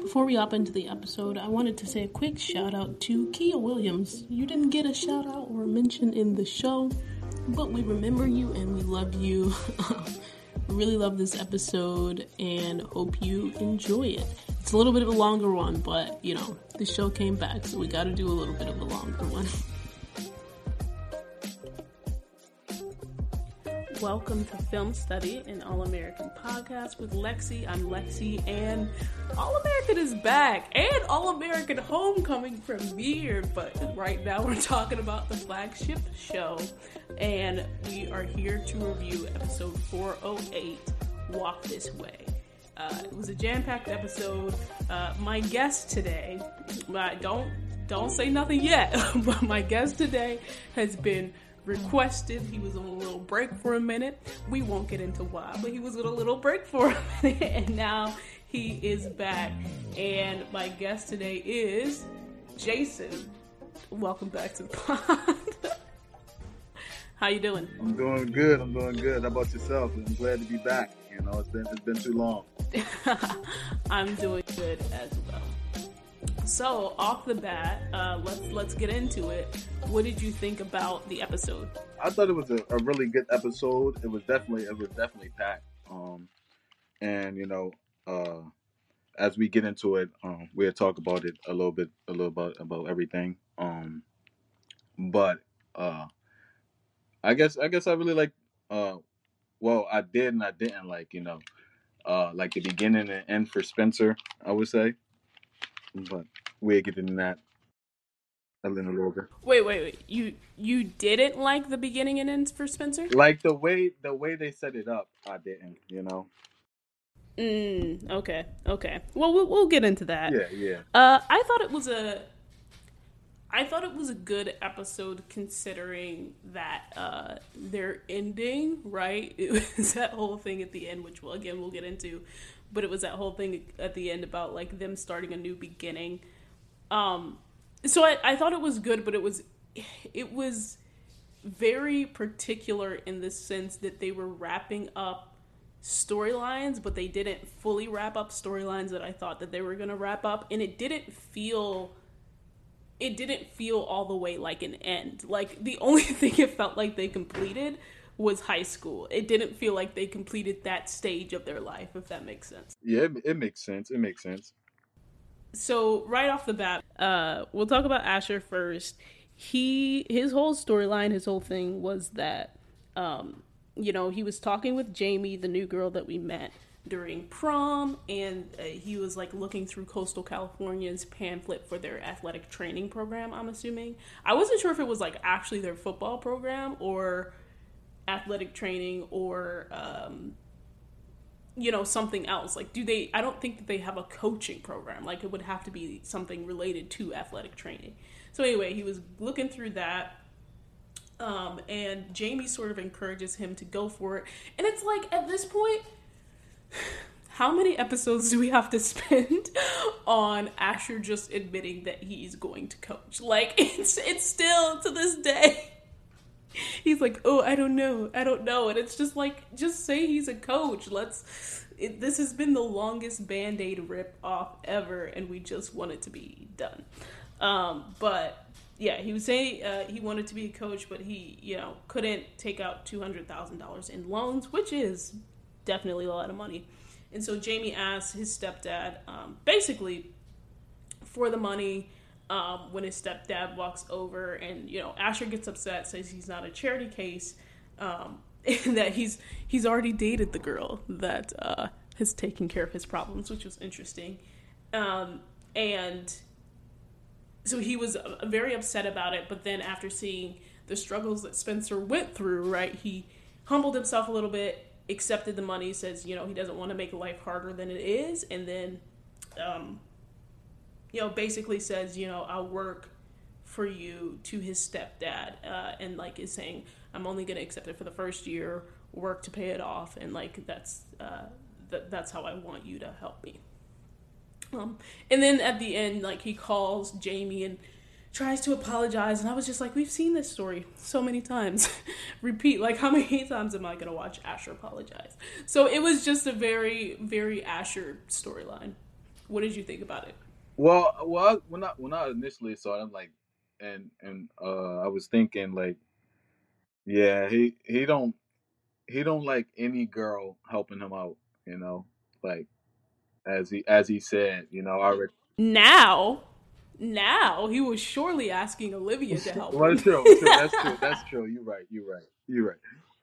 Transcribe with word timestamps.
Before 0.00 0.24
we 0.24 0.36
hop 0.36 0.52
into 0.52 0.72
the 0.72 0.88
episode, 0.88 1.36
I 1.36 1.48
wanted 1.48 1.76
to 1.78 1.86
say 1.86 2.04
a 2.04 2.08
quick 2.08 2.38
shout 2.38 2.74
out 2.74 3.00
to 3.02 3.30
Kia 3.32 3.58
Williams. 3.58 4.24
You 4.28 4.46
didn't 4.46 4.70
get 4.70 4.86
a 4.86 4.94
shout 4.94 5.26
out 5.26 5.48
or 5.50 5.66
mention 5.66 6.12
in 6.12 6.34
the 6.34 6.44
show, 6.44 6.90
but 7.48 7.72
we 7.72 7.82
remember 7.82 8.26
you 8.26 8.52
and 8.52 8.74
we 8.74 8.82
love 8.82 9.14
you. 9.14 9.54
really 10.68 10.96
love 10.96 11.18
this 11.18 11.40
episode 11.40 12.26
and 12.38 12.82
hope 12.82 13.20
you 13.22 13.52
enjoy 13.58 14.08
it. 14.08 14.26
It's 14.60 14.72
a 14.72 14.76
little 14.76 14.92
bit 14.92 15.02
of 15.02 15.08
a 15.08 15.12
longer 15.12 15.50
one, 15.50 15.80
but 15.80 16.18
you 16.24 16.34
know, 16.34 16.56
the 16.78 16.84
show 16.84 17.10
came 17.10 17.36
back, 17.36 17.66
so 17.66 17.78
we 17.78 17.88
got 17.88 18.04
to 18.04 18.12
do 18.12 18.26
a 18.28 18.34
little 18.34 18.54
bit 18.54 18.68
of 18.68 18.80
a 18.80 18.84
longer 18.84 19.24
one. 19.26 19.46
Welcome 24.02 24.44
to 24.46 24.56
Film 24.64 24.92
Study, 24.92 25.42
an 25.46 25.62
All 25.62 25.82
American 25.82 26.30
podcast 26.44 27.00
with 27.00 27.12
Lexi. 27.12 27.66
I'm 27.66 27.88
Lexi, 27.88 28.46
and 28.46 28.90
All 29.38 29.56
American 29.56 29.96
is 29.96 30.14
back, 30.16 30.70
and 30.74 31.02
All 31.08 31.30
American 31.30 31.78
Homecoming 31.78 32.58
premiered. 32.58 33.54
But 33.54 33.96
right 33.96 34.22
now, 34.22 34.44
we're 34.44 34.60
talking 34.60 34.98
about 34.98 35.30
the 35.30 35.36
flagship 35.36 35.98
show, 36.14 36.58
and 37.16 37.64
we 37.88 38.10
are 38.10 38.22
here 38.22 38.58
to 38.66 38.76
review 38.76 39.28
episode 39.34 39.78
408 39.84 40.78
Walk 41.30 41.62
This 41.62 41.90
Way. 41.94 42.26
Uh, 42.76 42.98
it 43.02 43.16
was 43.16 43.30
a 43.30 43.34
jam-packed 43.34 43.88
episode. 43.88 44.54
Uh, 44.90 45.14
my 45.20 45.40
guest 45.40 45.88
today, 45.88 46.38
uh, 46.94 47.14
don't 47.22 47.50
don't 47.86 48.10
say 48.10 48.28
nothing 48.28 48.62
yet, 48.62 48.94
but 49.24 49.40
my 49.42 49.62
guest 49.62 49.96
today 49.96 50.40
has 50.74 50.96
been 50.96 51.32
requested. 51.66 52.42
He 52.42 52.58
was 52.58 52.76
on 52.76 52.86
a 52.86 52.92
little 52.92 53.18
break 53.18 53.52
for 53.54 53.74
a 53.74 53.80
minute. 53.80 54.18
We 54.48 54.62
won't 54.62 54.88
get 54.88 55.00
into 55.00 55.24
why, 55.24 55.58
but 55.60 55.72
he 55.72 55.80
was 55.80 55.96
on 55.96 56.06
a 56.06 56.10
little 56.10 56.36
break 56.36 56.64
for 56.64 56.90
a 56.90 56.96
minute, 57.22 57.42
and 57.42 57.76
now 57.76 58.16
he 58.46 58.78
is 58.82 59.06
back. 59.06 59.52
And 59.96 60.44
my 60.52 60.68
guest 60.68 61.08
today 61.08 61.36
is 61.44 62.06
Jason. 62.56 63.30
Welcome 63.90 64.28
back 64.28 64.54
to 64.54 64.62
the 64.62 64.68
pod. 64.68 65.36
How 67.16 67.28
you 67.28 67.40
doing? 67.40 67.66
I'm 67.80 67.96
doing 67.96 68.26
good. 68.26 68.60
I'm 68.60 68.72
doing 68.72 68.96
good. 68.96 69.22
How 69.22 69.28
about 69.28 69.52
yourself? 69.52 69.92
I'm 69.94 70.04
glad 70.14 70.38
to 70.40 70.44
be 70.44 70.58
back. 70.58 70.92
You 71.10 71.22
know, 71.22 71.40
it's 71.40 71.48
been 71.48 71.66
it's 71.70 71.80
been 71.80 71.96
too 71.96 72.12
long. 72.12 72.44
I'm 73.90 74.14
doing 74.16 74.44
good 74.54 74.80
as 74.92 75.10
well. 75.30 75.40
So 76.44 76.94
off 76.98 77.24
the 77.24 77.34
bat, 77.34 77.82
uh, 77.92 78.20
let's 78.22 78.40
let's 78.52 78.74
get 78.74 78.90
into 78.90 79.30
it. 79.30 79.66
What 79.88 80.04
did 80.04 80.20
you 80.22 80.30
think 80.30 80.60
about 80.60 81.08
the 81.08 81.22
episode? 81.22 81.68
I 82.02 82.10
thought 82.10 82.28
it 82.28 82.34
was 82.34 82.50
a, 82.50 82.58
a 82.70 82.78
really 82.82 83.06
good 83.06 83.26
episode. 83.30 83.96
It 84.04 84.10
was 84.10 84.22
definitely 84.24 84.64
it 84.64 84.76
was 84.76 84.88
definitely 84.90 85.30
packed. 85.38 85.64
Um, 85.90 86.28
and 87.00 87.36
you 87.36 87.46
know, 87.46 87.72
uh, 88.06 88.42
as 89.18 89.36
we 89.36 89.48
get 89.48 89.64
into 89.64 89.96
it, 89.96 90.08
um, 90.22 90.48
we'll 90.54 90.72
talk 90.72 90.98
about 90.98 91.24
it 91.24 91.34
a 91.48 91.52
little 91.52 91.72
bit, 91.72 91.88
a 92.08 92.12
little 92.12 92.28
about 92.28 92.56
about 92.60 92.88
everything. 92.88 93.36
Um, 93.58 94.02
but 94.98 95.38
uh, 95.74 96.06
I 97.24 97.34
guess 97.34 97.56
I 97.58 97.68
guess 97.68 97.86
I 97.86 97.92
really 97.94 98.14
like. 98.14 98.32
Uh, 98.70 98.96
well, 99.60 99.86
I 99.90 100.02
did 100.02 100.34
and 100.34 100.42
I 100.42 100.52
didn't 100.52 100.86
like. 100.86 101.08
You 101.12 101.22
know, 101.22 101.38
uh, 102.04 102.30
like 102.34 102.52
the 102.52 102.60
beginning 102.60 103.10
and 103.10 103.24
end 103.28 103.50
for 103.50 103.62
Spencer. 103.62 104.16
I 104.44 104.52
would 104.52 104.68
say 104.68 104.94
but 106.04 106.24
we're 106.60 106.80
get 106.80 106.98
into 106.98 107.14
that 107.14 107.38
a 108.64 108.68
little 108.68 109.10
bit. 109.10 109.24
Wait, 109.42 109.64
wait, 109.64 109.80
wait. 109.82 110.00
You 110.08 110.34
you 110.56 110.84
didn't 110.84 111.38
like 111.38 111.68
the 111.68 111.78
beginning 111.78 112.18
and 112.20 112.28
ends 112.28 112.50
for 112.50 112.66
Spencer? 112.66 113.08
Like 113.10 113.42
the 113.42 113.54
way 113.54 113.92
the 114.02 114.14
way 114.14 114.34
they 114.34 114.50
set 114.50 114.74
it 114.74 114.88
up, 114.88 115.08
I 115.28 115.38
didn't. 115.38 115.78
You 115.88 116.02
know. 116.02 116.26
Mm, 117.38 118.10
okay, 118.10 118.46
okay. 118.66 119.00
Well, 119.14 119.32
we'll 119.34 119.46
we'll 119.46 119.68
get 119.68 119.84
into 119.84 120.06
that. 120.06 120.32
Yeah, 120.32 120.48
yeah. 120.52 120.78
Uh, 120.94 121.20
I 121.28 121.42
thought 121.46 121.60
it 121.60 121.70
was 121.70 121.88
a. 121.88 122.22
I 123.48 123.64
thought 123.64 123.84
it 123.84 123.94
was 123.94 124.10
a 124.10 124.14
good 124.14 124.54
episode 124.60 125.22
considering 125.28 126.34
that 126.52 126.92
uh, 126.96 127.34
their 127.54 128.02
ending, 128.08 128.78
right? 128.84 129.34
It 129.38 129.52
was 129.52 129.94
that 129.94 130.10
whole 130.10 130.36
thing 130.36 130.62
at 130.62 130.72
the 130.72 130.88
end, 130.88 131.04
which 131.04 131.22
well, 131.22 131.34
again 131.34 131.60
we'll 131.60 131.70
get 131.70 131.84
into, 131.84 132.22
but 132.72 132.84
it 132.84 132.90
was 132.90 133.02
that 133.02 133.12
whole 133.12 133.32
thing 133.32 133.72
at 133.78 133.94
the 133.94 134.10
end 134.10 134.24
about 134.24 134.54
like 134.54 134.78
them 134.78 134.96
starting 134.96 135.32
a 135.32 135.36
new 135.36 135.54
beginning. 135.54 136.20
Um, 136.90 137.38
so 137.84 138.04
I, 138.04 138.18
I 138.22 138.36
thought 138.36 138.52
it 138.52 138.60
was 138.60 138.78
good, 138.78 139.04
but 139.04 139.14
it 139.14 139.22
was 139.22 139.42
it 140.14 140.32
was 140.32 140.78
very 141.44 142.06
particular 142.06 142.94
in 142.94 143.20
the 143.20 143.30
sense 143.30 143.76
that 143.76 144.00
they 144.00 144.10
were 144.10 144.26
wrapping 144.26 144.88
up 144.96 145.34
storylines, 145.82 146.82
but 146.82 146.94
they 146.94 147.06
didn't 147.06 147.46
fully 147.60 147.86
wrap 147.86 148.16
up 148.16 148.30
storylines 148.30 148.90
that 148.90 149.02
I 149.02 149.12
thought 149.12 149.40
that 149.40 149.52
they 149.52 149.60
were 149.60 149.74
gonna 149.74 149.96
wrap 149.96 150.24
up, 150.24 150.46
and 150.50 150.60
it 150.60 150.78
didn't 150.78 151.12
feel 151.12 151.92
it 152.98 153.16
didn't 153.16 153.46
feel 153.52 153.80
all 153.80 154.06
the 154.06 154.16
way 154.16 154.38
like 154.38 154.62
an 154.62 154.74
end. 154.76 155.24
Like 155.24 155.62
the 155.62 155.78
only 155.80 156.02
thing 156.02 156.34
it 156.38 156.56
felt 156.56 156.76
like 156.76 156.96
they 156.96 157.08
completed 157.08 157.78
was 158.18 158.40
high 158.40 158.62
school. 158.62 159.06
It 159.10 159.28
didn't 159.28 159.56
feel 159.56 159.74
like 159.74 159.94
they 159.94 160.06
completed 160.06 160.64
that 160.64 160.88
stage 160.88 161.32
of 161.32 161.44
their 161.44 161.60
life, 161.60 161.90
if 161.94 162.08
that 162.08 162.24
makes 162.24 162.48
sense. 162.48 162.76
Yeah, 162.82 163.02
it, 163.02 163.12
it 163.24 163.36
makes 163.36 163.64
sense. 163.64 163.90
It 163.90 163.98
makes 163.98 164.22
sense. 164.22 164.54
So 165.52 166.04
right 166.06 166.28
off 166.28 166.46
the 166.46 166.54
bat, 166.54 166.84
uh, 166.98 167.44
we'll 167.52 167.66
talk 167.66 167.84
about 167.84 168.04
Asher 168.04 168.40
first. 168.40 168.96
He 169.34 170.06
his 170.08 170.32
whole 170.32 170.54
storyline, 170.54 171.12
his 171.12 171.26
whole 171.26 171.40
thing 171.40 171.82
was 171.82 172.10
that, 172.10 172.56
um, 172.94 173.42
you 173.74 173.92
know, 173.92 174.08
he 174.08 174.22
was 174.22 174.38
talking 174.38 174.74
with 174.74 174.94
Jamie, 174.94 175.36
the 175.36 175.48
new 175.48 175.66
girl 175.66 175.90
that 175.90 176.06
we 176.06 176.18
met 176.18 176.52
during 176.88 177.26
prom, 177.28 177.98
and 178.08 178.48
uh, 178.58 178.62
he 178.62 178.96
was 178.96 179.16
like 179.16 179.34
looking 179.34 179.66
through 179.66 179.84
Coastal 179.84 180.22
California's 180.22 181.04
pamphlet 181.04 181.68
for 181.68 181.78
their 181.78 182.02
athletic 182.02 182.48
training 182.48 182.88
program. 182.88 183.34
I'm 183.34 183.48
assuming. 183.48 183.96
I 184.24 184.34
wasn't 184.34 184.60
sure 184.60 184.70
if 184.70 184.78
it 184.78 184.86
was 184.86 185.00
like 185.00 185.16
actually 185.22 185.60
their 185.60 185.74
football 185.74 186.18
program 186.18 186.76
or 186.80 187.34
athletic 188.08 188.54
training 188.54 189.06
or 189.10 189.66
um, 189.70 190.34
you 191.56 191.70
know 191.70 191.84
something 191.84 192.26
else? 192.26 192.56
Like 192.56 192.72
do 192.72 192.84
they 192.84 193.10
i 193.14 193.20
don't 193.20 193.40
think 193.40 193.58
that 193.58 193.66
they 193.66 193.78
have 193.78 193.96
a 193.96 194.04
coaching 194.04 194.60
program. 194.60 195.04
Like 195.04 195.24
it 195.24 195.30
would 195.30 195.42
have 195.42 195.64
to 195.64 195.70
be 195.70 196.00
something 196.02 196.46
related 196.46 196.90
to 196.90 197.14
athletic 197.14 197.56
training. 197.56 197.94
So 198.32 198.42
anyway 198.44 198.74
he 198.74 198.82
was 198.82 199.00
looking 199.18 199.48
through 199.48 199.70
that 199.70 200.16
um, 201.18 201.60
and 201.68 202.12
jamie 202.12 202.46
sort 202.46 202.70
of 202.70 202.78
encourages 202.78 203.36
him 203.36 203.54
to 203.56 203.64
go 203.64 203.88
for 203.88 204.18
it. 204.18 204.24
And 204.58 204.66
it's 204.66 204.84
like 204.84 205.12
at 205.12 205.28
this 205.28 205.44
point 205.44 205.82
how 207.36 207.54
many 207.54 207.76
episodes 207.76 208.30
do 208.30 208.38
we 208.38 208.48
have 208.48 208.70
to 208.70 208.80
spend 208.80 209.50
on 210.06 210.48
Asher 210.56 210.98
just 210.98 211.30
admitting 211.32 211.84
that 211.84 212.02
he's 212.02 212.34
going 212.34 212.68
to 212.68 212.76
coach? 212.78 213.20
Like 213.20 213.54
it's 213.58 213.98
it's 213.98 214.24
still 214.24 214.80
to 214.80 214.90
this 214.90 215.16
day 215.16 215.72
he's 216.84 217.00
like, 217.00 217.20
"Oh, 217.24 217.42
I 217.42 217.54
don't 217.54 217.76
know, 217.76 218.10
I 218.14 218.24
don't 218.24 218.44
know," 218.44 218.68
and 218.68 218.78
it's 218.78 218.96
just 218.96 219.16
like, 219.16 219.54
just 219.54 219.84
say 219.84 220.06
he's 220.06 220.28
a 220.28 220.34
coach. 220.34 220.88
Let's. 220.90 221.64
It, 221.78 222.00
this 222.00 222.16
has 222.16 222.32
been 222.32 222.54
the 222.54 222.62
longest 222.62 223.26
band 223.26 223.60
aid 223.60 223.80
rip 223.88 224.16
off 224.24 224.56
ever, 224.64 225.04
and 225.04 225.28
we 225.28 225.40
just 225.40 225.74
want 225.74 225.92
it 225.92 226.02
to 226.02 226.10
be 226.10 226.48
done. 226.56 226.84
Um, 227.38 227.94
but 227.98 228.46
yeah, 228.78 228.96
he 228.96 229.12
was 229.12 229.24
saying 229.24 229.62
uh, 229.62 229.84
he 229.86 230.00
wanted 230.00 230.26
to 230.28 230.34
be 230.34 230.46
a 230.46 230.48
coach, 230.48 230.88
but 230.88 231.00
he, 231.00 231.38
you 231.42 231.56
know, 231.56 231.74
couldn't 231.88 232.24
take 232.38 232.60
out 232.60 232.86
two 232.86 233.00
hundred 233.00 233.28
thousand 233.28 233.58
dollars 233.58 233.88
in 233.88 234.08
loans, 234.08 234.52
which 234.52 234.72
is 234.72 235.14
definitely 235.64 236.06
a 236.06 236.08
lot 236.08 236.30
of 236.30 236.36
money. 236.36 236.66
And 237.12 237.24
so 237.24 237.38
Jamie 237.38 237.74
asked 237.74 238.14
his 238.14 238.36
stepdad, 238.36 238.96
um, 239.06 239.36
basically, 239.44 240.10
for 241.04 241.30
the 241.30 241.36
money 241.36 241.88
um, 242.28 242.72
when 242.72 242.84
his 242.84 243.00
stepdad 243.00 243.56
walks 243.56 243.84
over 243.88 244.34
and 244.34 244.68
you 244.68 244.80
know 244.80 244.94
Asher 244.98 245.26
gets 245.26 245.46
upset, 245.46 245.86
says 245.86 246.10
he's 246.10 246.28
not 246.28 246.44
a 246.44 246.50
charity 246.50 246.88
case, 246.88 247.34
um, 247.78 248.18
and 248.44 248.76
that 248.76 248.94
he's 248.94 249.18
he's 249.46 249.64
already 249.64 249.92
dated 249.92 250.32
the 250.32 250.38
girl 250.38 250.80
that 250.88 251.32
uh, 251.38 251.68
has 251.98 252.12
taken 252.12 252.48
care 252.48 252.64
of 252.64 252.72
his 252.72 252.84
problems, 252.84 253.30
which 253.30 253.44
was 253.44 253.58
interesting, 253.58 254.18
um, 254.72 255.20
and 255.54 256.14
so 257.44 257.60
he 257.60 257.76
was 257.76 257.94
uh, 257.94 258.26
very 258.26 258.54
upset 258.54 258.86
about 258.86 259.14
it. 259.14 259.26
But 259.28 259.44
then 259.44 259.60
after 259.60 259.88
seeing 259.88 260.40
the 260.66 260.74
struggles 260.74 261.22
that 261.22 261.36
Spencer 261.36 261.78
went 261.78 262.12
through, 262.12 262.50
right, 262.50 262.74
he 262.74 263.06
humbled 263.44 263.76
himself 263.76 264.08
a 264.08 264.12
little 264.12 264.30
bit, 264.30 264.66
accepted 264.88 265.36
the 265.36 265.42
money, 265.42 265.72
says 265.72 266.04
you 266.04 266.16
know 266.16 266.26
he 266.26 266.34
doesn't 266.34 266.56
want 266.56 266.70
to 266.70 266.74
make 266.74 266.92
life 266.92 267.20
harder 267.20 267.52
than 267.52 267.70
it 267.70 267.80
is, 267.80 268.24
and 268.24 268.48
then. 268.48 268.80
Um, 269.40 269.80
you 270.92 271.00
know, 271.00 271.08
basically 271.08 271.60
says, 271.60 271.96
you 271.96 272.06
know, 272.06 272.22
I'll 272.28 272.46
work 272.46 272.90
for 273.44 273.66
you 273.66 274.18
to 274.24 274.38
his 274.40 274.58
stepdad, 274.58 275.34
uh, 275.44 275.72
and 275.80 275.96
like 275.96 276.18
is 276.18 276.32
saying, 276.32 276.64
I'm 276.92 277.06
only 277.06 277.24
going 277.24 277.36
to 277.36 277.42
accept 277.42 277.68
it 277.68 277.78
for 277.78 277.84
the 277.84 277.90
first 277.90 278.26
year, 278.26 278.64
work 278.92 279.22
to 279.22 279.30
pay 279.30 279.50
it 279.50 279.60
off, 279.60 279.96
and 279.96 280.12
like 280.12 280.46
that's 280.46 280.82
uh, 281.00 281.26
th- 281.70 281.84
that's 281.88 282.10
how 282.10 282.22
I 282.22 282.34
want 282.34 282.66
you 282.66 282.78
to 282.80 282.92
help 283.00 283.22
me. 283.22 283.40
Um, 284.52 284.78
and 285.10 285.22
then 285.22 285.40
at 285.40 285.58
the 285.58 285.76
end, 285.76 286.02
like 286.02 286.22
he 286.22 286.34
calls 286.34 286.92
Jamie 286.92 287.44
and 287.44 287.58
tries 288.12 288.40
to 288.42 288.52
apologize, 288.52 289.20
and 289.20 289.28
I 289.28 289.34
was 289.34 289.46
just 289.46 289.60
like, 289.60 289.74
we've 289.74 289.90
seen 289.90 290.14
this 290.14 290.30
story 290.30 290.66
so 290.76 291.02
many 291.02 291.20
times. 291.20 291.68
Repeat, 292.22 292.60
like 292.60 292.78
how 292.78 292.90
many 292.90 293.26
times 293.28 293.54
am 293.54 293.66
I 293.66 293.74
going 293.74 293.86
to 293.86 293.92
watch 293.92 294.20
Asher 294.24 294.52
apologize? 294.52 295.16
So 295.44 295.66
it 295.66 295.82
was 295.82 296.04
just 296.04 296.26
a 296.26 296.32
very, 296.32 296.96
very 297.00 297.44
Asher 297.44 297.98
storyline. 298.08 298.72
What 299.28 299.42
did 299.42 299.54
you 299.54 299.62
think 299.62 299.82
about 299.82 300.08
it? 300.08 300.14
Well, 300.56 300.94
well, 301.04 301.42
when 301.48 301.64
I 301.64 301.72
when 301.76 301.92
I 301.92 302.08
initially 302.08 302.56
saw 302.56 302.78
it, 302.78 302.82
I'm 302.82 302.92
like, 302.92 303.10
and 303.60 303.90
and 304.00 304.28
uh, 304.42 304.78
I 304.80 304.88
was 304.88 305.06
thinking 305.06 305.52
like, 305.52 305.76
yeah, 306.84 307.28
he 307.28 307.56
he 307.64 307.86
don't 307.86 308.14
he 308.86 309.02
don't 309.02 309.24
like 309.24 309.46
any 309.58 309.84
girl 309.86 310.36
helping 310.48 310.80
him 310.80 310.92
out, 310.92 311.16
you 311.46 311.58
know, 311.58 311.84
like 312.22 312.46
as 313.26 313.50
he 313.50 313.64
as 313.66 313.88
he 313.88 314.00
said, 314.00 314.46
you 314.50 314.62
know, 314.62 314.80
already. 314.80 315.12
Now, 315.38 316.22
now 316.78 317.48
he 317.48 317.60
was 317.60 317.80
surely 317.80 318.30
asking 318.30 318.74
Olivia 318.74 319.18
to 319.18 319.32
help. 319.32 319.54
well, 319.54 319.70
him. 319.70 319.78
true, 319.78 320.02
true. 320.04 320.20
That's 320.24 320.54
true. 320.62 320.78
That's 320.80 321.04
true. 321.10 321.26
You're 321.26 321.42
right. 321.42 321.64
You're 321.70 321.92
right. 321.92 322.06
You're 322.26 322.46
right. 322.48 322.58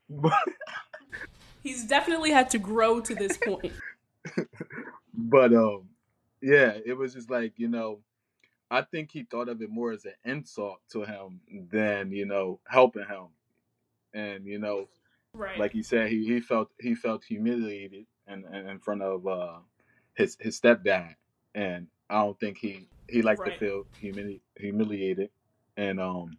But 0.09 0.33
He's 1.63 1.85
definitely 1.85 2.31
had 2.31 2.49
to 2.51 2.59
grow 2.59 2.99
to 2.99 3.15
this 3.15 3.37
point. 3.37 3.71
but 5.13 5.53
um, 5.53 5.87
yeah, 6.43 6.77
it 6.85 6.95
was 6.97 7.15
just 7.15 7.31
like 7.31 7.59
you 7.59 7.69
know, 7.69 8.01
I 8.71 8.83
think 8.83 9.11
he 9.11 9.23
thought 9.23 9.49
of 9.49 9.61
it 9.61 9.69
more 9.71 9.91
as 9.93 10.05
an 10.05 10.15
insult 10.25 10.81
to 10.91 11.03
him 11.03 11.41
than 11.71 12.11
you 12.11 12.25
know 12.25 12.59
helping 12.67 13.05
him, 13.07 13.27
and 14.13 14.45
you 14.45 14.59
know, 14.59 14.89
Right. 15.33 15.57
like 15.57 15.73
he 15.73 15.83
said, 15.83 16.09
he, 16.09 16.25
he 16.25 16.41
felt 16.41 16.71
he 16.79 16.95
felt 16.95 17.25
humiliated 17.25 18.07
in, 18.27 18.45
in, 18.45 18.69
in 18.69 18.79
front 18.79 19.03
of 19.03 19.27
uh, 19.27 19.59
his 20.15 20.37
his 20.39 20.59
stepdad, 20.59 21.15
and 21.55 21.87
I 22.09 22.21
don't 22.23 22.39
think 22.39 22.59
he 22.59 22.89
he 23.09 23.21
liked 23.23 23.41
Right. 23.41 23.53
to 23.53 23.59
feel 23.59 23.85
humili- 24.01 24.41
humiliated, 24.57 25.31
and 25.77 25.99
um, 25.99 26.37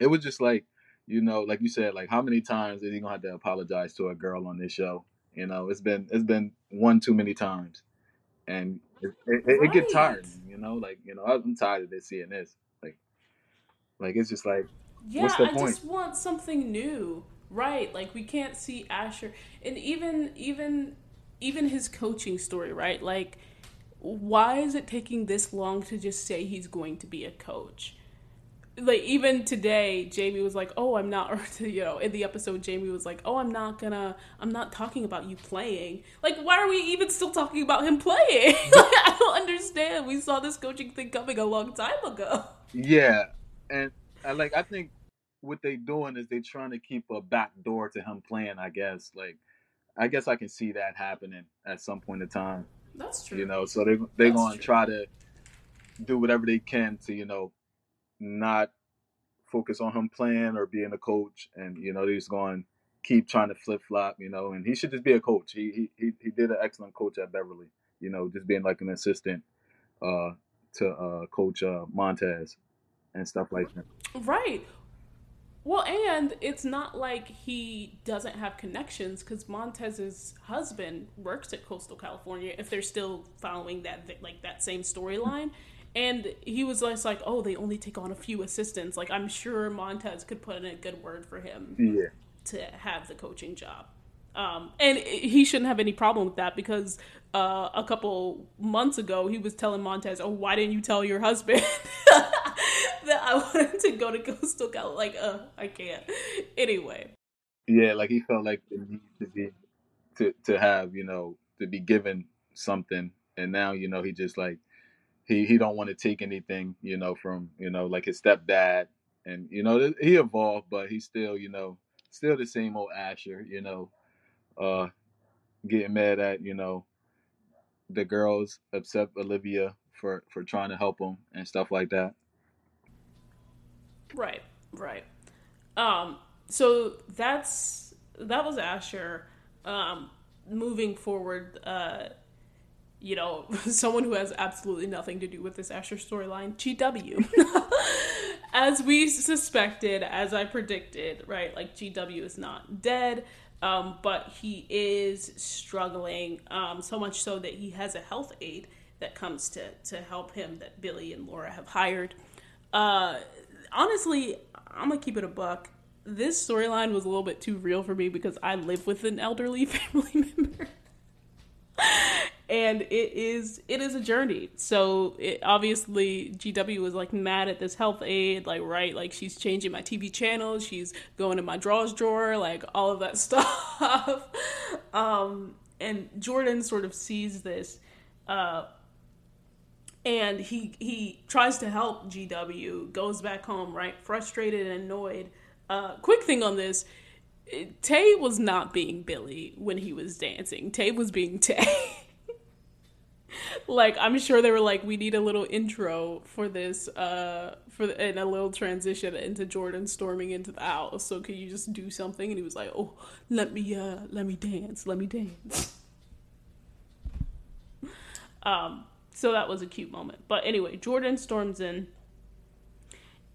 it 0.00 0.06
was 0.08 0.22
just 0.22 0.40
like 0.40 0.64
you 1.06 1.20
know, 1.22 1.42
like 1.42 1.60
you 1.60 1.68
said, 1.68 1.94
like 1.94 2.10
how 2.10 2.22
many 2.22 2.40
times 2.40 2.82
is 2.82 2.92
he 2.92 3.00
gonna 3.00 3.14
have 3.14 3.22
to 3.22 3.34
apologize 3.34 3.94
to 3.94 4.08
a 4.10 4.14
girl 4.14 4.46
on 4.48 4.58
this 4.58 4.72
show? 4.72 5.04
You 5.34 5.46
know, 5.46 5.70
it's 5.70 5.80
been 5.82 6.08
it's 6.12 6.24
been 6.24 6.52
one 6.70 7.00
too 7.00 7.14
many 7.14 7.34
times, 7.34 7.82
and 8.46 8.80
it, 9.02 9.12
it, 9.26 9.44
it, 9.46 9.64
it 9.64 9.72
get 9.72 9.90
Right. 9.92 9.92
tiring. 9.92 10.42
You 10.48 10.58
know, 10.58 10.74
like 10.76 10.98
you 11.04 11.14
know, 11.14 11.24
I'm 11.24 11.56
tired 11.56 11.84
of 11.84 11.90
this 11.90 12.08
seeing 12.08 12.30
this. 12.30 12.56
Like, 12.82 12.98
like 14.00 14.16
it's 14.16 14.30
just 14.30 14.46
like 14.46 14.66
Yeah, 15.08 15.24
What's 15.24 15.36
the 15.36 15.46
I 15.46 15.52
point? 15.52 15.78
just 15.78 15.84
want 15.84 16.16
something 16.16 16.70
new. 16.72 17.24
Right. 17.50 17.92
Like 17.94 18.14
we 18.14 18.24
can't 18.24 18.56
see 18.56 18.86
Asher 18.90 19.32
and 19.64 19.76
even 19.78 20.32
even 20.36 20.96
even 21.40 21.68
his 21.68 21.88
coaching 21.88 22.38
story, 22.38 22.72
right? 22.72 23.02
Like 23.02 23.38
why 24.00 24.58
is 24.58 24.74
it 24.74 24.86
taking 24.86 25.26
this 25.26 25.52
long 25.52 25.82
to 25.84 25.98
just 25.98 26.26
say 26.26 26.44
he's 26.44 26.66
going 26.66 26.96
to 26.98 27.06
be 27.06 27.24
a 27.24 27.30
coach? 27.30 27.96
Like 28.78 29.02
even 29.02 29.44
today, 29.44 30.06
Jamie 30.06 30.40
was 30.40 30.54
like, 30.54 30.72
"Oh, 30.76 30.96
I'm 30.96 31.10
not," 31.10 31.32
or 31.60 31.66
you 31.66 31.84
know, 31.84 31.98
in 31.98 32.12
the 32.12 32.24
episode, 32.24 32.62
Jamie 32.62 32.88
was 32.88 33.04
like, 33.04 33.20
"Oh, 33.24 33.36
I'm 33.36 33.52
not 33.52 33.78
gonna, 33.78 34.16
I'm 34.40 34.50
not 34.50 34.72
talking 34.72 35.04
about 35.04 35.26
you 35.26 35.36
playing." 35.36 36.02
Like, 36.22 36.38
why 36.42 36.58
are 36.58 36.68
we 36.68 36.78
even 36.78 37.10
still 37.10 37.30
talking 37.30 37.62
about 37.62 37.84
him 37.84 37.98
playing? 37.98 38.54
like, 38.74 38.74
I 38.74 39.16
don't 39.18 39.40
understand. 39.40 40.06
We 40.06 40.20
saw 40.20 40.40
this 40.40 40.56
coaching 40.56 40.90
thing 40.90 41.10
coming 41.10 41.38
a 41.38 41.44
long 41.44 41.74
time 41.74 42.02
ago. 42.04 42.44
Yeah, 42.72 43.24
and 43.68 43.90
I 44.24 44.32
like 44.32 44.54
I 44.56 44.62
think 44.62 44.90
what 45.42 45.60
they 45.60 45.76
doing 45.76 46.16
is 46.16 46.26
they 46.28 46.40
trying 46.40 46.70
to 46.70 46.78
keep 46.78 47.04
a 47.10 47.20
back 47.20 47.50
door 47.64 47.88
to 47.90 48.00
him 48.00 48.22
playing. 48.26 48.58
I 48.58 48.70
guess 48.70 49.12
like 49.14 49.36
I 49.96 50.08
guess 50.08 50.28
I 50.28 50.36
can 50.36 50.48
see 50.48 50.72
that 50.72 50.96
happening 50.96 51.44
at 51.66 51.80
some 51.80 52.00
point 52.00 52.22
in 52.22 52.28
time. 52.28 52.66
That's 52.94 53.24
true. 53.24 53.38
You 53.38 53.46
know, 53.46 53.66
so 53.66 53.84
they 53.84 53.96
they 54.16 54.30
That's 54.30 54.36
gonna 54.36 54.54
true. 54.54 54.62
try 54.62 54.86
to 54.86 55.06
do 56.04 56.18
whatever 56.18 56.46
they 56.46 56.58
can 56.58 56.98
to 57.06 57.12
you 57.12 57.26
know 57.26 57.52
not 58.22 58.70
focus 59.50 59.80
on 59.80 59.92
him 59.92 60.08
playing 60.08 60.56
or 60.56 60.66
being 60.66 60.92
a 60.92 60.98
coach, 60.98 61.50
and 61.56 61.76
you 61.76 61.92
know 61.92 62.06
they're 62.06 62.18
going 62.28 62.64
keep 63.04 63.28
trying 63.28 63.48
to 63.48 63.54
flip 63.54 63.82
flop. 63.86 64.16
You 64.18 64.30
know, 64.30 64.52
and 64.52 64.64
he 64.64 64.74
should 64.74 64.92
just 64.92 65.04
be 65.04 65.12
a 65.12 65.20
coach. 65.20 65.52
He 65.52 65.70
he 65.74 65.90
he, 65.96 66.12
he 66.20 66.30
did 66.30 66.50
an 66.50 66.56
excellent 66.62 66.94
coach 66.94 67.18
at 67.18 67.32
Beverly. 67.32 67.66
You 68.00 68.10
know, 68.10 68.28
just 68.28 68.46
being 68.46 68.62
like 68.62 68.80
an 68.80 68.88
assistant 68.88 69.42
uh, 70.00 70.30
to 70.74 70.88
uh, 70.88 71.26
Coach 71.26 71.62
uh, 71.62 71.84
Montez 71.92 72.56
and 73.14 73.28
stuff 73.28 73.52
like 73.52 73.68
that. 73.74 73.84
Right. 74.14 74.66
Well, 75.64 75.84
and 75.84 76.34
it's 76.40 76.64
not 76.64 76.98
like 76.98 77.28
he 77.28 78.00
doesn't 78.04 78.34
have 78.34 78.56
connections 78.56 79.22
because 79.22 79.48
Montez's 79.48 80.34
husband 80.42 81.06
works 81.16 81.52
at 81.52 81.64
Coastal 81.64 81.96
California. 81.96 82.54
If 82.58 82.68
they're 82.68 82.82
still 82.82 83.28
following 83.38 83.82
that 83.82 84.08
like 84.20 84.42
that 84.42 84.62
same 84.62 84.82
storyline, 84.82 85.50
and 85.94 86.34
he 86.46 86.64
was 86.64 86.80
just 86.80 87.04
like, 87.04 87.20
"Oh, 87.26 87.42
they 87.42 87.56
only 87.56 87.78
take 87.78 87.98
on 87.98 88.10
a 88.10 88.14
few 88.14 88.42
assistants." 88.42 88.96
Like 88.96 89.10
I'm 89.10 89.28
sure 89.28 89.68
Montez 89.70 90.24
could 90.24 90.42
put 90.42 90.56
in 90.56 90.64
a 90.64 90.74
good 90.74 91.02
word 91.02 91.26
for 91.26 91.40
him 91.40 91.76
Yeah. 91.78 92.08
to 92.46 92.62
have 92.78 93.08
the 93.08 93.14
coaching 93.14 93.54
job. 93.54 93.86
Um, 94.34 94.70
and 94.80 94.96
he 94.98 95.44
shouldn't 95.44 95.68
have 95.68 95.78
any 95.78 95.92
problem 95.92 96.24
with 96.26 96.36
that 96.36 96.56
because 96.56 96.98
uh, 97.34 97.68
a 97.74 97.84
couple 97.86 98.46
months 98.58 98.96
ago 98.96 99.28
he 99.28 99.36
was 99.38 99.54
telling 99.54 99.82
Montez, 99.82 100.20
"Oh, 100.20 100.28
why 100.30 100.56
didn't 100.56 100.72
you 100.72 100.80
tell 100.80 101.04
your 101.04 101.20
husband 101.20 101.60
that 102.06 103.20
I 103.22 103.34
wanted 103.54 103.78
to 103.80 103.92
go 103.92 104.10
to 104.10 104.18
Coastal 104.20 104.68
Cal?" 104.68 104.94
Like, 104.94 105.14
uh, 105.20 105.38
I 105.58 105.66
can't. 105.66 106.02
Anyway, 106.56 107.10
Yeah, 107.66 107.92
like 107.92 108.08
he 108.10 108.20
felt 108.20 108.44
like 108.44 108.62
the 108.70 108.78
need 108.78 109.00
to 109.20 109.26
be 109.26 109.50
to 110.16 110.32
to 110.44 110.58
have, 110.58 110.94
you 110.94 111.04
know, 111.04 111.36
to 111.60 111.66
be 111.66 111.78
given 111.80 112.24
something 112.54 113.10
and 113.36 113.52
now, 113.52 113.72
you 113.72 113.88
know, 113.88 114.02
he 114.02 114.12
just 114.12 114.36
like 114.38 114.58
he 115.24 115.46
he 115.46 115.58
don't 115.58 115.76
want 115.76 115.88
to 115.88 115.94
take 115.94 116.22
anything, 116.22 116.74
you 116.82 116.96
know, 116.96 117.14
from, 117.14 117.50
you 117.58 117.70
know, 117.70 117.86
like 117.86 118.04
his 118.04 118.20
stepdad 118.20 118.86
and 119.24 119.48
you 119.50 119.62
know, 119.62 119.92
he 120.00 120.16
evolved, 120.16 120.66
but 120.70 120.88
he's 120.88 121.04
still, 121.04 121.36
you 121.36 121.48
know, 121.48 121.78
still 122.10 122.36
the 122.36 122.46
same 122.46 122.76
old 122.76 122.90
Asher, 122.96 123.44
you 123.48 123.60
know, 123.60 123.90
uh 124.60 124.88
getting 125.68 125.92
mad 125.92 126.18
at, 126.18 126.42
you 126.42 126.54
know, 126.54 126.84
the 127.90 128.04
girls 128.04 128.58
except 128.72 129.16
Olivia 129.16 129.74
for 129.92 130.24
for 130.32 130.42
trying 130.42 130.70
to 130.70 130.76
help 130.76 131.00
him 131.00 131.16
and 131.34 131.46
stuff 131.46 131.70
like 131.70 131.90
that. 131.90 132.14
right, 134.14 134.42
right. 134.72 135.04
Um, 135.76 136.18
so 136.48 136.94
that's 137.16 137.94
that 138.18 138.44
was 138.44 138.58
Asher. 138.58 139.26
Um, 139.64 140.10
moving 140.50 140.96
forward, 140.96 141.60
uh, 141.64 142.08
you 143.02 143.16
know, 143.16 143.46
someone 143.68 144.04
who 144.04 144.14
has 144.14 144.32
absolutely 144.38 144.86
nothing 144.86 145.20
to 145.20 145.26
do 145.26 145.42
with 145.42 145.56
this 145.56 145.70
Asher 145.70 145.96
storyline, 145.96 146.54
GW. 146.54 147.26
as 148.52 148.82
we 148.82 149.08
suspected, 149.08 150.02
as 150.02 150.32
I 150.32 150.44
predicted, 150.44 151.24
right? 151.26 151.54
Like 151.54 151.74
GW 151.76 152.22
is 152.22 152.38
not 152.38 152.80
dead, 152.80 153.24
um, 153.60 153.98
but 154.02 154.32
he 154.40 154.66
is 154.70 155.32
struggling 155.36 156.40
um, 156.50 156.80
so 156.80 156.98
much 156.98 157.20
so 157.20 157.38
that 157.40 157.54
he 157.54 157.70
has 157.70 157.94
a 157.94 158.00
health 158.00 158.32
aide 158.40 158.68
that 159.00 159.14
comes 159.16 159.48
to 159.50 159.70
to 159.84 159.96
help 159.96 160.32
him 160.32 160.58
that 160.60 160.80
Billy 160.80 161.12
and 161.12 161.26
Laura 161.26 161.50
have 161.50 161.66
hired. 161.66 162.14
Uh, 162.72 163.16
honestly, 163.72 164.36
I'm 164.68 164.88
gonna 164.88 165.00
keep 165.00 165.16
it 165.16 165.24
a 165.24 165.28
buck. 165.28 165.70
This 166.04 166.44
storyline 166.44 166.92
was 166.92 167.04
a 167.04 167.08
little 167.08 167.22
bit 167.22 167.40
too 167.40 167.56
real 167.56 167.82
for 167.82 167.94
me 167.94 168.08
because 168.08 168.38
I 168.42 168.54
live 168.54 168.86
with 168.86 169.04
an 169.04 169.18
elderly 169.18 169.64
family 169.66 170.32
member 170.36 170.68
and 172.52 172.82
it 172.82 173.12
is 173.14 173.62
it 173.66 173.80
is 173.80 173.94
a 173.94 174.00
journey. 174.00 174.50
So 174.56 175.16
it 175.18 175.40
obviously 175.42 176.34
gw 176.36 176.78
was 176.80 176.92
like 176.92 177.14
mad 177.14 177.48
at 177.48 177.58
this 177.58 177.74
health 177.74 178.02
aid, 178.02 178.46
like 178.46 178.60
right 178.60 178.94
like 178.94 179.14
she's 179.14 179.36
changing 179.36 179.72
my 179.72 179.80
tv 179.80 180.12
channel 180.12 180.58
she's 180.58 180.92
going 181.16 181.38
in 181.38 181.46
my 181.46 181.56
drawers 181.56 181.94
drawer 181.94 182.36
like 182.36 182.62
all 182.74 182.90
of 182.90 183.00
that 183.00 183.16
stuff. 183.26 184.28
Um 184.92 185.54
and 185.80 186.10
jordan 186.18 186.62
sort 186.62 186.84
of 186.84 186.92
sees 186.92 187.40
this 187.40 187.80
uh 188.28 188.66
and 190.04 190.38
he 190.38 190.74
he 190.78 191.24
tries 191.28 191.56
to 191.58 191.70
help 191.70 192.10
gw 192.10 192.92
goes 192.92 193.22
back 193.22 193.46
home 193.46 193.72
right 193.72 193.94
frustrated 194.02 194.66
and 194.66 194.82
annoyed. 194.82 195.30
Uh 195.70 195.96
quick 196.02 196.22
thing 196.22 196.42
on 196.42 196.56
this 196.56 196.84
taye 197.80 198.20
was 198.20 198.38
not 198.38 198.74
being 198.74 199.02
billy 199.02 199.54
when 199.56 199.78
he 199.78 199.94
was 199.94 200.18
dancing. 200.18 200.70
Taye 200.70 200.94
was 200.94 201.10
being 201.10 201.38
taye 201.38 201.64
like 203.66 203.96
I'm 203.98 204.18
sure 204.18 204.42
they 204.42 204.50
were 204.50 204.60
like, 204.60 204.84
we 204.84 204.96
need 204.96 205.14
a 205.14 205.20
little 205.20 205.46
intro 205.48 206.22
for 206.24 206.48
this, 206.48 206.88
uh, 206.88 207.56
for 207.70 207.86
the, 207.86 208.00
and 208.00 208.18
a 208.18 208.24
little 208.24 208.50
transition 208.50 209.14
into 209.14 209.44
Jordan 209.44 209.86
storming 209.86 210.30
into 210.30 210.52
the 210.52 210.60
house. 210.60 211.04
So 211.04 211.20
can 211.20 211.34
you 211.36 211.48
just 211.48 211.72
do 211.72 211.90
something? 211.90 212.30
And 212.30 212.38
he 212.38 212.42
was 212.42 212.56
like, 212.56 212.70
oh, 212.74 212.94
let 213.30 213.52
me, 213.52 213.74
uh, 213.74 213.98
let 214.10 214.26
me 214.26 214.36
dance, 214.36 214.86
let 214.86 214.98
me 214.98 215.06
dance. 215.06 215.74
um, 218.42 218.84
so 219.14 219.32
that 219.32 219.48
was 219.48 219.62
a 219.62 219.66
cute 219.66 219.90
moment. 219.90 220.20
But 220.28 220.44
anyway, 220.44 220.76
Jordan 220.76 221.16
storms 221.16 221.60
in 221.60 221.88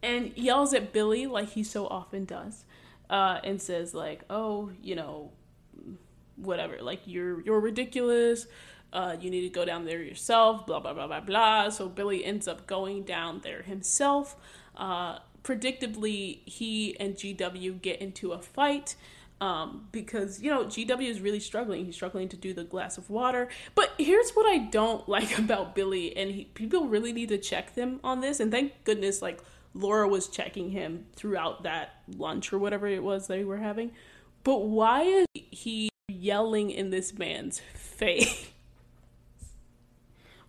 and 0.04 0.32
yells 0.36 0.74
at 0.74 0.94
Billy 0.94 1.28
like 1.28 1.50
he 1.50 1.64
so 1.64 1.88
often 1.88 2.26
does, 2.26 2.66
uh, 3.10 3.40
and 3.44 3.62
says 3.62 3.94
like, 3.94 4.24
oh, 4.30 4.72
you 4.82 4.96
know, 4.96 5.32
whatever, 6.36 6.78
like 6.82 7.02
you're 7.06 7.42
you're 7.42 7.60
ridiculous 7.60 8.46
uh, 8.94 9.16
you 9.20 9.30
need 9.30 9.42
to 9.42 9.50
go 9.50 9.66
down 9.66 9.86
there 9.86 10.02
yourself, 10.02 10.66
blah, 10.66 10.80
blah, 10.80 10.94
blah, 10.94 11.08
blah, 11.08 11.20
blah. 11.20 11.70
So 11.70 11.90
Billy 11.90 12.24
ends 12.26 12.48
up 12.48 12.68
going 12.68 13.04
down 13.04 13.42
there 13.44 13.62
himself. 13.62 14.36
Uh, 14.76 15.20
predictably, 15.44 16.40
he 16.46 16.98
and 17.00 17.16
GW 17.16 17.82
get 17.82 18.02
into 18.02 18.32
a 18.34 18.40
fight. 18.42 18.96
um, 19.40 19.88
because 19.92 20.42
you 20.42 20.50
know 20.50 20.66
GW 20.66 21.08
is 21.08 21.22
really 21.22 21.40
struggling. 21.40 21.86
He's 21.86 21.96
struggling 21.96 22.28
to 22.30 22.38
do 22.38 22.54
the 22.54 22.64
glass 22.64 22.98
of 22.98 23.10
water. 23.10 23.50
But 23.76 23.94
here's 23.98 24.32
what 24.32 24.46
I 24.48 24.58
don't 24.58 25.08
like 25.16 25.38
about 25.38 25.76
Billy, 25.76 26.16
and 26.18 26.32
he, 26.32 26.46
people 26.46 26.88
really 26.88 27.14
need 27.14 27.30
to 27.30 27.38
check 27.38 27.76
them 27.76 28.00
on 28.04 28.22
this. 28.22 28.40
And 28.40 28.52
thank 28.52 28.84
goodness, 28.84 29.22
like 29.22 29.40
Laura 29.74 30.08
was 30.08 30.28
checking 30.28 30.72
him 30.72 31.06
throughout 31.16 31.64
that 31.64 32.02
lunch 32.16 32.52
or 32.52 32.58
whatever 32.60 32.88
it 32.88 33.04
was 33.04 33.28
they 33.28 33.44
were 33.44 33.58
having. 33.58 33.92
But 34.44 34.64
why 34.66 35.04
is 35.04 35.26
he 35.34 35.90
yelling 36.08 36.72
in 36.72 36.90
this 36.90 37.14
man's 37.18 37.60
face? 37.76 38.50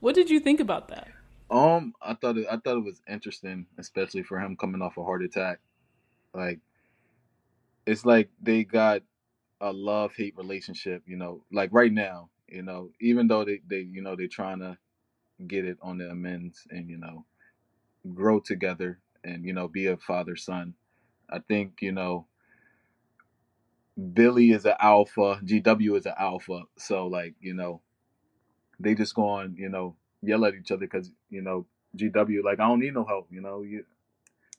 What 0.00 0.14
did 0.14 0.30
you 0.30 0.40
think 0.40 0.60
about 0.60 0.88
that? 0.88 1.08
Um, 1.50 1.94
I 2.02 2.14
thought 2.14 2.36
it, 2.36 2.46
I 2.50 2.56
thought 2.58 2.76
it 2.76 2.84
was 2.84 3.00
interesting, 3.08 3.66
especially 3.78 4.22
for 4.22 4.38
him 4.38 4.56
coming 4.56 4.82
off 4.82 4.98
a 4.98 5.04
heart 5.04 5.22
attack. 5.22 5.60
Like, 6.34 6.60
it's 7.86 8.04
like 8.04 8.28
they 8.40 8.64
got 8.64 9.02
a 9.60 9.72
love 9.72 10.12
hate 10.14 10.36
relationship. 10.36 11.02
You 11.06 11.16
know, 11.16 11.44
like 11.52 11.70
right 11.72 11.92
now. 11.92 12.30
You 12.48 12.62
know, 12.62 12.90
even 12.98 13.28
though 13.28 13.44
they 13.44 13.60
they 13.66 13.80
you 13.80 14.00
know 14.00 14.16
they're 14.16 14.26
trying 14.26 14.60
to 14.60 14.78
get 15.46 15.64
it 15.64 15.78
on 15.82 15.98
the 15.98 16.10
amends 16.10 16.66
and 16.70 16.88
you 16.88 16.96
know 16.96 17.24
grow 18.14 18.40
together 18.40 19.00
and 19.24 19.44
you 19.44 19.52
know 19.52 19.68
be 19.68 19.86
a 19.86 19.96
father 19.96 20.36
son. 20.36 20.74
I 21.30 21.40
think 21.40 21.82
you 21.82 21.92
know 21.92 22.26
Billy 24.12 24.50
is 24.50 24.64
an 24.64 24.74
alpha, 24.78 25.40
GW 25.44 25.96
is 25.98 26.06
an 26.06 26.14
alpha, 26.18 26.62
so 26.78 27.06
like 27.06 27.34
you 27.40 27.54
know 27.54 27.82
they 28.80 28.94
just 28.94 29.14
go 29.14 29.28
on 29.28 29.56
you 29.58 29.68
know 29.68 29.96
yell 30.22 30.44
at 30.44 30.54
each 30.54 30.70
other 30.70 30.80
because 30.80 31.10
you 31.30 31.42
know 31.42 31.66
GW 31.96 32.42
like 32.44 32.60
I 32.60 32.68
don't 32.68 32.80
need 32.80 32.94
no 32.94 33.04
help, 33.04 33.28
you 33.30 33.40
know 33.40 33.62
you, 33.62 33.84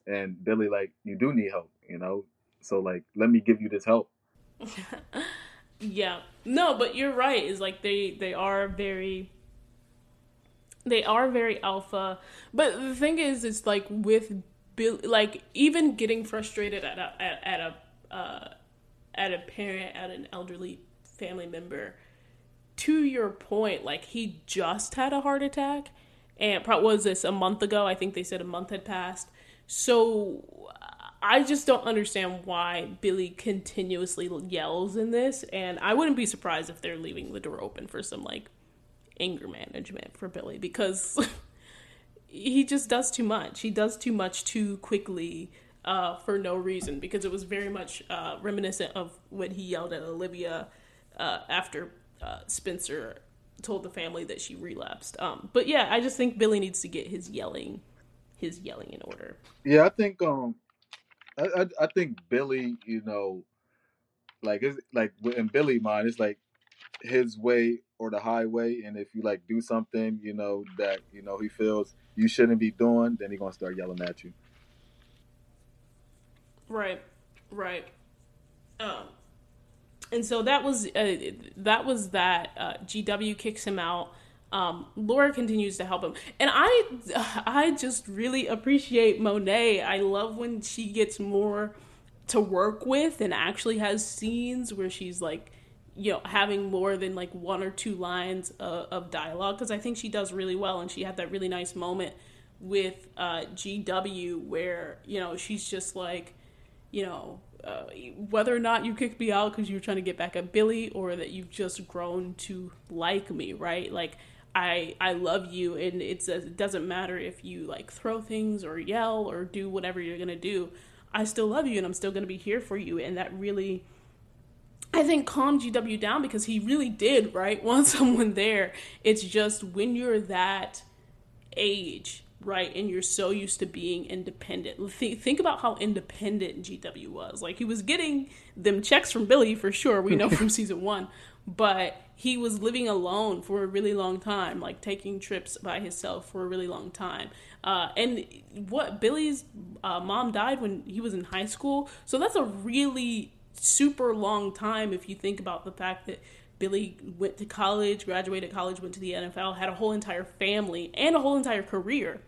and 0.08 0.44
Billy 0.44 0.70
like 0.70 0.92
you 1.04 1.16
do 1.16 1.34
need 1.34 1.52
help, 1.52 1.70
you 1.88 1.98
know, 1.98 2.26
so 2.62 2.80
like 2.80 3.04
let 3.16 3.30
me 3.30 3.40
give 3.40 3.62
you 3.62 3.70
this 3.70 3.86
help. 3.86 4.10
yeah, 5.80 6.22
no, 6.46 6.78
but 6.78 6.96
you're 6.96 7.14
right. 7.14 7.44
Is 7.44 7.60
like 7.60 7.82
they 7.82 8.12
they 8.20 8.34
are 8.34 8.68
very 8.68 9.30
they 10.86 11.04
are 11.04 11.30
very 11.30 11.62
alpha, 11.62 12.20
but 12.54 12.80
the 12.80 12.96
thing 12.96 13.20
is, 13.20 13.44
it's 13.44 13.66
like 13.66 13.86
with 13.90 14.42
Bill, 14.76 15.00
like 15.04 15.44
even 15.54 15.96
getting 15.96 16.24
frustrated 16.24 16.84
at 16.84 16.98
a 16.98 17.14
at, 17.22 17.40
at 17.44 17.60
a 17.60 18.16
uh, 18.16 18.54
at 19.14 19.34
a 19.34 19.40
parent 19.40 19.96
at 19.96 20.10
an 20.10 20.28
elderly 20.32 20.80
family 21.04 21.46
member 21.46 21.96
to 22.80 23.04
your 23.04 23.30
point, 23.30 23.84
like 23.84 24.06
he 24.06 24.42
just 24.46 24.96
had 24.96 25.12
a 25.12 25.22
heart 25.22 25.44
attack, 25.44 25.90
and 26.38 26.66
what 26.66 26.82
was 26.82 27.04
this 27.04 27.24
a 27.24 27.32
month 27.32 27.62
ago? 27.62 27.86
I 27.86 27.94
think 27.94 28.14
they 28.14 28.24
said 28.24 28.40
a 28.40 28.46
month 28.46 28.70
had 28.70 28.86
passed. 28.86 29.28
So 29.68 30.72
I 31.22 31.44
just 31.44 31.68
don't 31.68 31.84
understand 31.84 32.46
why 32.46 32.98
Billy 33.02 33.30
continuously 33.30 34.30
yells 34.48 34.96
in 34.96 35.12
this, 35.12 35.44
and 35.52 35.78
I 35.80 35.94
wouldn't 35.94 36.16
be 36.16 36.26
surprised 36.26 36.70
if 36.70 36.82
they're 36.82 36.98
leaving 36.98 37.34
the 37.34 37.42
door 37.42 37.62
open 37.62 37.88
for 37.88 38.02
some 38.02 38.24
like 38.24 38.50
anger 39.20 39.50
management 39.50 40.16
for 40.16 40.30
Billy 40.30 40.58
because 40.58 41.20
he 42.28 42.64
just 42.64 42.90
does 42.90 43.12
too 43.12 43.24
much. 43.24 43.60
He 43.60 43.70
does 43.70 43.98
too 43.98 44.14
much 44.14 44.46
too 44.46 44.78
quickly 44.78 45.52
uh, 45.84 46.16
for 46.16 46.38
no 46.38 46.56
reason 46.56 47.02
because 47.02 47.26
it 47.26 47.32
was 47.32 47.44
very 47.44 47.70
much 47.70 48.04
uh, 48.10 48.38
reminiscent 48.42 48.94
of 48.96 49.20
when 49.30 49.52
he 49.52 49.64
yelled 49.64 49.92
at 49.92 50.02
Olivia 50.02 50.68
uh, 51.18 51.40
after 51.50 51.92
uh, 52.22 52.40
Spencer 52.48 53.22
told 53.62 53.84
the 53.84 53.90
family 53.90 54.24
that 54.26 54.42
she 54.42 54.56
relapsed. 54.56 55.20
Um, 55.20 55.50
but 55.54 55.68
yeah, 55.68 55.88
I 55.92 56.00
just 56.00 56.18
think 56.18 56.38
Billy 56.38 56.60
needs 56.60 56.82
to 56.82 56.88
get 56.88 57.08
his 57.08 57.30
yelling, 57.30 57.82
his 58.38 58.60
yelling 58.60 58.94
in 58.94 59.02
order. 59.04 59.38
Yeah, 59.64 59.86
I 59.86 59.90
think 59.90 60.22
um, 60.22 60.56
I 61.38 61.44
I, 61.44 61.66
I 61.82 61.88
think 61.88 62.18
Billy, 62.30 62.76
you 62.86 63.02
know, 63.06 63.44
like 64.42 64.64
it's 64.64 64.80
like 64.94 65.14
in 65.36 65.48
Billy 65.48 65.80
mind, 65.80 66.08
it's 66.08 66.20
like 66.20 66.38
his 67.02 67.38
way 67.38 67.80
or 67.98 68.10
the 68.10 68.20
highway, 68.20 68.82
and 68.84 68.98
if 68.98 69.14
you 69.14 69.22
like 69.22 69.42
do 69.48 69.62
something, 69.62 70.20
you 70.22 70.34
know 70.34 70.64
that 70.78 71.00
you 71.12 71.22
know 71.22 71.38
he 71.38 71.50
feels 71.50 71.94
you 72.16 72.28
shouldn't 72.28 72.60
be 72.60 72.72
doing, 72.72 73.18
then 73.20 73.32
he's 73.32 73.40
gonna 73.40 73.54
start 73.54 73.78
yelling 73.78 74.02
at 74.02 74.24
you. 74.24 74.34
Right, 76.68 77.02
right. 77.52 77.86
Um, 78.80 79.08
and 80.12 80.26
so 80.26 80.42
that 80.44 80.64
was 80.64 80.88
uh, 80.88 81.16
that 81.58 81.86
was 81.86 82.10
that. 82.10 82.50
Uh, 82.58 82.74
GW 82.86 83.38
kicks 83.38 83.66
him 83.66 83.80
out. 83.80 84.14
Um, 84.52 84.88
Laura 84.96 85.32
continues 85.32 85.78
to 85.78 85.86
help 85.86 86.04
him, 86.04 86.14
and 86.40 86.50
I 86.54 86.84
I 87.46 87.72
just 87.76 88.08
really 88.08 88.48
appreciate 88.48 89.22
Monet. 89.22 89.82
I 89.82 89.98
love 89.98 90.38
when 90.38 90.62
she 90.62 90.92
gets 90.92 91.20
more 91.20 91.76
to 92.30 92.40
work 92.40 92.86
with 92.86 93.22
and 93.22 93.34
actually 93.34 93.80
has 93.80 94.08
scenes 94.08 94.74
where 94.74 94.90
she's 94.90 95.20
like 95.20 95.52
you 95.96 96.12
know 96.14 96.22
having 96.24 96.70
more 96.70 96.96
than 96.96 97.16
like 97.16 97.34
one 97.34 97.64
or 97.64 97.72
two 97.72 97.96
lines 97.96 98.52
of, 98.60 98.86
of 98.92 99.12
dialogue 99.12 99.58
because 99.58 99.72
i 99.72 99.80
think 99.80 99.98
she 99.98 100.10
does 100.10 100.32
really 100.32 100.56
well 100.56 100.80
and 100.80 100.92
she 100.92 101.04
had 101.04 101.18
that 101.18 101.32
really 101.32 101.50
nice 101.50 101.76
moment 101.76 102.14
with 102.60 103.08
uh, 103.18 103.42
gw 103.56 104.46
where 104.46 105.00
you 105.06 105.20
know 105.20 105.36
she's 105.36 105.68
just 105.68 105.96
like 105.96 106.36
you 106.92 107.04
know 107.04 107.40
uh, 107.64 107.84
whether 108.30 108.56
or 108.56 108.60
not 108.60 108.86
you 108.86 108.96
kicked 108.96 109.20
me 109.20 109.32
out 109.32 109.52
because 109.52 109.70
you 109.70 109.76
were 109.76 109.82
trying 109.82 109.98
to 109.98 110.02
get 110.02 110.18
back 110.18 110.36
at 110.36 110.52
Billy 110.52 110.90
or 110.92 111.16
that 111.16 111.32
you've 111.32 111.50
just 111.50 111.88
grown 111.88 112.34
to 112.36 112.72
like 112.90 113.30
me, 113.30 113.54
right? 113.54 113.92
Like 113.92 114.18
I 114.56 114.96
I 115.00 115.14
love 115.14 115.54
you, 115.54 115.76
and 115.76 116.02
it's 116.02 116.28
a, 116.28 116.38
it 116.38 116.58
doesn't 116.58 116.88
matter 116.88 117.18
if 117.18 117.44
you 117.44 117.66
like 117.66 117.92
throw 117.92 118.22
things 118.22 118.64
or 118.64 118.80
yell 118.80 119.30
or 119.30 119.46
do 119.46 119.70
whatever 119.70 120.00
you're 120.00 120.18
gonna 120.18 120.36
do. 120.36 120.70
I 121.14 121.24
still 121.24 121.48
love 121.48 121.68
you, 121.68 121.78
and 121.78 121.86
I'm 121.86 121.94
still 121.94 122.12
gonna 122.12 122.26
be 122.28 122.38
here 122.38 122.60
for 122.60 122.78
you, 122.78 123.00
and 123.00 123.18
that 123.18 123.34
really. 123.34 123.84
I 124.92 125.04
think 125.04 125.28
calmed 125.28 125.62
GW 125.62 126.00
down 126.00 126.24
because 126.24 126.46
he 126.46 126.58
really 126.58 126.90
did, 126.90 127.36
right? 127.36 127.64
Want 127.64 127.86
someone 127.86 128.34
there. 128.34 128.74
It's 129.04 129.22
just 129.22 129.64
when 129.64 129.96
you're 129.96 130.20
that 130.22 130.82
age 131.56 132.24
right? 132.42 132.74
And 132.76 132.90
you're 132.90 133.02
so 133.02 133.32
used 133.32 133.60
to 133.60 133.66
being 133.66 134.06
independent. 134.06 134.92
Think 134.92 135.40
about 135.40 135.60
how 135.60 135.76
independent 135.76 136.64
GW 136.64 137.10
was. 137.10 137.42
Like 137.42 137.58
he 137.58 137.66
was 137.66 137.82
getting 137.82 138.30
them 138.56 138.82
checks 138.82 139.12
from 139.12 139.26
Billy 139.26 139.56
for 139.56 139.72
sure. 139.72 140.02
We 140.02 140.16
know 140.16 140.30
from 140.30 140.50
season 140.50 140.82
one, 140.82 141.08
but 141.46 141.96
he 142.16 142.38
was 142.38 142.62
living 142.62 142.88
alone 142.88 143.42
for 143.42 143.64
a 143.64 143.68
really 143.68 143.94
long 143.94 144.20
time, 144.20 144.60
like 144.60 144.82
taking 144.82 145.20
trips 145.20 145.58
by 145.58 145.80
himself 145.80 146.30
for 146.30 146.44
a 146.44 146.48
really 146.48 146.68
long 146.68 146.92
time. 146.92 147.30
Uh, 147.64 147.90
and 147.98 148.26
what 148.70 149.02
Billy's 149.02 149.44
uh, 149.84 150.00
mom 150.00 150.32
died 150.32 150.62
when 150.62 150.84
he 150.86 151.02
was 151.02 151.14
in 151.14 151.26
high 151.26 151.46
school, 151.46 151.90
so 152.06 152.18
that's 152.18 152.36
a 152.36 152.44
really 152.44 153.34
super 153.54 154.14
long 154.14 154.54
time 154.54 154.94
if 154.94 155.10
you 155.10 155.16
think 155.16 155.40
about 155.40 155.66
the 155.66 155.72
fact 155.72 156.08
that 156.08 156.22
Billy 156.60 156.98
went 157.18 157.38
to 157.38 157.46
college, 157.46 158.06
graduated 158.06 158.52
college, 158.52 158.82
went 158.82 158.94
to 158.96 159.00
the 159.00 159.14
NFL, 159.14 159.58
had 159.58 159.70
a 159.70 159.74
whole 159.74 159.94
entire 159.94 160.26
family 160.26 160.92
and 160.94 161.16
a 161.16 161.20
whole 161.20 161.38
entire 161.38 161.64
career. 161.64 162.20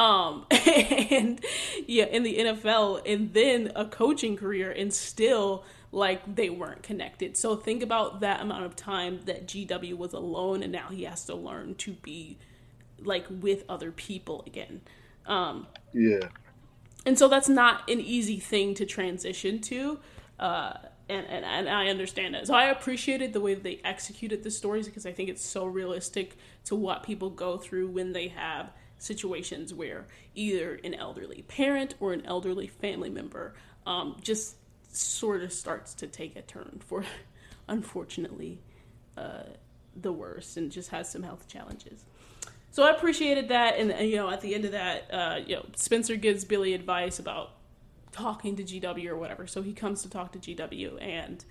Um, 0.00 0.46
and 0.50 1.44
yeah, 1.86 2.06
in 2.06 2.22
the 2.22 2.38
NFL, 2.38 3.02
and 3.06 3.34
then 3.34 3.70
a 3.76 3.84
coaching 3.84 4.34
career, 4.34 4.70
and 4.70 4.92
still 4.94 5.62
like 5.92 6.36
they 6.36 6.48
weren't 6.48 6.82
connected. 6.82 7.36
So 7.36 7.54
think 7.54 7.82
about 7.82 8.20
that 8.20 8.40
amount 8.40 8.64
of 8.64 8.74
time 8.74 9.20
that 9.26 9.46
GW 9.46 9.96
was 9.98 10.14
alone, 10.14 10.62
and 10.62 10.72
now 10.72 10.88
he 10.88 11.04
has 11.04 11.26
to 11.26 11.34
learn 11.34 11.74
to 11.76 11.92
be 11.92 12.38
like 12.98 13.26
with 13.28 13.64
other 13.68 13.92
people 13.92 14.42
again. 14.46 14.80
Um, 15.26 15.66
yeah. 15.92 16.28
And 17.04 17.18
so 17.18 17.28
that's 17.28 17.48
not 17.48 17.88
an 17.90 18.00
easy 18.00 18.38
thing 18.38 18.74
to 18.74 18.86
transition 18.86 19.60
to. 19.60 20.00
Uh, 20.38 20.74
and, 21.10 21.26
and, 21.26 21.44
and 21.44 21.68
I 21.68 21.88
understand 21.88 22.34
that. 22.34 22.46
So 22.46 22.54
I 22.54 22.66
appreciated 22.66 23.32
the 23.32 23.40
way 23.40 23.54
they 23.54 23.80
executed 23.84 24.44
the 24.44 24.50
stories 24.50 24.86
because 24.86 25.04
I 25.04 25.12
think 25.12 25.28
it's 25.28 25.44
so 25.44 25.66
realistic 25.66 26.36
to 26.64 26.74
what 26.74 27.02
people 27.02 27.30
go 27.30 27.58
through 27.58 27.88
when 27.88 28.12
they 28.12 28.28
have 28.28 28.70
situations 29.00 29.72
where 29.74 30.06
either 30.34 30.78
an 30.84 30.94
elderly 30.94 31.42
parent 31.48 31.94
or 32.00 32.12
an 32.12 32.24
elderly 32.26 32.66
family 32.66 33.10
member 33.10 33.54
um, 33.86 34.16
just 34.22 34.56
sort 34.92 35.42
of 35.42 35.52
starts 35.52 35.94
to 35.94 36.06
take 36.06 36.36
a 36.36 36.42
turn 36.42 36.80
for, 36.86 37.04
unfortunately, 37.68 38.60
uh, 39.16 39.44
the 39.96 40.12
worst 40.12 40.56
and 40.56 40.70
just 40.70 40.90
has 40.90 41.10
some 41.10 41.22
health 41.22 41.48
challenges. 41.48 42.04
So 42.72 42.84
I 42.84 42.90
appreciated 42.90 43.48
that, 43.48 43.78
and, 43.78 44.08
you 44.08 44.16
know, 44.16 44.30
at 44.30 44.42
the 44.42 44.54
end 44.54 44.64
of 44.64 44.72
that, 44.72 45.12
uh, 45.12 45.40
you 45.44 45.56
know, 45.56 45.66
Spencer 45.74 46.14
gives 46.14 46.44
Billy 46.44 46.74
advice 46.74 47.18
about 47.18 47.50
talking 48.12 48.56
to 48.56 48.62
GW 48.62 49.08
or 49.08 49.16
whatever. 49.16 49.46
So 49.46 49.62
he 49.62 49.72
comes 49.72 50.02
to 50.02 50.10
talk 50.10 50.32
to 50.32 50.38
GW, 50.38 51.02
and 51.02 51.44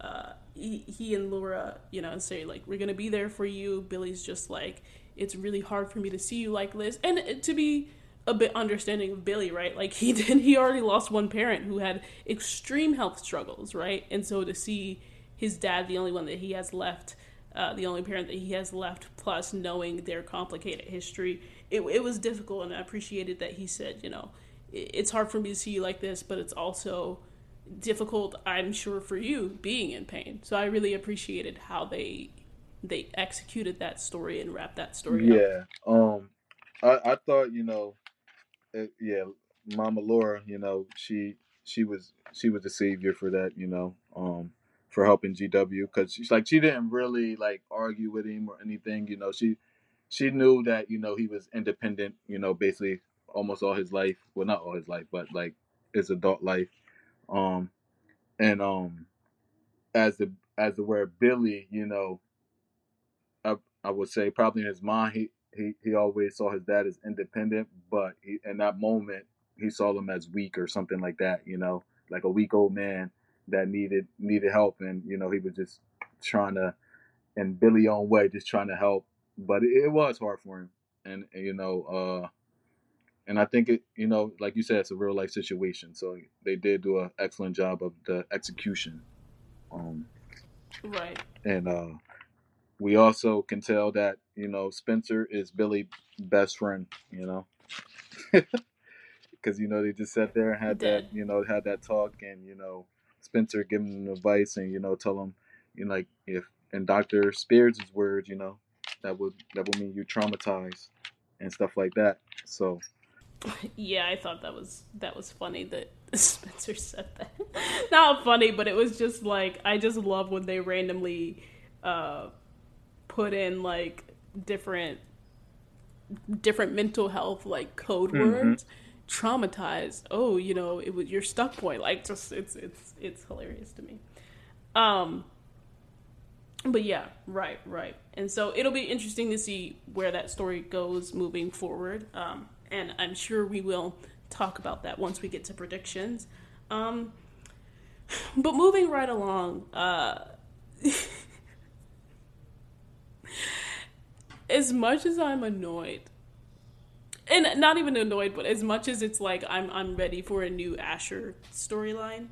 uh, 0.00 0.32
he, 0.54 0.78
he 0.86 1.14
and 1.14 1.30
Laura, 1.30 1.78
you 1.90 2.02
know, 2.02 2.18
say 2.18 2.44
like, 2.44 2.62
"We're 2.66 2.78
gonna 2.78 2.94
be 2.94 3.08
there 3.08 3.30
for 3.30 3.46
you." 3.46 3.86
Billy's 3.88 4.22
just 4.22 4.50
like, 4.50 4.82
"It's 5.16 5.36
really 5.36 5.60
hard 5.60 5.90
for 5.90 5.98
me 5.98 6.10
to 6.10 6.18
see 6.18 6.36
you 6.36 6.50
like 6.50 6.72
this," 6.72 6.98
and 7.02 7.42
to 7.42 7.54
be 7.54 7.90
a 8.26 8.34
bit 8.34 8.50
understanding 8.54 9.12
of 9.12 9.24
Billy, 9.24 9.50
right? 9.50 9.76
Like 9.76 9.92
he 9.92 10.12
did, 10.12 10.40
he 10.40 10.56
already 10.56 10.80
lost 10.80 11.10
one 11.10 11.28
parent 11.28 11.64
who 11.64 11.78
had 11.78 12.02
extreme 12.26 12.94
health 12.94 13.18
struggles, 13.24 13.74
right? 13.74 14.04
And 14.10 14.26
so 14.26 14.44
to 14.44 14.54
see 14.54 15.00
his 15.36 15.56
dad, 15.56 15.88
the 15.88 15.98
only 15.98 16.12
one 16.12 16.26
that 16.26 16.38
he 16.38 16.52
has 16.52 16.72
left, 16.72 17.14
uh, 17.54 17.74
the 17.74 17.86
only 17.86 18.02
parent 18.02 18.26
that 18.28 18.36
he 18.36 18.52
has 18.52 18.72
left, 18.72 19.06
plus 19.16 19.52
knowing 19.52 20.04
their 20.04 20.22
complicated 20.22 20.86
history, 20.86 21.42
it, 21.70 21.82
it 21.82 22.02
was 22.02 22.18
difficult. 22.18 22.64
And 22.64 22.74
I 22.74 22.80
appreciated 22.80 23.38
that 23.40 23.52
he 23.52 23.66
said, 23.66 24.00
you 24.02 24.10
know, 24.10 24.30
it's 24.72 25.10
hard 25.10 25.30
for 25.30 25.38
me 25.38 25.50
to 25.50 25.54
see 25.54 25.70
you 25.70 25.80
like 25.80 26.00
this, 26.00 26.22
but 26.22 26.38
it's 26.38 26.52
also 26.52 27.20
difficult, 27.78 28.34
I'm 28.44 28.72
sure, 28.72 29.00
for 29.00 29.16
you 29.16 29.58
being 29.62 29.90
in 29.90 30.04
pain. 30.04 30.40
So 30.42 30.56
I 30.56 30.64
really 30.64 30.94
appreciated 30.94 31.58
how 31.68 31.84
they 31.84 32.30
they 32.88 33.10
executed 33.14 33.78
that 33.80 34.00
story 34.00 34.40
and 34.40 34.52
wrapped 34.52 34.76
that 34.76 34.96
story 34.96 35.26
yeah. 35.26 35.64
Up. 35.86 35.92
Um, 35.92 36.30
I 36.82 37.12
I 37.12 37.16
thought 37.26 37.52
you 37.52 37.62
know, 37.62 37.94
it, 38.72 38.92
yeah, 39.00 39.24
Mama 39.74 40.00
Laura, 40.00 40.40
you 40.46 40.58
know, 40.58 40.86
she 40.96 41.36
she 41.64 41.84
was 41.84 42.12
she 42.32 42.48
was 42.48 42.62
the 42.62 42.70
savior 42.70 43.12
for 43.12 43.30
that, 43.30 43.52
you 43.56 43.66
know, 43.66 43.94
um, 44.14 44.50
for 44.88 45.04
helping 45.04 45.34
GW 45.34 45.82
because 45.82 46.12
she's 46.12 46.30
like 46.30 46.46
she 46.46 46.60
didn't 46.60 46.90
really 46.90 47.36
like 47.36 47.62
argue 47.70 48.10
with 48.10 48.26
him 48.26 48.48
or 48.48 48.56
anything, 48.64 49.08
you 49.08 49.16
know. 49.16 49.32
She 49.32 49.56
she 50.08 50.30
knew 50.30 50.62
that 50.64 50.90
you 50.90 50.98
know 50.98 51.16
he 51.16 51.26
was 51.26 51.48
independent, 51.52 52.14
you 52.28 52.38
know, 52.38 52.54
basically 52.54 53.00
almost 53.28 53.62
all 53.62 53.74
his 53.74 53.92
life. 53.92 54.16
Well, 54.34 54.46
not 54.46 54.62
all 54.62 54.74
his 54.74 54.88
life, 54.88 55.06
but 55.10 55.26
like 55.32 55.54
his 55.92 56.10
adult 56.10 56.42
life. 56.42 56.68
Um, 57.28 57.70
and 58.38 58.62
um, 58.62 59.06
as 59.94 60.16
the 60.16 60.30
as 60.56 60.74
the 60.76 60.84
word 60.84 61.12
Billy, 61.18 61.66
you 61.70 61.86
know, 61.86 62.20
I 63.86 63.90
would 63.90 64.08
say 64.08 64.30
probably 64.30 64.62
in 64.62 64.68
his 64.68 64.82
mind 64.82 65.12
he 65.14 65.28
he 65.54 65.72
he 65.82 65.94
always 65.94 66.36
saw 66.36 66.50
his 66.50 66.62
dad 66.62 66.86
as 66.86 66.98
independent, 67.06 67.68
but 67.88 68.14
he, 68.20 68.38
in 68.44 68.56
that 68.58 68.80
moment 68.80 69.24
he 69.56 69.70
saw 69.70 69.96
him 69.96 70.10
as 70.10 70.28
weak 70.28 70.58
or 70.58 70.66
something 70.66 70.98
like 70.98 71.18
that. 71.18 71.42
You 71.46 71.56
know, 71.56 71.84
like 72.10 72.24
a 72.24 72.28
weak 72.28 72.52
old 72.52 72.74
man 72.74 73.10
that 73.48 73.68
needed 73.68 74.08
needed 74.18 74.50
help, 74.50 74.78
and 74.80 75.02
you 75.06 75.16
know 75.16 75.30
he 75.30 75.38
was 75.38 75.54
just 75.54 75.80
trying 76.20 76.56
to, 76.56 76.74
in 77.36 77.54
Billy 77.54 77.86
own 77.86 78.08
way, 78.08 78.28
just 78.28 78.48
trying 78.48 78.68
to 78.68 78.76
help. 78.76 79.06
But 79.38 79.62
it, 79.62 79.84
it 79.84 79.92
was 79.92 80.18
hard 80.18 80.40
for 80.44 80.58
him, 80.58 80.70
and, 81.04 81.24
and 81.32 81.44
you 81.44 81.54
know, 81.54 81.82
uh, 81.84 82.28
and 83.28 83.38
I 83.38 83.44
think 83.44 83.68
it, 83.68 83.82
you 83.94 84.08
know, 84.08 84.32
like 84.40 84.56
you 84.56 84.64
said, 84.64 84.78
it's 84.78 84.90
a 84.90 84.96
real 84.96 85.14
life 85.14 85.30
situation. 85.30 85.94
So 85.94 86.16
they 86.44 86.56
did 86.56 86.82
do 86.82 86.98
an 86.98 87.10
excellent 87.20 87.54
job 87.54 87.84
of 87.84 87.92
the 88.04 88.24
execution. 88.32 89.02
Um, 89.70 90.06
right. 90.82 91.18
And 91.44 91.68
uh, 91.68 91.88
we 92.78 92.96
also 92.96 93.42
can 93.42 93.60
tell 93.60 93.92
that 93.92 94.16
you 94.34 94.48
know 94.48 94.70
Spencer 94.70 95.26
is 95.30 95.50
Billy's 95.50 95.86
best 96.18 96.58
friend. 96.58 96.86
You 97.10 97.26
know. 97.26 97.46
because 99.46 99.60
you 99.60 99.68
know 99.68 99.82
they 99.82 99.92
just 99.92 100.12
sat 100.12 100.34
there 100.34 100.52
and 100.52 100.62
had 100.62 100.78
that 100.80 101.04
you 101.12 101.24
know 101.24 101.44
had 101.44 101.64
that 101.64 101.80
talk 101.80 102.14
and 102.20 102.44
you 102.44 102.56
know 102.56 102.84
Spencer 103.20 103.62
giving 103.62 104.04
him 104.04 104.12
advice 104.12 104.56
and 104.56 104.72
you 104.72 104.80
know 104.80 104.96
tell 104.96 105.20
him 105.20 105.34
you 105.76 105.84
know 105.84 105.94
like 105.94 106.08
if 106.26 106.44
in 106.72 106.84
Doctor 106.84 107.32
Spears' 107.32 107.78
words 107.94 108.28
you 108.28 108.34
know 108.34 108.58
that 109.02 109.18
would 109.18 109.34
that 109.54 109.66
would 109.66 109.78
mean 109.78 109.94
you 109.94 110.04
traumatized 110.04 110.88
and 111.40 111.52
stuff 111.52 111.76
like 111.76 111.94
that 111.94 112.18
so 112.44 112.80
yeah 113.76 114.08
I 114.08 114.16
thought 114.16 114.42
that 114.42 114.52
was 114.52 114.82
that 114.98 115.14
was 115.14 115.30
funny 115.30 115.62
that 115.64 115.92
Spencer 116.14 116.74
said 116.74 117.08
that 117.18 117.32
not 117.92 118.24
funny 118.24 118.50
but 118.50 118.66
it 118.66 118.74
was 118.74 118.98
just 118.98 119.22
like 119.22 119.60
I 119.64 119.78
just 119.78 119.96
love 119.96 120.30
when 120.30 120.44
they 120.44 120.58
randomly 120.58 121.44
uh 121.84 122.30
put 123.16 123.32
in 123.32 123.62
like 123.62 124.04
different 124.44 124.98
different 126.42 126.74
mental 126.74 127.08
health 127.08 127.46
like 127.46 127.74
code 127.74 128.12
mm-hmm. 128.12 128.30
words 128.30 128.66
traumatized. 129.08 130.02
Oh, 130.10 130.36
you 130.36 130.52
know, 130.52 130.80
it 130.80 130.94
was 130.94 131.08
your 131.08 131.22
stuck 131.22 131.56
point. 131.56 131.80
Like 131.80 132.04
just 132.04 132.30
it's 132.30 132.56
it's 132.56 132.92
it's 133.00 133.24
hilarious 133.24 133.72
to 133.72 133.82
me. 133.82 134.00
Um 134.74 135.24
but 136.62 136.82
yeah, 136.84 137.06
right, 137.26 137.58
right. 137.64 137.96
And 138.14 138.30
so 138.30 138.52
it'll 138.54 138.72
be 138.72 138.82
interesting 138.82 139.30
to 139.30 139.38
see 139.38 139.78
where 139.94 140.10
that 140.10 140.30
story 140.30 140.60
goes 140.60 141.14
moving 141.14 141.50
forward. 141.50 142.04
Um 142.12 142.50
and 142.70 142.94
I'm 142.98 143.14
sure 143.14 143.46
we 143.46 143.62
will 143.62 143.96
talk 144.28 144.58
about 144.58 144.82
that 144.82 144.98
once 144.98 145.22
we 145.22 145.30
get 145.30 145.44
to 145.44 145.54
predictions. 145.54 146.26
Um 146.70 147.14
but 148.36 148.54
moving 148.54 148.90
right 148.90 149.08
along, 149.08 149.64
uh 149.72 150.18
as 154.48 154.72
much 154.72 155.06
as 155.06 155.18
I'm 155.18 155.42
annoyed 155.42 156.02
and 157.28 157.60
not 157.60 157.76
even 157.76 157.96
annoyed, 157.96 158.34
but 158.34 158.46
as 158.46 158.62
much 158.62 158.88
as 158.88 159.02
it's 159.02 159.20
like 159.20 159.44
I'm 159.48 159.70
I'm 159.70 159.96
ready 159.96 160.22
for 160.22 160.42
a 160.42 160.50
new 160.50 160.76
Asher 160.76 161.34
storyline. 161.52 162.28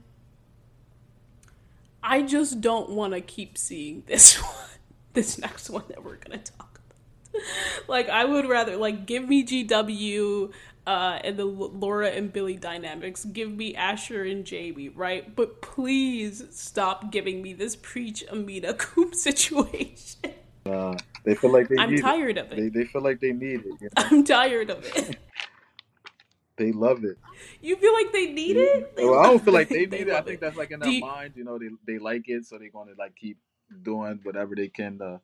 I 2.02 2.22
just 2.22 2.60
don't 2.60 2.90
want 2.90 3.14
to 3.14 3.20
keep 3.20 3.56
seeing 3.56 4.04
this 4.06 4.36
one, 4.42 4.78
this 5.14 5.38
next 5.38 5.70
one 5.70 5.84
that 5.88 6.04
we're 6.04 6.16
gonna 6.16 6.38
talk 6.38 6.78
about. 6.86 7.42
like 7.88 8.08
I 8.08 8.24
would 8.24 8.46
rather 8.46 8.76
like 8.76 9.06
give 9.06 9.28
me 9.28 9.44
GW 9.44 10.52
uh, 10.86 11.18
and 11.24 11.38
the 11.38 11.46
Laura 11.46 12.08
and 12.08 12.32
Billy 12.32 12.56
dynamics. 12.56 13.24
Give 13.24 13.50
me 13.50 13.74
Asher 13.74 14.22
and 14.22 14.44
Jamie, 14.44 14.90
right? 14.90 15.34
But 15.34 15.62
please 15.62 16.44
stop 16.50 17.10
giving 17.10 17.42
me 17.42 17.54
this 17.54 17.74
preach 17.74 18.22
Amina 18.30 18.74
Coop 18.74 19.14
situation. 19.14 20.34
Uh, 20.66 20.96
they 21.24 21.34
feel 21.34 21.52
like 21.52 21.68
they. 21.68 21.76
I'm 21.78 21.96
tired 21.98 22.38
it. 22.38 22.46
of 22.46 22.52
it. 22.52 22.56
They, 22.56 22.68
they 22.68 22.84
feel 22.84 23.02
like 23.02 23.20
they 23.20 23.32
need 23.32 23.60
it. 23.60 23.80
You 23.80 23.90
know? 23.96 24.02
I'm 24.10 24.24
tired 24.24 24.70
of 24.70 24.84
it. 24.84 25.16
they 26.56 26.72
love 26.72 27.04
it. 27.04 27.18
You 27.60 27.76
feel 27.76 27.92
like 27.92 28.12
they 28.12 28.26
need 28.26 28.56
it? 28.56 28.96
They 28.96 29.04
well, 29.04 29.20
I 29.20 29.26
don't 29.26 29.44
feel 29.44 29.54
like 29.54 29.68
they 29.70 29.86
need 29.86 30.08
it. 30.08 30.10
I 30.10 30.22
think 30.22 30.36
it. 30.36 30.40
that's 30.40 30.56
like 30.56 30.70
in 30.70 30.80
their 30.80 30.90
you... 30.90 31.00
mind. 31.00 31.34
You 31.36 31.44
know, 31.44 31.58
they 31.58 31.68
they 31.86 31.98
like 31.98 32.28
it, 32.28 32.46
so 32.46 32.58
they're 32.58 32.70
going 32.70 32.88
to 32.88 32.94
like 32.98 33.14
keep 33.16 33.38
doing 33.82 34.20
whatever 34.22 34.54
they 34.54 34.68
can 34.68 34.98
to 34.98 35.20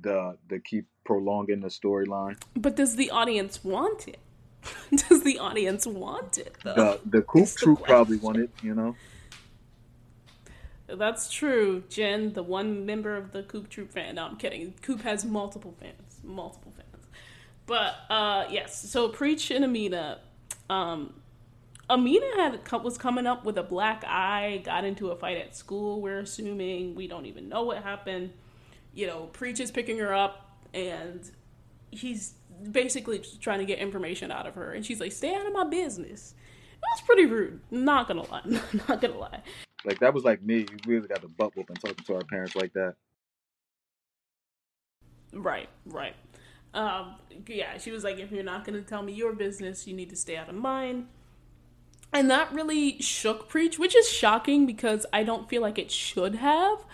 the 0.00 0.38
to 0.48 0.60
keep 0.60 0.86
prolonging 1.04 1.60
the 1.60 1.68
storyline. 1.68 2.40
But 2.54 2.76
does 2.76 2.96
the 2.96 3.10
audience 3.10 3.64
want 3.64 4.08
it? 4.08 4.18
does 5.08 5.22
the 5.22 5.38
audience 5.38 5.86
want 5.86 6.38
it 6.38 6.56
though? 6.62 6.74
The 6.74 7.00
the 7.18 7.22
Coop 7.22 7.48
Troop 7.48 7.82
probably 7.82 8.18
want 8.18 8.38
it. 8.38 8.50
You 8.62 8.74
know. 8.74 8.96
That's 10.96 11.30
true, 11.30 11.84
Jen, 11.88 12.32
the 12.32 12.42
one 12.42 12.86
member 12.86 13.16
of 13.16 13.32
the 13.32 13.42
Coop 13.42 13.68
Troop 13.68 13.92
fan. 13.92 14.16
No, 14.16 14.26
I'm 14.26 14.36
kidding. 14.36 14.74
Coop 14.82 15.02
has 15.02 15.24
multiple 15.24 15.74
fans, 15.80 16.20
multiple 16.22 16.72
fans. 16.76 17.06
But 17.66 17.94
uh, 18.08 18.46
yes, 18.50 18.90
so 18.90 19.08
Preach 19.08 19.50
and 19.50 19.64
Amina. 19.64 20.18
Um, 20.68 21.14
Amina 21.88 22.26
had 22.36 22.82
was 22.82 22.96
coming 22.96 23.26
up 23.26 23.44
with 23.44 23.58
a 23.58 23.62
black 23.62 24.04
eye, 24.06 24.62
got 24.64 24.84
into 24.84 25.10
a 25.10 25.16
fight 25.16 25.36
at 25.36 25.56
school. 25.56 26.00
We're 26.00 26.20
assuming 26.20 26.94
we 26.94 27.08
don't 27.08 27.26
even 27.26 27.48
know 27.48 27.62
what 27.62 27.82
happened. 27.82 28.32
You 28.94 29.06
know, 29.06 29.28
Preach 29.32 29.60
is 29.60 29.70
picking 29.70 29.98
her 29.98 30.14
up, 30.14 30.58
and 30.72 31.28
he's 31.90 32.34
basically 32.70 33.22
trying 33.40 33.58
to 33.58 33.64
get 33.64 33.78
information 33.78 34.30
out 34.30 34.46
of 34.46 34.54
her. 34.54 34.72
And 34.72 34.84
she's 34.84 35.00
like, 35.00 35.12
"Stay 35.12 35.34
out 35.34 35.46
of 35.46 35.52
my 35.52 35.64
business." 35.64 36.34
That's 36.82 37.06
pretty 37.06 37.26
rude. 37.26 37.60
Not 37.70 38.08
gonna 38.08 38.28
lie. 38.30 38.42
Not 38.88 39.00
gonna 39.00 39.18
lie. 39.18 39.42
Like 39.84 39.98
that 40.00 40.12
was 40.12 40.24
like 40.24 40.42
me. 40.42 40.58
You 40.58 40.76
really 40.86 41.08
got 41.08 41.22
the 41.22 41.28
butt 41.28 41.56
whooping 41.56 41.76
talking 41.76 42.04
to 42.04 42.14
our 42.14 42.24
parents 42.24 42.54
like 42.54 42.72
that. 42.74 42.94
Right, 45.32 45.68
right. 45.86 46.14
Um, 46.74 47.16
yeah, 47.46 47.78
she 47.78 47.90
was 47.90 48.04
like, 48.04 48.18
if 48.18 48.30
you're 48.30 48.44
not 48.44 48.64
going 48.64 48.80
to 48.80 48.88
tell 48.88 49.02
me 49.02 49.12
your 49.12 49.32
business, 49.32 49.86
you 49.86 49.94
need 49.94 50.10
to 50.10 50.16
stay 50.16 50.36
out 50.36 50.48
of 50.48 50.54
mine. 50.54 51.08
And 52.12 52.30
that 52.30 52.52
really 52.52 53.00
shook 53.00 53.48
Preach, 53.48 53.78
which 53.78 53.94
is 53.94 54.08
shocking 54.08 54.66
because 54.66 55.06
I 55.12 55.22
don't 55.22 55.48
feel 55.48 55.62
like 55.62 55.78
it 55.78 55.90
should 55.90 56.36
have. 56.36 56.84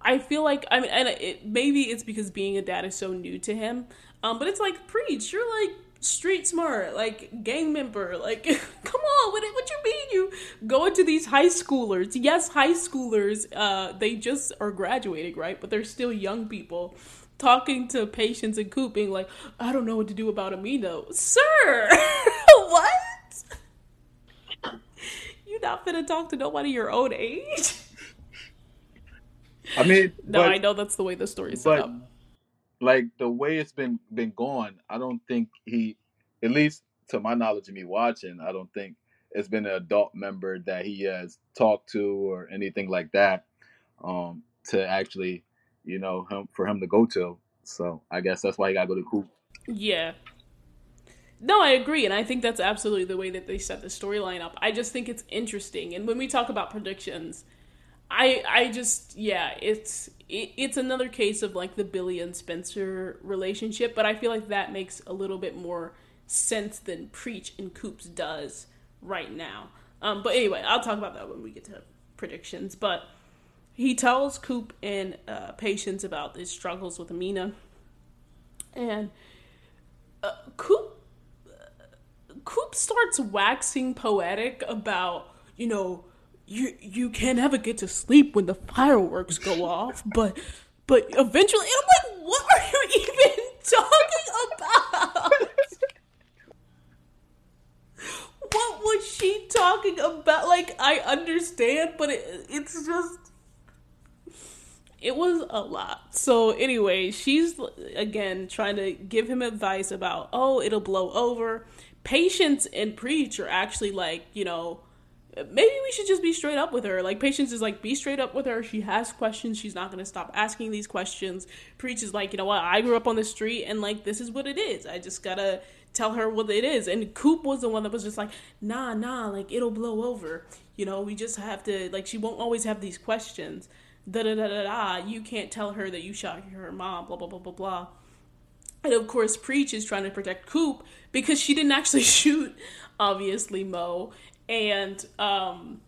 I 0.00 0.18
feel 0.18 0.42
like 0.42 0.64
I 0.70 0.80
mean, 0.80 0.90
and 0.90 1.08
it, 1.08 1.46
maybe 1.46 1.82
it's 1.82 2.02
because 2.04 2.30
being 2.30 2.56
a 2.56 2.62
dad 2.62 2.84
is 2.84 2.94
so 2.94 3.12
new 3.12 3.38
to 3.40 3.54
him. 3.54 3.86
Um, 4.22 4.38
but 4.38 4.48
it's 4.48 4.60
like 4.60 4.86
Preach, 4.86 5.32
you're 5.32 5.62
like 5.62 5.76
street 6.06 6.46
smart, 6.46 6.94
like 6.94 7.42
gang 7.42 7.72
member. 7.72 8.16
Like, 8.16 8.44
come 8.84 9.00
on, 9.00 9.32
what, 9.32 9.42
what 9.54 9.70
you 9.70 9.76
mean 9.84 10.06
you 10.12 10.32
go 10.66 10.86
into 10.86 11.04
these 11.04 11.26
high 11.26 11.46
schoolers? 11.46 12.12
Yes, 12.14 12.48
high 12.48 12.72
schoolers, 12.72 13.46
uh, 13.54 13.92
they 13.92 14.16
just 14.16 14.52
are 14.60 14.70
graduating, 14.70 15.36
right? 15.36 15.60
But 15.60 15.70
they're 15.70 15.84
still 15.84 16.12
young 16.12 16.48
people 16.48 16.96
talking 17.38 17.88
to 17.88 18.06
Patience 18.06 18.56
and 18.56 18.70
cooping 18.70 19.10
like, 19.10 19.28
I 19.60 19.72
don't 19.72 19.84
know 19.84 19.96
what 19.96 20.08
to 20.08 20.14
do 20.14 20.28
about 20.28 20.52
Amina. 20.54 21.02
Sir, 21.12 21.88
what? 22.48 22.90
You 25.46 25.60
not 25.60 25.84
gonna 25.84 26.04
talk 26.04 26.30
to 26.30 26.36
nobody 26.36 26.70
your 26.70 26.90
own 26.90 27.12
age? 27.12 27.74
I 29.76 29.82
mean, 29.82 30.12
no, 30.24 30.42
but, 30.42 30.52
I 30.52 30.58
know 30.58 30.74
that's 30.74 30.96
the 30.96 31.02
way 31.02 31.14
the 31.16 31.26
story's 31.26 31.62
set 31.62 31.80
up 31.80 31.90
like 32.80 33.06
the 33.18 33.28
way 33.28 33.58
it's 33.58 33.72
been 33.72 33.98
been 34.12 34.32
going, 34.36 34.76
I 34.88 34.98
don't 34.98 35.20
think 35.28 35.48
he, 35.64 35.96
at 36.42 36.50
least 36.50 36.82
to 37.08 37.20
my 37.20 37.34
knowledge 37.34 37.68
of 37.68 37.74
me 37.74 37.84
watching, 37.84 38.38
I 38.40 38.52
don't 38.52 38.72
think 38.74 38.96
it's 39.32 39.48
been 39.48 39.66
an 39.66 39.74
adult 39.74 40.14
member 40.14 40.58
that 40.60 40.84
he 40.84 41.02
has 41.04 41.38
talked 41.56 41.90
to 41.92 42.30
or 42.30 42.48
anything 42.52 42.88
like 42.88 43.12
that, 43.12 43.44
um, 44.02 44.42
to 44.68 44.86
actually, 44.86 45.44
you 45.84 45.98
know, 45.98 46.26
him 46.30 46.48
for 46.52 46.66
him 46.66 46.80
to 46.80 46.86
go 46.86 47.06
to. 47.06 47.38
So 47.64 48.02
I 48.10 48.20
guess 48.20 48.42
that's 48.42 48.58
why 48.58 48.68
he 48.68 48.74
got 48.74 48.82
to 48.82 48.88
go 48.88 48.94
to 48.94 49.04
Coop. 49.10 49.28
Yeah. 49.66 50.12
No, 51.38 51.60
I 51.62 51.70
agree, 51.70 52.06
and 52.06 52.14
I 52.14 52.24
think 52.24 52.40
that's 52.40 52.60
absolutely 52.60 53.04
the 53.04 53.16
way 53.16 53.28
that 53.30 53.46
they 53.46 53.58
set 53.58 53.82
the 53.82 53.88
storyline 53.88 54.40
up. 54.40 54.56
I 54.62 54.72
just 54.72 54.90
think 54.90 55.08
it's 55.08 55.22
interesting, 55.28 55.94
and 55.94 56.06
when 56.06 56.16
we 56.16 56.28
talk 56.28 56.48
about 56.48 56.70
predictions, 56.70 57.44
I 58.10 58.42
I 58.48 58.70
just 58.70 59.16
yeah, 59.16 59.50
it's 59.60 60.08
it, 60.28 60.50
it's 60.56 60.76
another 60.76 61.08
case 61.08 61.42
of 61.42 61.54
like 61.54 61.76
the 61.76 61.84
Billy 61.84 62.20
and 62.20 62.34
Spencer 62.34 63.18
relationship, 63.22 63.94
but 63.94 64.06
I 64.06 64.14
feel 64.14 64.30
like 64.30 64.48
that 64.48 64.72
makes 64.72 65.00
a 65.06 65.12
little 65.12 65.38
bit 65.38 65.56
more 65.56 65.94
sense 66.26 66.78
than 66.78 67.08
Preach 67.08 67.54
and 67.58 67.72
Coops 67.72 68.04
does 68.06 68.66
right 69.00 69.32
now. 69.32 69.68
Um, 70.02 70.22
but 70.22 70.34
anyway, 70.34 70.62
I'll 70.66 70.82
talk 70.82 70.98
about 70.98 71.14
that 71.14 71.28
when 71.28 71.42
we 71.42 71.50
get 71.50 71.64
to 71.66 71.82
predictions. 72.16 72.74
But 72.74 73.04
he 73.72 73.94
tells 73.94 74.38
Coop 74.38 74.72
and 74.82 75.16
uh, 75.28 75.52
Patience 75.52 76.04
about 76.04 76.36
his 76.36 76.50
struggles 76.50 76.98
with 76.98 77.10
Amina, 77.10 77.52
and 78.74 79.10
uh, 80.22 80.32
Coop 80.56 80.92
Coop 82.44 82.74
starts 82.74 83.18
waxing 83.18 83.94
poetic 83.94 84.62
about 84.68 85.28
you 85.56 85.66
know 85.66 86.04
you 86.46 86.76
you 86.80 87.10
can't 87.10 87.38
ever 87.38 87.58
get 87.58 87.78
to 87.78 87.88
sleep 87.88 88.34
when 88.36 88.46
the 88.46 88.54
fireworks 88.54 89.38
go 89.38 89.64
off, 89.64 90.02
but 90.06 90.38
but 90.86 91.06
eventually, 91.10 91.66
I'm 91.66 92.18
like, 92.18 92.28
what 92.28 92.44
are 92.52 92.84
you 92.84 93.02
even 93.02 93.44
talking 93.64 94.26
about? 94.56 95.32
what 98.52 98.80
was 98.80 99.06
she 99.06 99.48
talking 99.50 99.98
about? 99.98 100.46
Like, 100.46 100.76
I 100.78 100.98
understand, 101.00 101.94
but 101.98 102.10
it, 102.10 102.46
it's 102.48 102.86
just. 102.86 103.18
It 104.98 105.14
was 105.14 105.44
a 105.50 105.60
lot. 105.60 106.16
So, 106.16 106.52
anyway, 106.52 107.10
she's 107.10 107.60
again 107.94 108.48
trying 108.48 108.76
to 108.76 108.92
give 108.92 109.28
him 109.28 109.42
advice 109.42 109.90
about, 109.90 110.30
oh, 110.32 110.60
it'll 110.60 110.80
blow 110.80 111.10
over. 111.12 111.66
Patience 112.02 112.66
and 112.66 112.96
Preach 112.96 113.38
are 113.38 113.48
actually 113.48 113.90
like, 113.90 114.24
you 114.32 114.44
know, 114.44 114.80
maybe 115.36 115.72
we 115.84 115.92
should 115.92 116.06
just 116.06 116.22
be 116.22 116.32
straight 116.32 116.56
up 116.56 116.72
with 116.72 116.84
her. 116.84 117.02
Like 117.02 117.20
Patience 117.20 117.52
is 117.52 117.60
like, 117.60 117.82
be 117.82 117.94
straight 117.94 118.20
up 118.20 118.34
with 118.34 118.46
her. 118.46 118.62
She 118.62 118.80
has 118.82 119.12
questions. 119.12 119.58
She's 119.58 119.74
not 119.74 119.90
gonna 119.90 120.06
stop 120.06 120.30
asking 120.34 120.70
these 120.70 120.86
questions. 120.86 121.46
Preach 121.78 122.02
is 122.02 122.14
like, 122.14 122.32
you 122.32 122.38
know 122.38 122.46
what? 122.46 122.62
I 122.62 122.80
grew 122.80 122.96
up 122.96 123.06
on 123.06 123.16
the 123.16 123.24
street, 123.24 123.64
and 123.64 123.80
like 123.80 124.04
this 124.04 124.20
is 124.20 124.30
what 124.30 124.46
it 124.46 124.58
is. 124.58 124.86
I 124.86 124.98
just 124.98 125.22
gotta 125.22 125.60
tell 125.92 126.14
her 126.14 126.28
what 126.28 126.48
it 126.50 126.64
is. 126.64 126.88
And 126.88 127.12
Coop 127.14 127.44
was 127.44 127.60
the 127.60 127.68
one 127.68 127.82
that 127.82 127.92
was 127.92 128.04
just 128.04 128.18
like, 128.18 128.30
nah, 128.60 128.94
nah, 128.94 129.28
like 129.28 129.52
it'll 129.52 129.70
blow 129.70 130.04
over. 130.04 130.46
You 130.76 130.86
know, 130.86 131.00
we 131.02 131.14
just 131.14 131.36
have 131.36 131.62
to 131.64 131.90
like 131.92 132.06
she 132.06 132.18
won't 132.18 132.40
always 132.40 132.64
have 132.64 132.80
these 132.80 132.98
questions. 132.98 133.68
Da 134.10 134.22
da 134.22 134.34
da 134.34 134.48
da 134.48 134.62
da. 134.62 135.06
You 135.06 135.20
can't 135.20 135.50
tell 135.50 135.72
her 135.72 135.90
that 135.90 136.02
you 136.02 136.14
shot 136.14 136.42
her 136.52 136.72
mom. 136.72 137.06
Blah 137.06 137.16
blah 137.16 137.28
blah 137.28 137.38
blah 137.40 137.52
blah. 137.52 137.86
And 138.84 138.94
of 138.94 139.06
course, 139.08 139.36
Preach 139.36 139.74
is 139.74 139.84
trying 139.84 140.04
to 140.04 140.10
protect 140.10 140.46
Coop 140.46 140.84
because 141.12 141.40
she 141.40 141.54
didn't 141.54 141.72
actually 141.72 142.02
shoot, 142.04 142.56
obviously, 142.98 143.64
Mo 143.64 144.12
and 144.48 145.04
um 145.18 145.80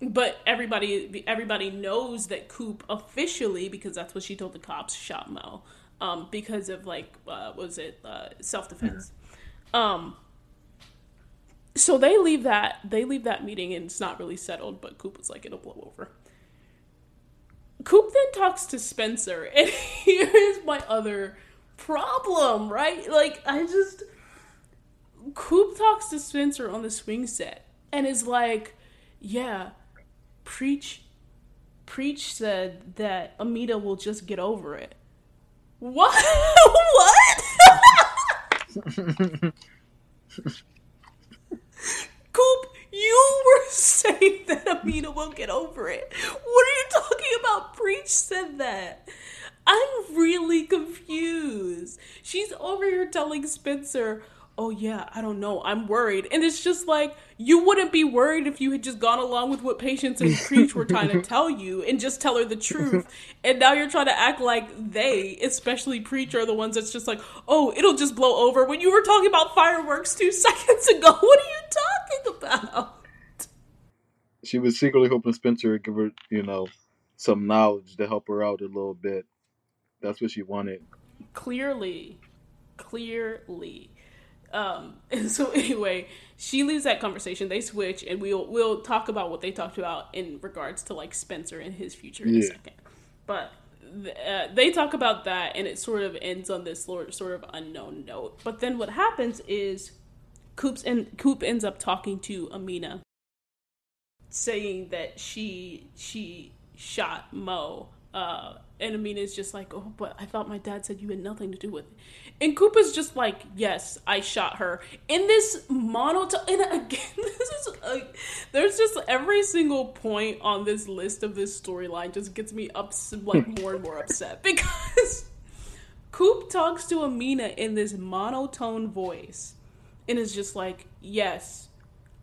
but 0.00 0.40
everybody 0.46 1.24
everybody 1.26 1.70
knows 1.70 2.26
that 2.28 2.48
Coop 2.48 2.84
officially 2.90 3.68
because 3.68 3.94
that's 3.94 4.14
what 4.14 4.24
she 4.24 4.34
told 4.34 4.52
the 4.52 4.58
cops 4.58 4.94
shot 4.94 5.30
Mo 5.30 5.62
um 6.00 6.28
because 6.30 6.68
of 6.68 6.86
like 6.86 7.12
uh, 7.28 7.52
was 7.56 7.78
it 7.78 8.00
uh, 8.04 8.28
self 8.40 8.68
defense 8.68 9.12
um 9.72 10.16
so 11.74 11.96
they 11.96 12.18
leave 12.18 12.42
that 12.42 12.78
they 12.84 13.04
leave 13.04 13.24
that 13.24 13.44
meeting 13.44 13.72
and 13.72 13.86
it's 13.86 14.00
not 14.00 14.18
really 14.18 14.36
settled 14.36 14.80
but 14.80 14.98
Coop 14.98 15.18
was 15.18 15.30
like 15.30 15.46
it'll 15.46 15.58
blow 15.58 15.90
over. 15.92 16.10
Coop 17.84 18.12
then 18.12 18.42
talks 18.42 18.66
to 18.66 18.78
Spencer 18.78 19.44
and 19.56 19.68
here's 19.68 20.64
my 20.64 20.80
other 20.88 21.36
problem 21.76 22.70
right? 22.70 23.10
Like 23.10 23.40
I 23.46 23.64
just 23.64 24.02
Coop 25.34 25.78
talks 25.78 26.08
to 26.08 26.18
Spencer 26.18 26.68
on 26.68 26.82
the 26.82 26.90
swing 26.90 27.26
set 27.28 27.61
and 27.92 28.06
is 28.06 28.26
like, 28.26 28.76
yeah, 29.20 29.70
preach 30.44 31.02
preach 31.86 32.32
said 32.32 32.96
that 32.96 33.34
Amina 33.38 33.76
will 33.76 33.96
just 33.96 34.26
get 34.26 34.38
over 34.38 34.74
it. 34.76 34.94
What? 35.78 36.14
what? 36.94 37.42
Coop, 42.32 42.66
you 42.90 43.42
were 43.44 43.70
saying 43.70 44.44
that 44.46 44.66
Amina 44.66 45.10
won't 45.10 45.36
get 45.36 45.50
over 45.50 45.88
it. 45.88 46.10
What 46.12 46.66
are 46.66 46.76
you 46.78 46.84
talking 46.90 47.36
about? 47.40 47.74
Preach 47.74 48.06
said 48.08 48.58
that. 48.58 49.06
I'm 49.66 50.16
really 50.16 50.64
confused. 50.64 52.00
She's 52.22 52.52
over 52.58 52.84
here 52.84 53.06
telling 53.06 53.46
Spencer, 53.46 54.22
oh 54.58 54.70
yeah, 54.70 55.08
I 55.14 55.22
don't 55.22 55.40
know, 55.40 55.62
I'm 55.64 55.86
worried. 55.86 56.28
And 56.30 56.44
it's 56.44 56.62
just 56.62 56.86
like, 56.86 57.16
you 57.38 57.64
wouldn't 57.64 57.90
be 57.90 58.04
worried 58.04 58.46
if 58.46 58.60
you 58.60 58.70
had 58.72 58.82
just 58.82 58.98
gone 58.98 59.18
along 59.18 59.50
with 59.50 59.62
what 59.62 59.78
Patience 59.78 60.20
and 60.20 60.36
Preach 60.46 60.74
were 60.74 60.84
trying 60.84 61.08
to 61.10 61.22
tell 61.22 61.48
you 61.48 61.82
and 61.82 61.98
just 61.98 62.20
tell 62.20 62.36
her 62.36 62.44
the 62.44 62.56
truth. 62.56 63.08
And 63.42 63.58
now 63.58 63.72
you're 63.72 63.90
trying 63.90 64.06
to 64.06 64.18
act 64.18 64.40
like 64.40 64.92
they, 64.92 65.36
especially 65.42 66.00
Preach, 66.00 66.34
are 66.34 66.46
the 66.46 66.54
ones 66.54 66.74
that's 66.74 66.92
just 66.92 67.06
like, 67.06 67.20
oh, 67.48 67.72
it'll 67.76 67.96
just 67.96 68.14
blow 68.14 68.46
over 68.48 68.64
when 68.64 68.80
you 68.80 68.92
were 68.92 69.02
talking 69.02 69.26
about 69.28 69.54
fireworks 69.54 70.14
two 70.14 70.32
seconds 70.32 70.86
ago. 70.88 71.12
What 71.12 71.40
are 71.40 71.50
you 71.50 72.30
talking 72.30 72.36
about? 72.38 73.06
She 74.44 74.58
was 74.58 74.78
secretly 74.78 75.08
hoping 75.08 75.32
Spencer 75.32 75.70
would 75.70 75.84
give 75.84 75.94
her, 75.94 76.10
you 76.28 76.42
know, 76.42 76.66
some 77.16 77.46
knowledge 77.46 77.96
to 77.96 78.06
help 78.06 78.28
her 78.28 78.42
out 78.42 78.60
a 78.60 78.66
little 78.66 78.94
bit. 78.94 79.24
That's 80.02 80.20
what 80.20 80.32
she 80.32 80.42
wanted. 80.42 80.82
Clearly. 81.32 82.18
Clearly. 82.76 83.91
Um, 84.52 84.94
and 85.10 85.30
so 85.30 85.50
anyway, 85.50 86.08
she 86.36 86.62
leaves 86.62 86.84
that 86.84 87.00
conversation. 87.00 87.48
They 87.48 87.60
switch, 87.60 88.02
and 88.02 88.20
we'll 88.20 88.46
we'll 88.46 88.82
talk 88.82 89.08
about 89.08 89.30
what 89.30 89.40
they 89.40 89.50
talked 89.50 89.78
about 89.78 90.08
in 90.12 90.38
regards 90.42 90.82
to 90.84 90.94
like 90.94 91.14
Spencer 91.14 91.60
and 91.60 91.74
his 91.74 91.94
future 91.94 92.24
in 92.24 92.34
yeah. 92.34 92.40
a 92.40 92.42
second. 92.42 92.74
But 93.26 93.52
uh, 94.26 94.48
they 94.54 94.70
talk 94.70 94.94
about 94.94 95.24
that, 95.24 95.56
and 95.56 95.66
it 95.66 95.78
sort 95.78 96.02
of 96.02 96.16
ends 96.20 96.50
on 96.50 96.64
this 96.64 96.84
sort 96.84 97.10
of 97.20 97.44
unknown 97.52 98.04
note. 98.06 98.40
But 98.44 98.60
then 98.60 98.78
what 98.78 98.90
happens 98.90 99.40
is, 99.46 99.92
Coop's 100.56 100.82
and 100.82 101.16
Coop 101.18 101.42
ends 101.42 101.64
up 101.64 101.78
talking 101.78 102.18
to 102.20 102.50
Amina, 102.52 103.02
saying 104.30 104.88
that 104.90 105.18
she 105.18 105.86
she 105.94 106.52
shot 106.76 107.32
Mo 107.32 107.88
uh, 108.14 108.54
and 108.78 108.94
Amina's 108.94 109.34
just 109.34 109.54
like, 109.54 109.72
oh, 109.74 109.92
but 109.96 110.16
I 110.18 110.26
thought 110.26 110.48
my 110.48 110.58
dad 110.58 110.84
said 110.84 111.00
you 111.00 111.08
had 111.08 111.20
nothing 111.20 111.52
to 111.52 111.58
do 111.58 111.70
with 111.70 111.84
it. 111.84 111.98
And 112.42 112.56
Koopa's 112.56 112.92
just 112.92 113.14
like, 113.14 113.36
yes, 113.54 114.00
I 114.04 114.18
shot 114.18 114.56
her. 114.56 114.80
In 115.06 115.28
this 115.28 115.64
monotone, 115.68 116.40
and 116.48 116.60
again, 116.60 117.00
this 117.16 117.40
is 117.40 117.68
like, 117.84 118.16
there's 118.50 118.76
just 118.76 118.98
every 119.06 119.44
single 119.44 119.86
point 119.86 120.38
on 120.40 120.64
this 120.64 120.88
list 120.88 121.22
of 121.22 121.36
this 121.36 121.58
storyline 121.58 122.12
just 122.12 122.34
gets 122.34 122.52
me 122.52 122.68
up, 122.74 122.92
like 123.22 123.46
more 123.60 123.74
and 123.74 123.84
more 123.84 123.98
upset 123.98 124.42
because 124.42 125.26
Coop 126.10 126.50
talks 126.50 126.86
to 126.86 127.04
Amina 127.04 127.46
in 127.56 127.76
this 127.76 127.92
monotone 127.92 128.88
voice 128.88 129.54
and 130.08 130.18
is 130.18 130.34
just 130.34 130.56
like, 130.56 130.88
yes, 131.00 131.68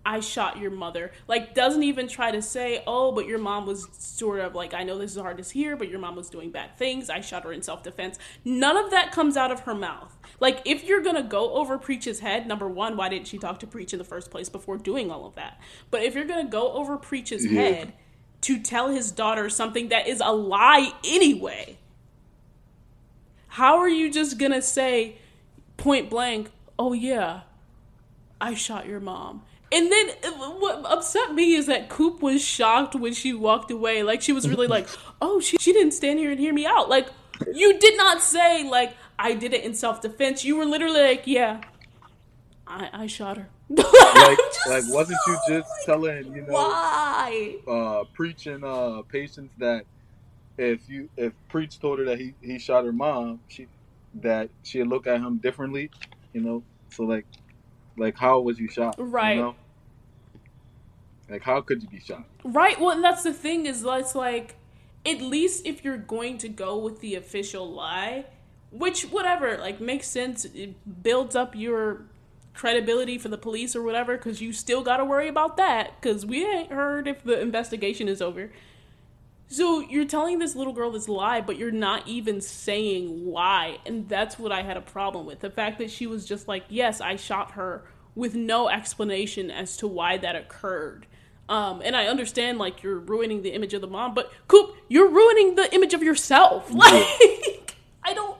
I 0.09 0.21
shot 0.21 0.57
your 0.57 0.71
mother. 0.71 1.11
Like, 1.27 1.53
doesn't 1.53 1.83
even 1.83 2.07
try 2.07 2.31
to 2.31 2.41
say, 2.41 2.81
oh, 2.87 3.11
but 3.11 3.27
your 3.27 3.37
mom 3.37 3.67
was 3.67 3.87
sort 3.91 4.39
of 4.39 4.55
like, 4.55 4.73
I 4.73 4.81
know 4.81 4.97
this 4.97 5.11
is 5.11 5.21
hard 5.21 5.37
to 5.37 5.43
hear, 5.43 5.77
but 5.77 5.87
your 5.87 5.99
mom 5.99 6.15
was 6.15 6.31
doing 6.31 6.49
bad 6.49 6.75
things. 6.79 7.11
I 7.11 7.21
shot 7.21 7.43
her 7.43 7.53
in 7.53 7.61
self 7.61 7.83
defense. 7.83 8.17
None 8.43 8.75
of 8.75 8.89
that 8.89 9.11
comes 9.11 9.37
out 9.37 9.51
of 9.51 9.59
her 9.61 9.75
mouth. 9.75 10.17
Like, 10.39 10.63
if 10.65 10.83
you're 10.83 11.03
gonna 11.03 11.21
go 11.21 11.53
over 11.53 11.77
Preach's 11.77 12.21
head, 12.21 12.47
number 12.47 12.67
one, 12.67 12.97
why 12.97 13.07
didn't 13.09 13.27
she 13.27 13.37
talk 13.37 13.59
to 13.59 13.67
Preach 13.67 13.93
in 13.93 13.99
the 13.99 14.03
first 14.03 14.31
place 14.31 14.49
before 14.49 14.77
doing 14.79 15.11
all 15.11 15.27
of 15.27 15.35
that? 15.35 15.61
But 15.91 16.01
if 16.01 16.15
you're 16.15 16.25
gonna 16.25 16.49
go 16.49 16.71
over 16.71 16.97
Preach's 16.97 17.45
yeah. 17.45 17.61
head 17.61 17.93
to 18.41 18.59
tell 18.59 18.89
his 18.89 19.11
daughter 19.11 19.47
something 19.47 19.89
that 19.89 20.07
is 20.07 20.23
a 20.25 20.31
lie 20.31 20.91
anyway, 21.05 21.77
how 23.49 23.77
are 23.77 23.89
you 23.89 24.11
just 24.11 24.39
gonna 24.39 24.63
say 24.63 25.17
point 25.77 26.09
blank, 26.09 26.49
oh 26.79 26.93
yeah, 26.93 27.41
I 28.41 28.55
shot 28.55 28.87
your 28.87 29.01
mom? 29.01 29.43
And 29.71 29.91
then 29.91 30.09
what 30.59 30.83
upset 30.85 31.33
me 31.33 31.53
is 31.53 31.67
that 31.67 31.89
Coop 31.89 32.21
was 32.21 32.43
shocked 32.43 32.95
when 32.95 33.13
she 33.13 33.33
walked 33.33 33.69
away. 33.69 34.03
Like 34.03 34.21
she 34.21 34.33
was 34.33 34.49
really 34.49 34.67
like, 34.67 34.87
"Oh, 35.21 35.39
she 35.39 35.57
she 35.57 35.73
didn't 35.73 35.91
stand 35.91 36.19
here 36.19 36.31
and 36.31 36.39
hear 36.39 36.53
me 36.53 36.65
out." 36.65 36.89
Like 36.89 37.09
you 37.53 37.77
did 37.77 37.95
not 37.97 38.21
say 38.21 38.67
like 38.67 38.95
I 39.17 39.33
did 39.33 39.53
it 39.53 39.63
in 39.63 39.73
self 39.73 40.01
defense. 40.01 40.43
You 40.43 40.55
were 40.55 40.65
literally 40.65 41.01
like, 41.01 41.27
"Yeah, 41.27 41.61
I 42.65 42.89
I 42.93 43.07
shot 43.07 43.37
her." 43.37 43.49
like 43.69 44.39
like 44.67 44.83
wasn't 44.87 45.19
so, 45.25 45.31
you 45.31 45.37
just 45.47 45.69
like, 45.69 45.85
telling 45.85 46.33
you 46.33 46.41
know 46.41 46.53
why 46.53 47.55
uh 47.67 48.03
preaching 48.15 48.63
uh 48.63 49.03
patience 49.11 49.51
that 49.59 49.85
if 50.57 50.89
you 50.89 51.07
if 51.15 51.33
preach 51.49 51.79
told 51.79 51.99
her 51.99 52.05
that 52.05 52.17
he 52.17 52.33
he 52.41 52.57
shot 52.57 52.83
her 52.83 52.91
mom 52.91 53.39
she 53.47 53.67
that 54.15 54.49
she'd 54.63 54.85
look 54.85 55.05
at 55.05 55.21
him 55.21 55.37
differently 55.37 55.91
you 56.33 56.41
know 56.41 56.63
so 56.89 57.03
like 57.03 57.27
like, 57.97 58.17
how 58.17 58.39
was 58.39 58.59
you 58.59 58.69
shot? 58.69 58.95
Right. 58.97 59.35
You 59.35 59.41
know? 59.41 59.55
Like, 61.29 61.43
how 61.43 61.61
could 61.61 61.83
you 61.83 61.89
be 61.89 61.99
shot? 61.99 62.23
Right. 62.43 62.79
Well, 62.79 62.91
and 62.91 63.03
that's 63.03 63.23
the 63.23 63.33
thing 63.33 63.65
is, 63.65 63.83
that's 63.83 64.15
like, 64.15 64.55
at 65.05 65.21
least 65.21 65.65
if 65.65 65.83
you're 65.83 65.97
going 65.97 66.37
to 66.39 66.49
go 66.49 66.77
with 66.77 67.01
the 67.01 67.15
official 67.15 67.69
lie, 67.71 68.25
which 68.71 69.03
whatever, 69.03 69.57
like, 69.57 69.79
makes 69.79 70.07
sense. 70.07 70.45
It 70.45 71.03
builds 71.03 71.35
up 71.35 71.55
your 71.55 72.05
credibility 72.53 73.17
for 73.17 73.29
the 73.29 73.37
police 73.37 73.75
or 73.75 73.83
whatever, 73.83 74.17
because 74.17 74.41
you 74.41 74.51
still 74.53 74.81
got 74.81 74.97
to 74.97 75.05
worry 75.05 75.27
about 75.27 75.55
that, 75.57 76.01
because 76.01 76.25
we 76.25 76.45
ain't 76.45 76.71
heard 76.71 77.07
if 77.07 77.23
the 77.23 77.39
investigation 77.39 78.07
is 78.07 78.21
over. 78.21 78.51
So 79.51 79.79
you're 79.79 80.05
telling 80.05 80.37
this 80.37 80.55
little 80.55 80.73
girl 80.73 80.91
this 80.91 81.09
lie, 81.09 81.41
but 81.41 81.57
you're 81.57 81.71
not 81.71 82.07
even 82.07 82.39
saying 82.39 83.25
why. 83.25 83.79
And 83.85 84.07
that's 84.07 84.37
what 84.37 84.51
I 84.51 84.61
had 84.61 84.77
a 84.77 84.81
problem 84.81 85.25
with. 85.25 85.39
The 85.39 85.49
fact 85.49 85.79
that 85.79 85.89
she 85.89 86.05
was 86.05 86.25
just 86.25 86.47
like, 86.47 86.65
yes, 86.69 87.01
I 87.01 87.15
shot 87.15 87.51
her 87.51 87.83
with 88.13 88.35
no 88.35 88.69
explanation 88.69 89.49
as 89.49 89.75
to 89.77 89.87
why 89.87 90.17
that 90.17 90.35
occurred. 90.35 91.07
Um, 91.47 91.81
and 91.83 91.95
I 91.95 92.05
understand 92.05 92.59
like 92.59 92.83
you're 92.83 92.99
ruining 92.99 93.41
the 93.41 93.49
image 93.49 93.73
of 93.73 93.81
the 93.81 93.87
mom, 93.87 94.13
but 94.13 94.31
Coop, 94.47 94.75
you're 94.87 95.09
ruining 95.09 95.55
the 95.55 95.73
image 95.73 95.95
of 95.95 96.03
yourself. 96.03 96.71
Like 96.79 97.75
I 98.03 98.13
don't 98.13 98.37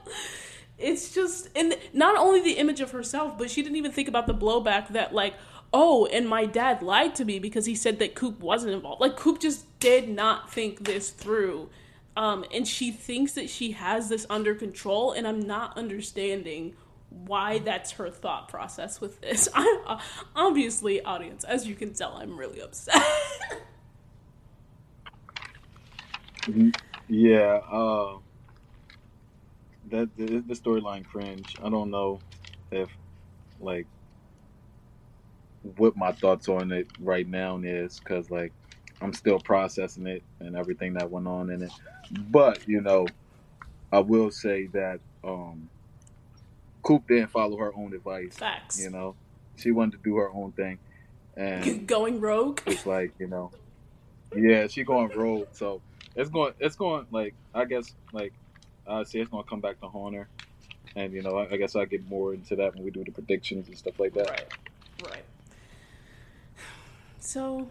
it's 0.80 1.12
just 1.12 1.48
and 1.54 1.76
not 1.92 2.16
only 2.16 2.40
the 2.40 2.52
image 2.52 2.80
of 2.80 2.90
herself, 2.90 3.36
but 3.36 3.50
she 3.50 3.62
didn't 3.62 3.76
even 3.76 3.92
think 3.92 4.08
about 4.08 4.26
the 4.26 4.34
blowback 4.34 4.88
that 4.88 5.14
like, 5.14 5.34
oh, 5.72 6.06
and 6.06 6.28
my 6.28 6.46
dad 6.46 6.82
lied 6.82 7.14
to 7.16 7.24
me 7.24 7.38
because 7.38 7.66
he 7.66 7.74
said 7.74 7.98
that 7.98 8.14
Coop 8.14 8.40
wasn't 8.40 8.72
involved. 8.72 9.00
Like 9.00 9.16
Coop 9.16 9.40
just 9.40 9.66
did 9.80 10.08
not 10.08 10.52
think 10.52 10.84
this 10.84 11.10
through. 11.10 11.70
Um, 12.16 12.44
and 12.52 12.66
she 12.66 12.90
thinks 12.90 13.32
that 13.32 13.48
she 13.48 13.72
has 13.72 14.08
this 14.08 14.26
under 14.28 14.54
control, 14.54 15.12
and 15.12 15.26
I'm 15.26 15.40
not 15.40 15.78
understanding 15.78 16.74
why 17.08 17.58
that's 17.58 17.92
her 17.92 18.10
thought 18.10 18.48
process 18.48 19.00
with 19.00 19.20
this. 19.20 19.48
I 19.54 19.82
uh, 19.86 19.98
obviously, 20.34 21.02
audience, 21.02 21.44
as 21.44 21.66
you 21.66 21.74
can 21.74 21.94
tell, 21.94 22.14
I'm 22.14 22.36
really 22.36 22.60
upset. 22.60 23.00
yeah, 27.08 27.60
uh, 27.70 28.18
that 29.90 30.08
the, 30.16 30.40
the 30.40 30.54
storyline 30.54 31.04
cringe. 31.04 31.56
I 31.62 31.68
don't 31.68 31.90
know 31.90 32.20
if 32.70 32.88
like 33.60 33.86
what 35.76 35.96
my 35.96 36.12
thoughts 36.12 36.48
on 36.48 36.72
it 36.72 36.88
right 37.00 37.26
now 37.26 37.58
is 37.62 37.98
because 37.98 38.30
like 38.30 38.52
I'm 39.00 39.12
still 39.12 39.38
processing 39.38 40.06
it 40.06 40.22
and 40.40 40.56
everything 40.56 40.94
that 40.94 41.10
went 41.10 41.26
on 41.26 41.50
in 41.50 41.62
it. 41.62 41.72
But 42.10 42.66
you 42.66 42.80
know, 42.80 43.06
I 43.92 44.00
will 44.00 44.30
say 44.30 44.66
that 44.68 45.00
um 45.24 45.70
Coop 46.82 47.06
didn't 47.08 47.28
follow 47.28 47.56
her 47.58 47.74
own 47.74 47.94
advice. 47.94 48.36
Facts. 48.36 48.82
You 48.82 48.90
know, 48.90 49.16
she 49.56 49.70
wanted 49.70 49.92
to 49.92 49.98
do 50.02 50.16
her 50.16 50.30
own 50.30 50.52
thing, 50.52 50.78
and 51.36 51.86
going 51.86 52.20
rogue. 52.20 52.60
It's 52.66 52.86
like 52.86 53.12
you 53.18 53.26
know, 53.26 53.50
yeah, 54.34 54.66
she 54.66 54.84
going 54.84 55.10
rogue. 55.14 55.48
So 55.52 55.82
it's 56.16 56.30
going, 56.30 56.54
it's 56.58 56.76
going 56.76 57.06
like 57.10 57.34
I 57.54 57.64
guess 57.64 57.94
like 58.12 58.32
I 58.86 59.02
say 59.04 59.20
it's 59.20 59.30
going 59.30 59.44
to 59.44 59.48
come 59.48 59.60
back 59.60 59.80
to 59.80 59.88
haunt 59.88 60.14
her, 60.14 60.28
and 60.96 61.12
you 61.12 61.22
know, 61.22 61.38
I, 61.38 61.52
I 61.52 61.56
guess 61.56 61.76
I 61.76 61.84
get 61.84 62.08
more 62.08 62.34
into 62.34 62.56
that 62.56 62.74
when 62.74 62.84
we 62.84 62.90
do 62.90 63.04
the 63.04 63.12
predictions 63.12 63.68
and 63.68 63.76
stuff 63.76 64.00
like 64.00 64.14
that. 64.14 64.30
Right. 64.30 64.52
So, 67.30 67.70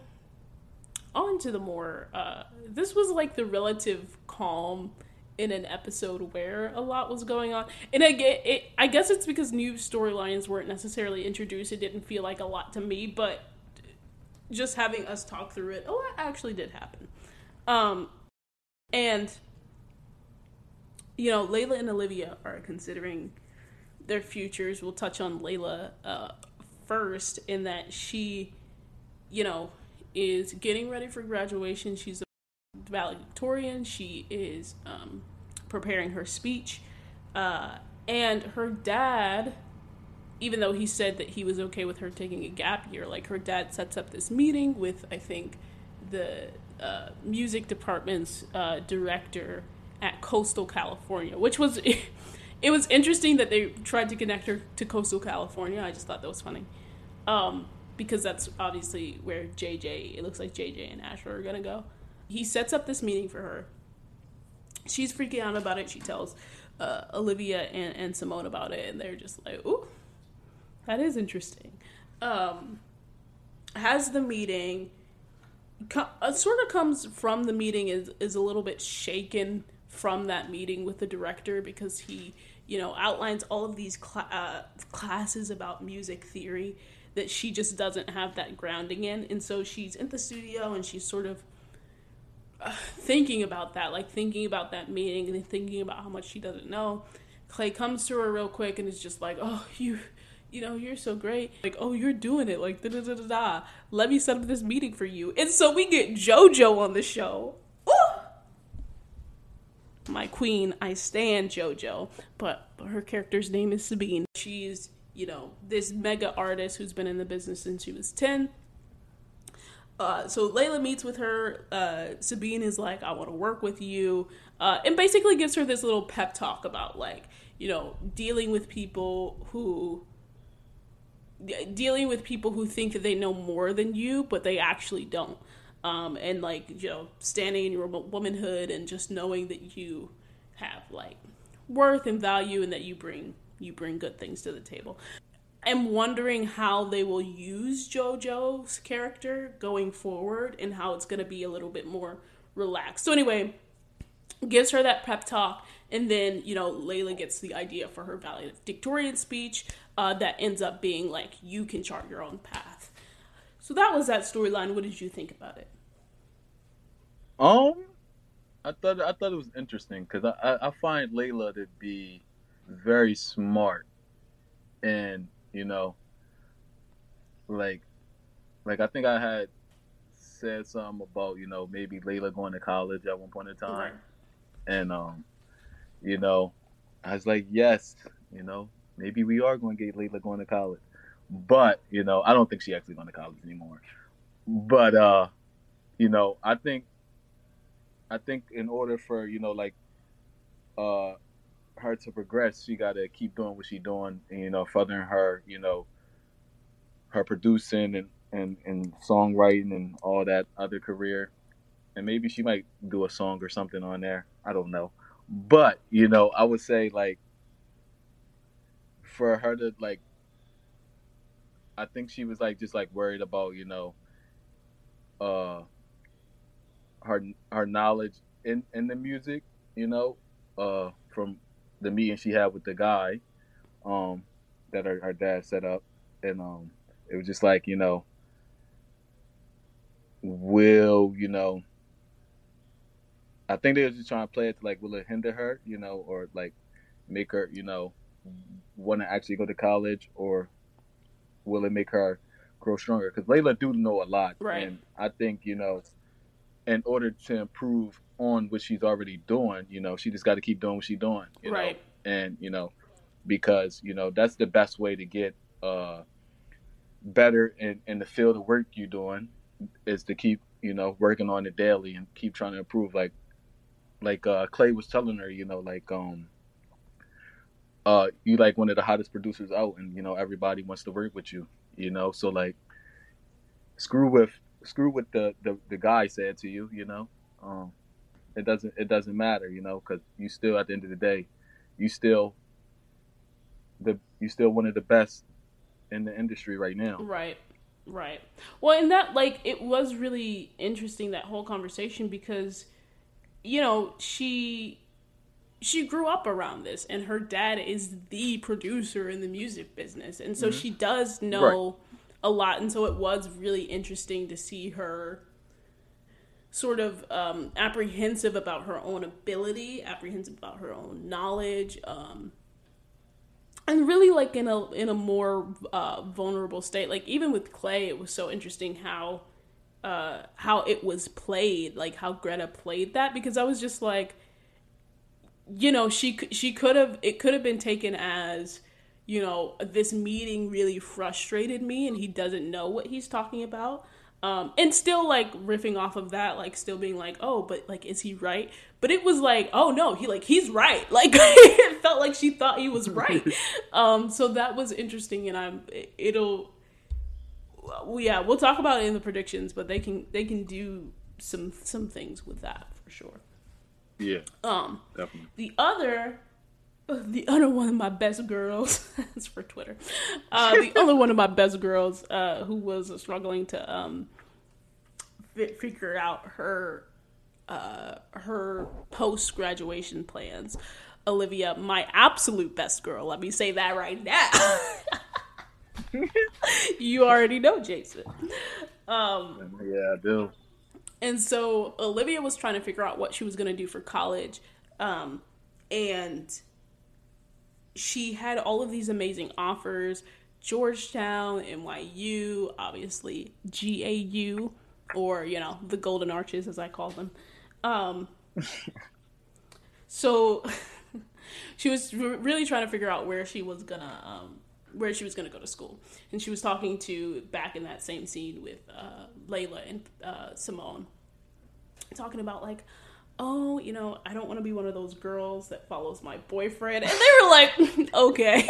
on 1.14 1.38
to 1.40 1.52
the 1.52 1.58
more. 1.58 2.08
Uh, 2.14 2.44
this 2.66 2.94
was 2.94 3.10
like 3.10 3.36
the 3.36 3.44
relative 3.44 4.16
calm 4.26 4.92
in 5.36 5.52
an 5.52 5.66
episode 5.66 6.32
where 6.32 6.72
a 6.74 6.80
lot 6.80 7.10
was 7.10 7.24
going 7.24 7.52
on. 7.52 7.66
And 7.92 8.02
I 8.02 8.06
it 8.08 8.70
I 8.78 8.86
guess 8.86 9.10
it's 9.10 9.26
because 9.26 9.52
new 9.52 9.74
storylines 9.74 10.48
weren't 10.48 10.66
necessarily 10.66 11.26
introduced. 11.26 11.72
It 11.72 11.80
didn't 11.80 12.06
feel 12.06 12.22
like 12.22 12.40
a 12.40 12.46
lot 12.46 12.72
to 12.72 12.80
me, 12.80 13.06
but 13.06 13.50
just 14.50 14.76
having 14.76 15.06
us 15.06 15.26
talk 15.26 15.52
through 15.52 15.74
it, 15.74 15.84
a 15.86 15.92
lot 15.92 16.04
actually 16.16 16.54
did 16.54 16.70
happen. 16.70 17.08
Um 17.68 18.08
and 18.94 19.30
you 21.18 21.30
know, 21.30 21.46
Layla 21.46 21.78
and 21.78 21.90
Olivia 21.90 22.38
are 22.46 22.60
considering 22.60 23.32
their 24.06 24.22
futures. 24.22 24.80
We'll 24.80 24.92
touch 24.92 25.20
on 25.20 25.40
Layla 25.40 25.90
uh, 26.02 26.28
first 26.86 27.40
in 27.46 27.64
that 27.64 27.92
she, 27.92 28.54
you 29.30 29.44
know, 29.44 29.70
is 30.14 30.54
getting 30.54 30.90
ready 30.90 31.06
for 31.06 31.22
graduation. 31.22 31.96
She's 31.96 32.22
a 32.22 32.24
valedictorian. 32.90 33.84
She 33.84 34.26
is 34.30 34.74
um, 34.84 35.22
preparing 35.68 36.10
her 36.10 36.24
speech. 36.24 36.82
Uh, 37.34 37.78
and 38.08 38.42
her 38.42 38.68
dad, 38.68 39.54
even 40.40 40.60
though 40.60 40.72
he 40.72 40.86
said 40.86 41.18
that 41.18 41.30
he 41.30 41.44
was 41.44 41.60
okay 41.60 41.84
with 41.84 41.98
her 41.98 42.10
taking 42.10 42.44
a 42.44 42.48
gap 42.48 42.92
year, 42.92 43.06
like 43.06 43.28
her 43.28 43.38
dad 43.38 43.72
sets 43.72 43.96
up 43.96 44.10
this 44.10 44.30
meeting 44.30 44.78
with, 44.78 45.04
I 45.10 45.18
think, 45.18 45.58
the 46.10 46.48
uh, 46.80 47.10
music 47.22 47.68
department's 47.68 48.44
uh, 48.54 48.80
director 48.80 49.62
at 50.02 50.20
Coastal 50.20 50.66
California, 50.66 51.38
which 51.38 51.58
was. 51.58 51.80
it 52.62 52.70
was 52.70 52.86
interesting 52.88 53.38
that 53.38 53.48
they 53.48 53.66
tried 53.84 54.08
to 54.10 54.16
connect 54.16 54.46
her 54.46 54.60
to 54.76 54.84
Coastal 54.84 55.20
California. 55.20 55.82
I 55.82 55.92
just 55.92 56.06
thought 56.06 56.20
that 56.20 56.28
was 56.28 56.42
funny. 56.42 56.66
Um, 57.26 57.66
because 58.00 58.22
that's 58.22 58.48
obviously 58.58 59.20
where 59.22 59.44
JJ, 59.44 60.16
it 60.16 60.22
looks 60.22 60.40
like 60.40 60.54
JJ 60.54 60.90
and 60.90 61.02
Asher 61.02 61.36
are 61.36 61.42
gonna 61.42 61.60
go. 61.60 61.84
He 62.28 62.44
sets 62.44 62.72
up 62.72 62.86
this 62.86 63.02
meeting 63.02 63.28
for 63.28 63.42
her 63.42 63.66
she's 64.86 65.12
freaking 65.12 65.40
out 65.40 65.56
about 65.56 65.78
it. 65.78 65.90
She 65.90 66.00
tells 66.00 66.34
uh, 66.78 67.02
Olivia 67.12 67.62
and, 67.62 67.96
and 67.96 68.16
Simone 68.16 68.46
about 68.46 68.72
it, 68.72 68.88
and 68.88 69.00
they're 69.00 69.16
just 69.16 69.44
like, 69.44 69.64
"Ooh, 69.66 69.86
that 70.86 71.00
is 71.00 71.16
interesting." 71.16 71.72
Um, 72.22 72.80
has 73.76 74.10
the 74.10 74.20
meeting 74.20 74.90
co- 75.88 76.08
uh, 76.20 76.32
sort 76.32 76.58
of 76.62 76.68
comes 76.68 77.06
from 77.06 77.44
the 77.44 77.52
meeting 77.52 77.88
is 77.88 78.10
is 78.20 78.34
a 78.34 78.40
little 78.40 78.62
bit 78.62 78.80
shaken 78.80 79.64
from 79.88 80.26
that 80.26 80.50
meeting 80.50 80.84
with 80.84 80.98
the 80.98 81.06
director 81.06 81.60
because 81.60 82.00
he 82.00 82.32
you 82.66 82.78
know 82.78 82.94
outlines 82.96 83.42
all 83.44 83.64
of 83.64 83.76
these 83.76 83.98
cl- 83.98 84.28
uh, 84.30 84.62
classes 84.92 85.50
about 85.50 85.82
music 85.82 86.24
theory 86.24 86.76
that 87.14 87.30
she 87.30 87.50
just 87.50 87.76
doesn't 87.76 88.10
have 88.10 88.36
that 88.36 88.56
grounding 88.56 89.04
in 89.04 89.26
and 89.30 89.42
so 89.42 89.64
she's 89.64 89.96
in 89.96 90.08
the 90.08 90.18
studio 90.18 90.72
and 90.74 90.84
she's 90.84 91.04
sort 91.04 91.26
of 91.26 91.42
uh, 92.62 92.72
thinking 92.98 93.42
about 93.42 93.74
that, 93.74 93.92
like 93.92 94.10
thinking 94.10 94.44
about 94.44 94.70
that 94.72 94.90
meeting 94.90 95.34
and 95.34 95.46
thinking 95.46 95.80
about 95.80 96.02
how 96.02 96.08
much 96.08 96.26
she 96.26 96.38
doesn't 96.38 96.68
know. 96.68 97.02
Clay 97.48 97.70
comes 97.70 98.06
to 98.06 98.18
her 98.18 98.30
real 98.30 98.48
quick 98.48 98.78
and 98.78 98.88
is 98.88 99.00
just 99.02 99.20
like, 99.20 99.38
"Oh, 99.40 99.66
you, 99.78 99.98
you 100.50 100.60
know, 100.60 100.74
you're 100.76 100.96
so 100.96 101.14
great. 101.14 101.52
Like, 101.64 101.76
oh, 101.78 101.92
you're 101.92 102.12
doing 102.12 102.48
it. 102.48 102.60
Like, 102.60 102.82
da 102.82 102.90
da 102.90 103.00
da 103.00 103.14
da 103.14 103.26
da. 103.26 103.62
Let 103.90 104.10
me 104.10 104.18
set 104.18 104.36
up 104.36 104.46
this 104.46 104.62
meeting 104.62 104.92
for 104.92 105.06
you." 105.06 105.32
And 105.36 105.50
so 105.50 105.72
we 105.72 105.86
get 105.86 106.14
JoJo 106.14 106.78
on 106.78 106.92
the 106.92 107.02
show. 107.02 107.54
Ooh! 107.88 108.20
My 110.08 110.26
queen, 110.26 110.74
I 110.82 110.94
stand 110.94 111.50
JoJo, 111.50 112.08
but 112.36 112.68
her 112.86 113.00
character's 113.00 113.50
name 113.50 113.72
is 113.72 113.84
Sabine. 113.84 114.26
She's, 114.34 114.90
you 115.14 115.26
know, 115.26 115.50
this 115.66 115.92
mega 115.92 116.34
artist 116.34 116.76
who's 116.76 116.92
been 116.92 117.06
in 117.06 117.18
the 117.18 117.24
business 117.24 117.62
since 117.62 117.84
she 117.84 117.92
was 117.92 118.12
ten 118.12 118.50
uh, 120.00 120.26
so 120.26 120.48
Layla 120.48 120.80
meets 120.80 121.04
with 121.04 121.18
her. 121.18 121.66
Uh, 121.70 122.06
Sabine 122.20 122.62
is 122.62 122.78
like, 122.78 123.02
I 123.02 123.12
want 123.12 123.28
to 123.28 123.36
work 123.36 123.62
with 123.62 123.82
you. 123.82 124.28
Uh, 124.58 124.78
and 124.84 124.96
basically 124.96 125.36
gives 125.36 125.54
her 125.54 125.64
this 125.64 125.82
little 125.82 126.02
pep 126.02 126.32
talk 126.32 126.64
about, 126.64 126.98
like, 126.98 127.24
you 127.58 127.68
know, 127.68 127.96
dealing 128.14 128.50
with 128.50 128.68
people 128.68 129.46
who. 129.52 130.06
Dealing 131.74 132.08
with 132.08 132.24
people 132.24 132.50
who 132.50 132.66
think 132.66 132.92
that 132.92 133.02
they 133.02 133.14
know 133.14 133.32
more 133.32 133.72
than 133.72 133.94
you, 133.94 134.24
but 134.24 134.42
they 134.42 134.58
actually 134.58 135.04
don't. 135.04 135.38
Um, 135.84 136.16
and, 136.16 136.42
like, 136.42 136.82
you 136.82 136.88
know, 136.88 137.08
standing 137.18 137.66
in 137.66 137.72
your 137.72 137.86
womanhood 137.86 138.70
and 138.70 138.86
just 138.86 139.10
knowing 139.10 139.48
that 139.48 139.76
you 139.76 140.10
have, 140.56 140.82
like, 140.90 141.16
worth 141.68 142.06
and 142.06 142.20
value 142.20 142.62
and 142.62 142.72
that 142.72 142.82
you 142.82 142.94
bring 142.94 143.34
you 143.60 143.72
bring 143.72 143.98
good 143.98 144.18
things 144.18 144.42
to 144.42 144.52
the 144.52 144.60
table 144.60 144.98
I'm 145.62 145.90
wondering 145.90 146.44
how 146.44 146.84
they 146.84 147.04
will 147.04 147.20
use 147.20 147.88
JoJo's 147.88 148.78
character 148.78 149.54
going 149.58 149.92
forward 149.92 150.56
and 150.58 150.74
how 150.74 150.94
it's 150.94 151.04
going 151.04 151.18
to 151.18 151.26
be 151.26 151.42
a 151.42 151.50
little 151.50 151.68
bit 151.68 151.86
more 151.86 152.18
relaxed. 152.54 153.04
So, 153.04 153.12
anyway, 153.12 153.54
gives 154.48 154.70
her 154.70 154.82
that 154.82 155.04
pep 155.04 155.24
talk, 155.24 155.66
and 155.92 156.10
then, 156.10 156.42
you 156.44 156.54
know, 156.54 156.72
Layla 156.72 157.16
gets 157.16 157.40
the 157.40 157.54
idea 157.54 157.88
for 157.88 158.04
her 158.04 158.16
valedictorian 158.16 159.16
speech 159.16 159.66
uh, 159.98 160.14
that 160.14 160.36
ends 160.38 160.62
up 160.62 160.80
being 160.80 161.10
like, 161.10 161.32
you 161.42 161.66
can 161.66 161.82
chart 161.82 162.08
your 162.08 162.22
own 162.22 162.38
path. 162.38 162.90
So, 163.60 163.74
that 163.74 163.94
was 163.94 164.06
that 164.06 164.22
storyline. 164.22 164.74
What 164.74 164.84
did 164.84 164.98
you 164.98 165.10
think 165.10 165.30
about 165.30 165.58
it? 165.58 165.68
Um, 167.38 167.74
I 168.64 168.72
thought 168.72 169.00
I 169.00 169.12
thought 169.12 169.32
it 169.32 169.36
was 169.36 169.50
interesting 169.56 170.04
because 170.04 170.24
I, 170.24 170.48
I, 170.48 170.68
I 170.68 170.70
find 170.80 171.12
Layla 171.12 171.54
to 171.54 171.66
be 171.78 172.22
very 172.70 173.14
smart 173.14 173.86
and 174.82 175.28
you 175.52 175.64
know 175.64 175.96
like 177.48 177.82
like 178.64 178.80
i 178.80 178.86
think 178.86 179.06
i 179.06 179.20
had 179.20 179.48
said 180.14 180.66
something 180.66 181.06
about 181.10 181.38
you 181.38 181.46
know 181.46 181.66
maybe 181.70 182.00
layla 182.00 182.32
going 182.34 182.52
to 182.52 182.60
college 182.60 183.06
at 183.06 183.18
one 183.18 183.30
point 183.30 183.48
in 183.48 183.56
time. 183.56 183.92
And 184.66 184.92
um 184.92 185.24
you 186.02 186.18
know 186.18 186.52
i 187.04 187.14
was 187.14 187.26
like 187.26 187.46
yes 187.50 187.96
you 188.32 188.42
know 188.42 188.70
maybe 188.96 189.24
we 189.24 189.40
are 189.40 189.56
going 189.58 189.76
to 189.76 189.84
get 189.86 189.96
layla 189.96 190.20
going 190.22 190.40
to 190.40 190.46
college. 190.46 190.80
But 191.30 191.82
you 191.90 192.04
know 192.04 192.22
i 192.22 192.32
don't 192.32 192.48
think 192.48 192.62
she 192.62 192.74
actually 192.74 192.94
going 192.94 193.08
to 193.08 193.12
college 193.12 193.38
anymore. 193.44 193.80
But 194.46 194.94
uh 194.94 195.28
you 195.98 196.08
know 196.08 196.38
i 196.42 196.54
think 196.54 196.86
i 198.10 198.18
think 198.18 198.44
in 198.52 198.68
order 198.68 198.98
for 198.98 199.26
you 199.26 199.38
know 199.38 199.52
like 199.52 199.74
uh 200.78 201.14
her 201.80 201.96
to 201.96 202.12
progress, 202.12 202.64
she 202.64 202.76
got 202.76 202.94
to 202.94 203.08
keep 203.08 203.34
doing 203.34 203.56
what 203.56 203.66
she's 203.66 203.82
doing, 203.82 204.20
and 204.30 204.40
you 204.40 204.50
know, 204.50 204.64
furthering 204.64 205.02
her, 205.02 205.42
you 205.46 205.58
know, 205.58 205.86
her 207.08 207.24
producing 207.24 207.96
and 207.96 208.08
and 208.32 208.56
and 208.64 208.92
songwriting 209.00 209.74
and 209.74 209.96
all 210.02 210.24
that 210.24 210.46
other 210.56 210.80
career, 210.80 211.30
and 211.96 212.06
maybe 212.06 212.28
she 212.28 212.42
might 212.42 212.64
do 212.88 213.04
a 213.04 213.10
song 213.10 213.42
or 213.42 213.48
something 213.48 213.82
on 213.82 214.00
there. 214.00 214.26
I 214.44 214.52
don't 214.52 214.70
know, 214.70 214.92
but 215.28 215.80
you 215.90 216.08
know, 216.08 216.28
I 216.30 216.44
would 216.44 216.60
say 216.60 216.90
like 216.90 217.18
for 219.02 219.36
her 219.36 219.56
to 219.56 219.74
like, 219.80 220.00
I 221.76 221.86
think 221.86 222.10
she 222.10 222.24
was 222.24 222.40
like 222.40 222.58
just 222.58 222.74
like 222.74 222.88
worried 222.92 223.22
about 223.22 223.54
you 223.54 223.64
know, 223.64 223.94
uh, 225.20 225.62
her 227.02 227.22
her 227.52 227.66
knowledge 227.66 228.14
in 228.44 228.62
in 228.72 228.86
the 228.86 228.96
music, 228.96 229.42
you 229.74 229.86
know, 229.86 230.16
uh, 230.56 230.90
from 231.12 231.36
the 231.80 231.90
meeting 231.90 232.16
she 232.16 232.30
had 232.30 232.52
with 232.54 232.64
the 232.64 232.74
guy, 232.74 233.20
um, 233.84 234.24
that 234.72 234.86
her, 234.86 235.00
her 235.02 235.12
dad 235.12 235.44
set 235.44 235.64
up, 235.64 235.82
and 236.22 236.40
um, 236.40 236.70
it 237.10 237.16
was 237.16 237.26
just 237.26 237.42
like 237.42 237.66
you 237.66 237.76
know, 237.76 238.04
will 240.22 241.12
you 241.16 241.28
know. 241.28 241.62
I 243.48 243.56
think 243.56 243.74
they 243.74 243.82
were 243.82 243.90
just 243.90 244.08
trying 244.08 244.26
to 244.28 244.32
play 244.32 244.48
it 244.48 244.60
to 244.60 244.64
like, 244.64 244.80
will 244.80 244.94
it 244.94 245.06
hinder 245.08 245.32
her, 245.32 245.60
you 245.64 245.76
know, 245.76 246.04
or 246.06 246.28
like 246.34 246.54
make 247.08 247.32
her, 247.32 247.50
you 247.52 247.64
know, 247.64 247.94
want 248.76 249.00
to 249.00 249.10
actually 249.10 249.36
go 249.36 249.46
to 249.46 249.54
college, 249.54 250.08
or 250.14 250.50
will 251.44 251.64
it 251.64 251.72
make 251.72 251.90
her 251.90 252.20
grow 252.60 252.76
stronger? 252.76 253.12
Because 253.14 253.28
Layla 253.28 253.58
do 253.58 253.72
know 253.72 254.02
a 254.02 254.04
lot, 254.04 254.36
Right. 254.40 254.64
and 254.68 254.78
I 254.96 255.08
think 255.08 255.40
you 255.44 255.56
know, 255.56 255.82
in 256.66 256.82
order 256.86 257.10
to 257.26 257.36
improve 257.36 258.00
on 258.20 258.48
what 258.50 258.62
she's 258.62 258.84
already 258.84 259.18
doing, 259.18 259.66
you 259.70 259.80
know, 259.80 259.96
she 259.96 260.12
just 260.12 260.24
got 260.24 260.36
to 260.36 260.42
keep 260.42 260.60
doing 260.60 260.76
what 260.76 260.84
she's 260.86 261.00
doing, 261.00 261.28
you 261.42 261.52
Right. 261.52 261.78
know, 262.06 262.12
and 262.12 262.38
you 262.40 262.50
know, 262.50 262.74
because 263.26 263.80
you 263.82 263.94
know 263.94 264.10
that's 264.10 264.36
the 264.36 264.46
best 264.46 264.78
way 264.80 264.96
to 264.96 265.06
get 265.06 265.36
uh 265.62 266.02
better 267.02 267.54
in 267.58 267.82
in 267.86 267.98
the 267.98 268.06
field 268.06 268.36
of 268.36 268.46
work 268.46 268.66
you're 268.74 268.86
doing 268.86 269.30
is 269.86 270.04
to 270.04 270.14
keep 270.14 270.42
you 270.62 270.74
know 270.74 270.96
working 271.00 271.30
on 271.30 271.46
it 271.46 271.56
daily 271.56 271.94
and 271.94 272.08
keep 272.14 272.34
trying 272.34 272.52
to 272.52 272.58
improve 272.58 272.94
like 272.94 273.12
like 274.02 274.26
uh 274.26 274.46
clay 274.48 274.72
was 274.72 274.88
telling 274.88 275.18
her 275.18 275.30
you 275.30 275.44
know 275.46 275.60
like 275.60 275.90
um 275.92 276.30
uh 277.86 278.08
you 278.24 278.36
like 278.36 278.58
one 278.58 278.68
of 278.70 278.76
the 278.76 278.82
hottest 278.82 279.12
producers 279.12 279.50
out 279.50 279.74
and 279.78 279.94
you 279.96 280.02
know 280.02 280.14
everybody 280.14 280.62
wants 280.62 280.84
to 280.84 280.92
work 280.92 281.14
with 281.14 281.32
you 281.32 281.48
you 281.76 281.90
know? 281.90 282.12
So 282.12 282.28
like 282.30 282.56
screw 283.78 284.10
with 284.10 284.30
screw 284.64 284.90
with 284.92 285.10
the 285.12 285.34
the, 285.42 285.58
the 285.68 285.78
guy 285.78 286.06
said 286.06 286.38
to 286.38 286.48
you 286.48 286.68
you 286.72 286.84
know? 286.84 287.10
Um 287.42 287.72
it 288.36 288.44
doesn't 288.44 288.72
it 288.76 288.88
doesn't 288.88 289.16
matter 289.16 289.48
you 289.48 289.60
know 289.60 289.80
because 289.80 290.02
you 290.18 290.28
still 290.28 290.58
at 290.58 290.66
the 290.66 290.72
end 290.72 290.84
of 290.84 290.90
the 290.90 290.96
day 290.96 291.26
you 291.78 291.88
still 291.88 292.34
the 293.80 293.98
you 294.20 294.28
still 294.28 294.50
one 294.50 294.66
of 294.66 294.74
the 294.74 294.80
best 294.80 295.24
in 295.90 296.04
the 296.04 296.18
industry 296.18 296.56
right 296.56 296.76
now 296.76 296.98
Right. 297.00 297.36
Right. 297.86 298.20
Well, 298.60 298.78
and 298.78 298.90
that 298.92 299.14
like 299.14 299.40
it 299.42 299.62
was 299.62 299.94
really 299.94 300.52
interesting 300.58 301.10
that 301.10 301.24
whole 301.24 301.42
conversation 301.42 302.06
because 302.06 302.66
you 303.42 303.60
know, 303.60 303.94
she 303.98 304.78
she 305.62 305.86
grew 305.86 306.06
up 306.06 306.26
around 306.26 306.64
this 306.64 306.86
and 306.88 307.04
her 307.04 307.20
dad 307.20 307.58
is 307.58 307.96
the 308.08 308.38
producer 308.38 309.10
in 309.10 309.20
the 309.20 309.28
music 309.28 309.76
business. 309.76 310.20
And 310.20 310.36
so 310.36 310.48
mm-hmm. 310.48 310.58
she 310.58 310.70
does 310.70 311.20
know 311.20 311.76
a 312.22 312.30
lot 312.30 312.60
and 312.60 312.70
so 312.70 312.84
it 312.84 312.96
was 312.96 313.28
really 313.30 313.62
interesting 313.62 314.28
to 314.28 314.36
see 314.36 314.70
her 314.70 315.22
sort 316.50 316.80
of 316.80 317.04
um, 317.10 317.52
apprehensive 317.56 318.34
about 318.34 318.64
her 318.64 318.78
own 318.78 319.04
ability, 319.04 319.82
apprehensive 319.82 320.36
about 320.36 320.58
her 320.58 320.72
own 320.72 321.08
knowledge, 321.08 321.78
um, 321.84 322.32
and 323.68 323.86
really 323.86 324.10
like 324.10 324.34
in 324.34 324.48
a 324.48 324.70
in 324.72 324.88
a 324.88 324.94
more 324.94 325.46
uh, 325.72 326.02
vulnerable 326.02 326.60
state. 326.60 326.88
Like 326.88 327.06
even 327.06 327.32
with 327.32 327.52
Clay, 327.52 327.86
it 327.86 327.98
was 327.98 328.12
so 328.12 328.30
interesting 328.30 328.76
how 328.76 329.22
uh, 329.84 330.22
how 330.34 330.62
it 330.62 330.82
was 330.82 331.08
played, 331.08 331.76
like 331.76 331.96
how 331.96 332.12
Greta 332.12 332.48
played 332.48 332.94
that, 332.94 333.14
because 333.14 333.36
I 333.36 333.44
was 333.44 333.60
just 333.60 333.80
like, 333.80 334.16
you 335.48 335.70
know, 335.70 335.88
she 335.88 336.18
she 336.32 336.52
could 336.52 336.76
have 336.76 336.98
it 337.02 337.18
could 337.20 337.32
have 337.32 337.42
been 337.42 337.58
taken 337.58 337.94
as 337.94 338.60
you 339.06 339.20
know 339.20 339.56
this 339.60 339.92
meeting 339.92 340.50
really 340.50 340.78
frustrated 340.78 341.62
me 341.62 341.88
and 341.88 341.96
he 341.96 342.06
doesn't 342.06 342.48
know 342.48 342.68
what 342.68 342.86
he's 342.86 343.08
talking 343.08 343.42
about 343.42 343.84
um 344.22 344.52
and 344.58 344.74
still 344.74 345.08
like 345.08 345.32
riffing 345.32 345.78
off 345.78 345.96
of 345.96 346.10
that 346.10 346.36
like 346.36 346.56
still 346.56 346.76
being 346.76 346.96
like 346.96 347.16
oh 347.20 347.42
but 347.42 347.68
like 347.68 347.84
is 347.86 348.00
he 348.00 348.14
right? 348.14 348.50
But 348.80 348.90
it 348.90 349.04
was 349.04 349.20
like 349.20 349.50
oh 349.52 349.70
no 349.70 349.94
he 349.94 350.06
like 350.06 350.24
he's 350.24 350.50
right. 350.50 350.90
Like 350.92 351.10
it 351.14 351.82
felt 351.82 352.00
like 352.00 352.14
she 352.14 352.30
thought 352.30 352.58
he 352.58 352.68
was 352.68 352.88
right. 352.88 353.26
Um 353.72 354.10
so 354.10 354.28
that 354.28 354.56
was 354.56 354.72
interesting 354.72 355.28
and 355.28 355.36
i'm 355.36 355.62
it'll 355.96 356.50
well, 357.62 358.00
yeah 358.00 358.20
we'll 358.20 358.36
talk 358.36 358.58
about 358.58 358.80
it 358.82 358.86
in 358.86 358.94
the 358.94 359.00
predictions 359.00 359.52
but 359.52 359.68
they 359.68 359.78
can 359.78 360.06
they 360.12 360.24
can 360.24 360.44
do 360.44 360.92
some 361.18 361.52
some 361.62 361.88
things 361.88 362.26
with 362.26 362.40
that 362.40 362.66
for 362.84 362.90
sure. 362.90 363.20
Yeah. 363.98 364.20
Um 364.42 364.80
definitely. 364.96 365.28
the 365.36 365.52
other, 365.58 366.20
the 367.06 367.26
other 367.28 367.48
one 367.48 367.68
of 367.68 367.74
my 367.74 367.88
best 367.88 368.26
girls, 368.26 368.88
it's 369.16 369.26
for 369.26 369.42
Twitter. 369.42 369.76
Uh, 370.30 370.54
the 370.54 370.72
other 370.76 370.94
one 370.94 371.10
of 371.10 371.16
my 371.16 371.26
best 371.26 371.60
girls, 371.60 372.04
uh, 372.10 372.44
who 372.44 372.54
was 372.56 372.92
struggling 373.00 373.46
to 373.46 373.72
um, 373.72 374.08
fi- 375.34 375.54
figure 375.60 375.96
out 375.96 376.22
her 376.36 376.84
uh, 377.48 377.96
her 378.12 378.68
post 378.90 379.34
graduation 379.34 380.04
plans. 380.04 380.56
Olivia, 381.06 381.56
my 381.56 381.86
absolute 381.92 382.54
best 382.54 382.82
girl. 382.82 383.06
Let 383.06 383.20
me 383.20 383.30
say 383.30 383.52
that 383.52 383.76
right 383.76 384.02
now. 384.02 384.30
you 386.78 387.04
already 387.04 387.38
know 387.38 387.60
Jason. 387.60 388.04
Um, 388.86 389.58
yeah 389.64 389.94
i 389.94 389.96
do 390.02 390.30
and 391.02 391.20
so 391.20 391.74
Olivia 391.78 392.20
was 392.20 392.36
trying 392.36 392.54
to 392.54 392.60
figure 392.60 392.84
out 392.84 392.98
what 392.98 393.14
she 393.14 393.24
was 393.24 393.36
going 393.36 393.46
to 393.46 393.56
do 393.56 393.66
for 393.66 393.80
college. 393.80 394.40
Um, 394.78 395.22
and 395.70 396.30
she 397.74 398.14
had 398.14 398.38
all 398.38 398.62
of 398.62 398.70
these 398.70 398.88
amazing 398.88 399.32
offers 399.38 400.02
Georgetown, 400.40 401.42
NYU, 401.42 402.54
obviously 402.58 403.34
GAU, 403.50 404.52
or, 404.94 405.24
you 405.24 405.38
know, 405.38 405.58
the 405.66 405.76
Golden 405.76 406.10
Arches, 406.10 406.48
as 406.48 406.58
I 406.58 406.68
call 406.68 406.90
them. 406.90 407.10
Um, 407.62 408.08
so 409.86 410.42
she 411.56 411.68
was 411.68 411.92
re- 411.92 412.16
really 412.16 412.46
trying 412.46 412.64
to 412.64 412.70
figure 412.70 412.90
out 412.90 413.06
where 413.06 413.26
she 413.26 413.42
was 413.42 413.62
to. 413.62 413.82
Um, 413.82 414.36
where 414.72 414.94
she 414.94 415.02
was 415.02 415.16
going 415.16 415.28
to 415.28 415.32
go 415.32 415.40
to 415.40 415.48
school, 415.48 415.80
and 416.12 416.22
she 416.22 416.30
was 416.30 416.40
talking 416.40 416.78
to 416.78 417.22
back 417.32 417.56
in 417.56 417.64
that 417.64 417.82
same 417.82 418.06
scene 418.06 418.40
with 418.40 418.60
uh, 418.72 419.06
Layla 419.28 419.68
and 419.68 419.82
uh, 420.02 420.32
Simone, 420.36 420.86
talking 421.96 422.20
about 422.20 422.40
like, 422.40 422.64
oh, 423.20 423.60
you 423.60 423.72
know, 423.72 423.98
I 424.04 424.14
don't 424.14 424.26
want 424.26 424.38
to 424.38 424.44
be 424.44 424.52
one 424.52 424.66
of 424.66 424.74
those 424.74 424.94
girls 424.94 425.50
that 425.50 425.68
follows 425.68 426.02
my 426.02 426.16
boyfriend, 426.28 426.84
and 426.84 426.92
they 426.92 427.22
were 427.22 427.30
like, 427.30 427.94
okay, 427.94 428.48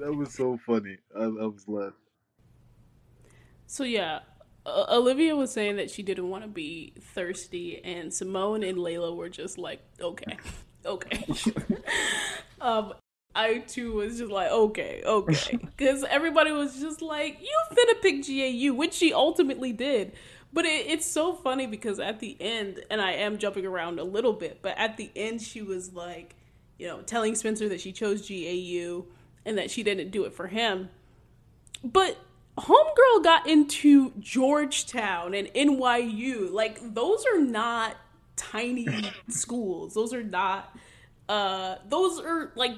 that 0.00 0.14
was 0.14 0.32
so 0.32 0.56
funny 0.64 0.96
i, 1.16 1.24
I 1.24 1.26
was 1.26 1.66
laughing 1.66 1.92
so 3.68 3.84
yeah. 3.84 4.20
Uh, 4.64 4.86
Olivia 4.88 5.36
was 5.36 5.52
saying 5.52 5.76
that 5.76 5.90
she 5.90 6.02
didn't 6.02 6.28
want 6.28 6.42
to 6.42 6.48
be 6.48 6.94
thirsty, 6.98 7.84
and 7.84 8.12
Simone 8.12 8.62
and 8.62 8.78
Layla 8.78 9.14
were 9.14 9.28
just 9.28 9.58
like, 9.58 9.82
okay, 10.00 10.38
okay. 10.84 11.24
um, 12.60 12.94
I 13.38 13.58
too 13.58 13.92
was 13.92 14.18
just 14.18 14.32
like, 14.32 14.50
okay, 14.50 15.00
okay, 15.06 15.56
because 15.76 16.02
everybody 16.02 16.50
was 16.50 16.80
just 16.80 17.00
like, 17.00 17.38
you 17.40 17.60
finna 17.70 18.02
pick 18.02 18.26
GAU, 18.26 18.74
which 18.74 18.94
she 18.94 19.14
ultimately 19.14 19.72
did. 19.72 20.12
But 20.52 20.64
it, 20.64 20.86
it's 20.88 21.06
so 21.06 21.34
funny 21.34 21.66
because 21.66 22.00
at 22.00 22.18
the 22.18 22.36
end, 22.40 22.80
and 22.90 23.00
I 23.00 23.12
am 23.12 23.38
jumping 23.38 23.64
around 23.64 24.00
a 24.00 24.04
little 24.04 24.32
bit, 24.32 24.58
but 24.60 24.76
at 24.76 24.96
the 24.96 25.12
end, 25.14 25.40
she 25.40 25.62
was 25.62 25.92
like, 25.92 26.34
you 26.78 26.88
know, 26.88 27.00
telling 27.02 27.36
Spencer 27.36 27.68
that 27.68 27.80
she 27.80 27.92
chose 27.92 28.28
GAU 28.28 29.04
and 29.46 29.56
that 29.56 29.70
she 29.70 29.84
didn't 29.84 30.10
do 30.10 30.24
it 30.24 30.34
for 30.34 30.48
him. 30.48 30.88
But 31.84 32.18
Homegirl 32.58 33.22
got 33.22 33.46
into 33.46 34.12
Georgetown 34.18 35.34
and 35.34 35.46
NYU. 35.54 36.50
Like, 36.50 36.80
those 36.92 37.24
are 37.24 37.40
not 37.40 37.96
tiny 38.34 38.88
schools. 39.28 39.94
Those 39.94 40.12
are 40.12 40.24
not, 40.24 40.76
uh, 41.28 41.76
those 41.88 42.18
are 42.18 42.50
like 42.56 42.72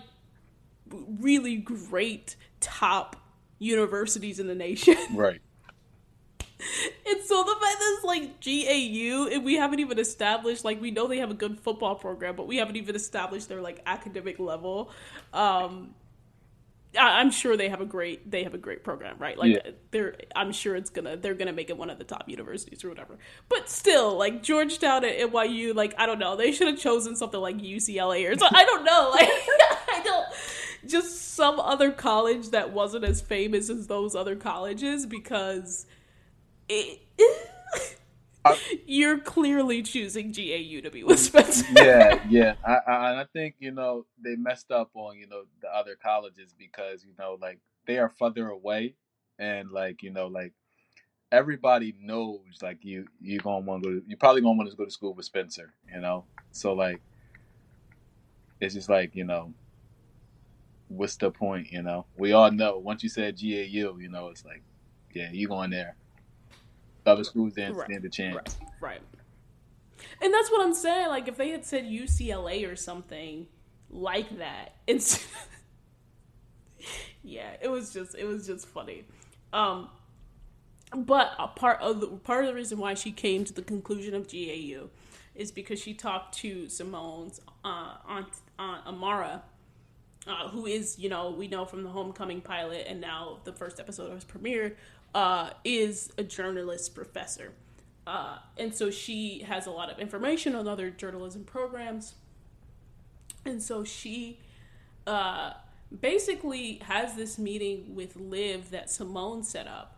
really 0.91 1.57
great 1.57 2.37
top 2.61 3.17
universities 3.59 4.39
in 4.41 4.47
the 4.47 4.55
nation. 4.55 4.97
right 5.09 5.41
And 7.07 7.21
so 7.25 7.43
the 7.43 7.53
fact 7.53 7.79
that 7.79 7.95
it's 7.97 8.05
like 8.05 8.41
GAU 8.41 9.29
and 9.35 9.45
we 9.45 9.55
haven't 9.57 9.81
even 9.81 9.99
established 9.99 10.65
like 10.65 10.81
we 10.81 10.91
know 10.91 11.07
they 11.07 11.19
have 11.19 11.31
a 11.31 11.35
good 11.35 11.59
football 11.61 11.95
program, 11.97 12.37
but 12.37 12.47
we 12.47 12.57
haven't 12.57 12.77
even 12.77 12.95
established 12.95 13.49
their 13.49 13.61
like 13.61 13.81
academic 13.87 14.39
level. 14.39 14.91
Um 15.33 15.95
I, 16.99 17.21
I'm 17.21 17.31
sure 17.31 17.57
they 17.57 17.69
have 17.69 17.81
a 17.81 17.87
great 17.87 18.31
they 18.31 18.43
have 18.45 18.55
a 18.55 18.59
great 18.59 18.83
program, 18.83 19.17
right? 19.19 19.39
Like 19.39 19.61
Yeah. 19.65 19.71
they're 19.93 20.17
I'm 20.35 20.53
sure 20.53 20.75
it's 20.75 20.91
gonna 20.91 21.17
they're 21.17 21.35
gonna 21.35 21.53
make 21.53 21.71
it 21.71 21.77
one 21.77 21.89
of 21.89 21.99
the 21.99 22.05
top 22.05 22.29
universities 22.29 22.85
or 22.85 22.89
whatever. 22.89 23.19
But 23.49 23.69
still, 23.71 24.17
like 24.19 24.43
Georgetown 24.43 25.05
and 25.05 25.15
NYU, 25.15 25.73
like 25.73 25.95
I 25.99 26.07
don't 26.07 26.19
know, 26.19 26.35
they 26.37 26.51
should 26.53 26.67
have 26.67 26.79
chosen 26.79 27.15
something 27.15 27.41
like 27.41 27.59
UCLA 27.59 28.29
or 28.29 28.37
so 28.37 28.47
I 28.53 28.65
don't 28.65 28.85
know, 28.85 29.11
like 29.15 29.29
I 29.29 30.01
don't 30.05 30.27
just 30.87 31.35
some 31.35 31.61
other 31.61 31.91
college 31.91 32.51
that 32.51 32.73
wasn't 32.73 33.05
as 33.05 33.21
famous 33.21 33.69
as 33.71 33.87
those 33.87 34.15
other 34.15 34.37
colleges 34.37 35.07
because 35.07 35.87
it 36.69 37.01
You're 38.87 39.19
clearly 39.19 39.83
choosing 39.83 40.33
GAU 40.33 40.81
to 40.81 40.91
be 40.91 41.05
with 41.05 41.19
Spencer. 41.19 41.67
yeah, 41.75 42.25
yeah. 42.29 42.55
I, 42.65 42.79
I 42.91 43.21
I 43.21 43.27
think 43.33 43.57
you 43.59 43.71
know 43.71 44.07
they 44.23 44.37
messed 44.37 44.71
up 44.71 44.91
on 44.95 45.19
you 45.19 45.27
know 45.27 45.43
the 45.61 45.69
other 45.69 45.97
colleges 46.03 46.55
because 46.59 47.05
you 47.05 47.13
know 47.19 47.37
like 47.41 47.59
they 47.87 47.99
are 47.99 48.09
further 48.09 48.49
away, 48.49 48.95
and 49.39 49.71
like 49.71 50.03
you 50.03 50.11
know 50.11 50.29
like 50.29 50.53
everybody 51.31 51.95
knows 52.01 52.41
like 52.63 52.79
you 52.83 53.07
you 53.21 53.41
gonna 53.41 53.65
want 53.65 53.83
to 53.83 54.01
go. 54.01 54.07
You 54.07 54.17
probably 54.17 54.41
gonna 54.41 54.57
want 54.57 54.71
to 54.71 54.77
go 54.77 54.85
to 54.87 54.91
school 54.91 55.13
with 55.13 55.27
Spencer. 55.27 55.75
You 55.93 56.01
know, 56.01 56.25
so 56.51 56.73
like 56.73 57.01
it's 58.61 58.75
just 58.75 58.89
like 58.89 59.15
you 59.15 59.25
know 59.25 59.53
what's 60.91 61.17
the 61.17 61.31
point? 61.31 61.73
You 61.73 61.83
know, 61.83 62.05
we 62.19 62.33
all 62.33 62.51
know 62.51 62.79
once 62.79 63.03
you 63.03 63.09
said 63.09 63.37
GAU, 63.37 63.97
you 63.99 64.09
know, 64.09 64.29
it's 64.29 64.45
like, 64.45 64.63
yeah, 65.15 65.31
you 65.33 65.49
going 65.49 65.71
there. 65.71 65.97
Other 67.07 67.25
schools 67.25 67.55
didn't 67.55 67.77
right. 67.77 67.87
stand 67.87 68.05
a 68.05 68.11
chance. 68.11 68.59
Right. 68.81 69.01
right. 69.01 69.03
And 70.21 70.35
that's 70.35 70.51
what 70.51 70.61
I'm 70.67 70.75
saying. 70.75 71.09
Like, 71.09 71.29
if 71.29 71.37
they 71.37 71.51
had 71.51 71.65
said 71.65 71.85
UCLA 71.85 72.71
or 72.71 72.77
something 72.77 73.47
like 73.91 74.39
that, 74.39 74.75
it's 74.87 75.27
yeah, 77.23 77.51
it 77.63 77.69
was 77.69 77.93
just 77.93 78.15
it 78.15 78.25
was 78.25 78.47
just 78.47 78.67
funny. 78.67 79.05
Um, 79.53 79.89
but 80.95 81.33
a 81.39 81.49
part 81.49 81.81
of 81.81 82.01
the 82.01 82.07
part 82.09 82.45
of 82.45 82.49
the 82.49 82.55
reason 82.55 82.79
why 82.79 82.95
she 82.95 83.13
came 83.13 83.45
to 83.45 83.53
the 83.53 83.63
conclusion 83.63 84.15
of 84.15 84.29
GAU 84.31 84.91
is 85.35 85.53
because 85.53 85.81
she 85.81 85.95
talked 85.95 86.37
to 86.39 86.69
Simone's 86.69 87.41
uh, 87.65 87.95
aunt, 88.07 88.29
aunt 88.59 88.87
Amara, 88.87 89.43
uh, 90.27 90.49
who 90.49 90.67
is, 90.67 90.99
you 90.99 91.09
know, 91.09 91.31
we 91.31 91.49
know 91.49 91.65
from 91.65 91.83
the 91.83 91.89
Homecoming 91.89 92.41
pilot 92.41 92.87
and 92.89 93.01
now 93.01 93.39
the 93.45 93.53
first 93.53 93.81
episode 93.81 94.13
was 94.13 94.25
premiered, 94.25 94.75
uh, 95.15 95.51
is 95.65 96.13
a 96.19 96.23
journalist 96.23 96.95
professor. 96.95 97.53
Uh, 98.07 98.39
and 98.57 98.75
so 98.75 98.91
she 98.91 99.41
has 99.41 99.67
a 99.67 99.71
lot 99.71 99.91
of 99.91 99.99
information 99.99 100.55
on 100.55 100.67
other 100.67 100.91
journalism 100.91 101.45
programs. 101.45 102.15
And 103.45 103.63
so 103.63 103.85
she 103.85 104.39
uh, 105.07 105.53
basically 106.01 106.81
has 106.85 107.15
this 107.15 107.39
meeting 107.39 107.95
with 107.95 108.17
Liv 108.17 108.71
that 108.71 108.91
Simone 108.91 109.43
set 109.43 109.67
up. 109.67 109.97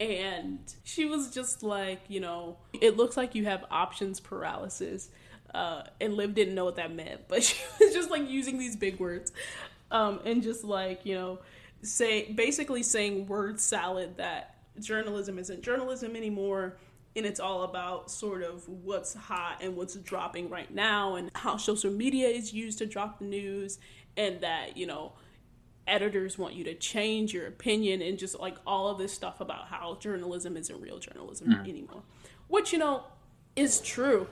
And 0.00 0.60
she 0.84 1.04
was 1.04 1.30
just 1.30 1.62
like, 1.62 2.02
you 2.08 2.20
know, 2.20 2.56
it 2.80 2.96
looks 2.96 3.16
like 3.16 3.34
you 3.34 3.44
have 3.46 3.64
options 3.70 4.20
paralysis 4.20 5.10
uh, 5.54 5.82
and 6.00 6.14
Liv 6.14 6.34
didn't 6.34 6.54
know 6.54 6.64
what 6.64 6.76
that 6.76 6.94
meant, 6.94 7.22
but 7.28 7.42
she 7.44 7.56
was 7.80 7.94
just 7.94 8.10
like 8.10 8.28
using 8.28 8.58
these 8.58 8.76
big 8.76 8.98
words, 8.98 9.32
um, 9.90 10.20
and 10.24 10.42
just 10.42 10.64
like 10.64 11.04
you 11.04 11.14
know, 11.14 11.38
say 11.82 12.32
basically 12.32 12.82
saying 12.82 13.26
word 13.26 13.60
salad 13.60 14.16
that 14.16 14.56
journalism 14.80 15.38
isn't 15.38 15.62
journalism 15.62 16.16
anymore, 16.16 16.76
and 17.16 17.26
it's 17.26 17.40
all 17.40 17.62
about 17.62 18.10
sort 18.10 18.42
of 18.42 18.68
what's 18.68 19.14
hot 19.14 19.62
and 19.62 19.76
what's 19.76 19.94
dropping 19.96 20.50
right 20.50 20.72
now, 20.72 21.16
and 21.16 21.30
how 21.34 21.56
social 21.56 21.90
media 21.90 22.28
is 22.28 22.52
used 22.52 22.78
to 22.78 22.86
drop 22.86 23.18
the 23.18 23.24
news, 23.24 23.78
and 24.16 24.40
that 24.40 24.76
you 24.76 24.86
know 24.86 25.12
editors 25.86 26.36
want 26.36 26.54
you 26.54 26.64
to 26.64 26.74
change 26.74 27.32
your 27.32 27.46
opinion 27.46 28.02
and 28.02 28.18
just 28.18 28.38
like 28.38 28.56
all 28.66 28.88
of 28.88 28.98
this 28.98 29.10
stuff 29.10 29.40
about 29.40 29.68
how 29.68 29.96
journalism 30.00 30.54
isn't 30.54 30.80
real 30.82 30.98
journalism 30.98 31.48
mm. 31.48 31.66
anymore 31.66 32.02
which 32.48 32.74
you 32.74 32.78
know 32.78 33.02
is 33.56 33.80
true 33.80 34.26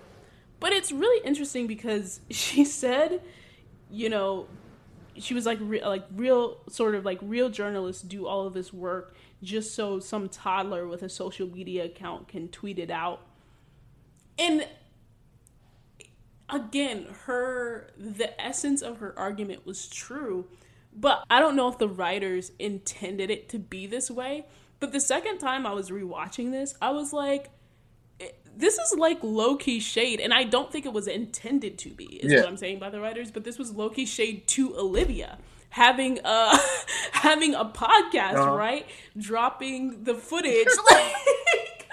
but 0.60 0.72
it's 0.72 0.92
really 0.92 1.24
interesting 1.24 1.66
because 1.66 2.20
she 2.30 2.64
said, 2.64 3.22
you 3.90 4.08
know, 4.08 4.46
she 5.18 5.34
was 5.34 5.46
like 5.46 5.58
re- 5.60 5.84
like 5.84 6.04
real 6.14 6.58
sort 6.68 6.94
of 6.94 7.04
like 7.04 7.18
real 7.22 7.48
journalists 7.48 8.02
do 8.02 8.26
all 8.26 8.46
of 8.46 8.52
this 8.52 8.72
work 8.72 9.16
just 9.42 9.74
so 9.74 9.98
some 9.98 10.28
toddler 10.28 10.86
with 10.86 11.02
a 11.02 11.08
social 11.08 11.46
media 11.46 11.84
account 11.84 12.28
can 12.28 12.48
tweet 12.48 12.78
it 12.78 12.90
out. 12.90 13.22
And 14.38 14.66
again, 16.48 17.06
her 17.24 17.90
the 17.96 18.38
essence 18.40 18.82
of 18.82 18.98
her 18.98 19.18
argument 19.18 19.66
was 19.66 19.88
true, 19.88 20.46
but 20.92 21.24
I 21.30 21.40
don't 21.40 21.56
know 21.56 21.68
if 21.68 21.78
the 21.78 21.88
writers 21.88 22.52
intended 22.58 23.30
it 23.30 23.48
to 23.50 23.58
be 23.58 23.86
this 23.86 24.10
way. 24.10 24.46
But 24.78 24.92
the 24.92 25.00
second 25.00 25.38
time 25.38 25.66
I 25.66 25.72
was 25.72 25.90
rewatching 25.90 26.50
this, 26.50 26.74
I 26.82 26.90
was 26.90 27.12
like, 27.12 27.50
this 28.56 28.78
is 28.78 28.98
like 28.98 29.18
low 29.22 29.56
key 29.56 29.80
shade, 29.80 30.20
and 30.20 30.32
I 30.32 30.44
don't 30.44 30.72
think 30.72 30.86
it 30.86 30.92
was 30.92 31.06
intended 31.06 31.78
to 31.78 31.90
be. 31.90 32.04
Is 32.04 32.32
yeah. 32.32 32.40
what 32.40 32.48
I'm 32.48 32.56
saying 32.56 32.78
by 32.78 32.90
the 32.90 33.00
writers, 33.00 33.30
but 33.30 33.44
this 33.44 33.58
was 33.58 33.72
low 33.72 33.90
key 33.90 34.06
shade 34.06 34.46
to 34.48 34.76
Olivia 34.76 35.38
having 35.76 36.18
a 36.24 36.56
having 37.12 37.54
a 37.54 37.64
podcast, 37.64 38.34
uh-huh. 38.34 38.56
right? 38.56 38.86
Dropping 39.16 40.04
the 40.04 40.14
footage. 40.14 40.66
like, 40.90 41.86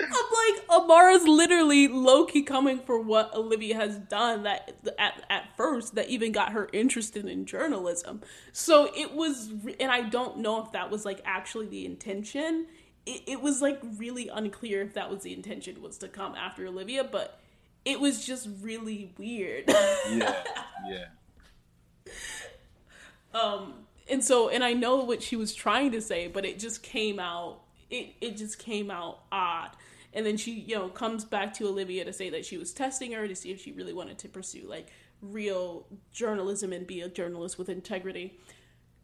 I'm 0.00 0.08
like 0.08 0.82
Amara's 0.82 1.26
literally 1.26 1.88
low 1.88 2.26
key 2.26 2.42
coming 2.42 2.78
for 2.78 3.00
what 3.00 3.34
Olivia 3.34 3.76
has 3.76 3.96
done 3.96 4.42
that 4.42 4.76
at 4.98 5.24
at 5.30 5.56
first 5.56 5.94
that 5.94 6.10
even 6.10 6.32
got 6.32 6.52
her 6.52 6.68
interested 6.72 7.24
in 7.24 7.46
journalism. 7.46 8.20
So 8.52 8.90
it 8.94 9.12
was, 9.14 9.50
and 9.80 9.90
I 9.90 10.02
don't 10.02 10.38
know 10.38 10.62
if 10.62 10.72
that 10.72 10.90
was 10.90 11.04
like 11.04 11.22
actually 11.24 11.66
the 11.66 11.86
intention 11.86 12.66
it, 13.06 13.22
it 13.26 13.42
was 13.42 13.62
like 13.62 13.80
really 13.96 14.28
unclear 14.28 14.82
if 14.82 14.94
that 14.94 15.10
was 15.10 15.22
the 15.22 15.32
intention 15.32 15.80
was 15.80 15.96
to 15.98 16.08
come 16.08 16.34
after 16.34 16.66
Olivia, 16.66 17.04
but 17.04 17.40
it 17.84 18.00
was 18.00 18.26
just 18.26 18.48
really 18.60 19.14
weird. 19.16 19.64
yeah, 19.68 20.34
yeah. 20.88 21.04
Um, 23.32 23.74
and 24.10 24.22
so, 24.24 24.48
and 24.48 24.64
I 24.64 24.72
know 24.72 24.96
what 24.96 25.22
she 25.22 25.36
was 25.36 25.54
trying 25.54 25.92
to 25.92 26.00
say, 26.00 26.26
but 26.26 26.44
it 26.44 26.58
just 26.58 26.82
came 26.82 27.18
out. 27.20 27.60
It 27.90 28.14
it 28.20 28.36
just 28.36 28.58
came 28.58 28.90
out 28.90 29.20
odd. 29.30 29.70
And 30.12 30.24
then 30.24 30.38
she, 30.38 30.52
you 30.52 30.74
know, 30.74 30.88
comes 30.88 31.26
back 31.26 31.52
to 31.54 31.68
Olivia 31.68 32.02
to 32.06 32.12
say 32.12 32.30
that 32.30 32.46
she 32.46 32.56
was 32.56 32.72
testing 32.72 33.12
her 33.12 33.28
to 33.28 33.36
see 33.36 33.50
if 33.50 33.60
she 33.60 33.72
really 33.72 33.92
wanted 33.92 34.16
to 34.18 34.28
pursue 34.28 34.66
like 34.66 34.88
real 35.20 35.86
journalism 36.10 36.72
and 36.72 36.86
be 36.86 37.02
a 37.02 37.08
journalist 37.08 37.58
with 37.58 37.68
integrity. 37.68 38.38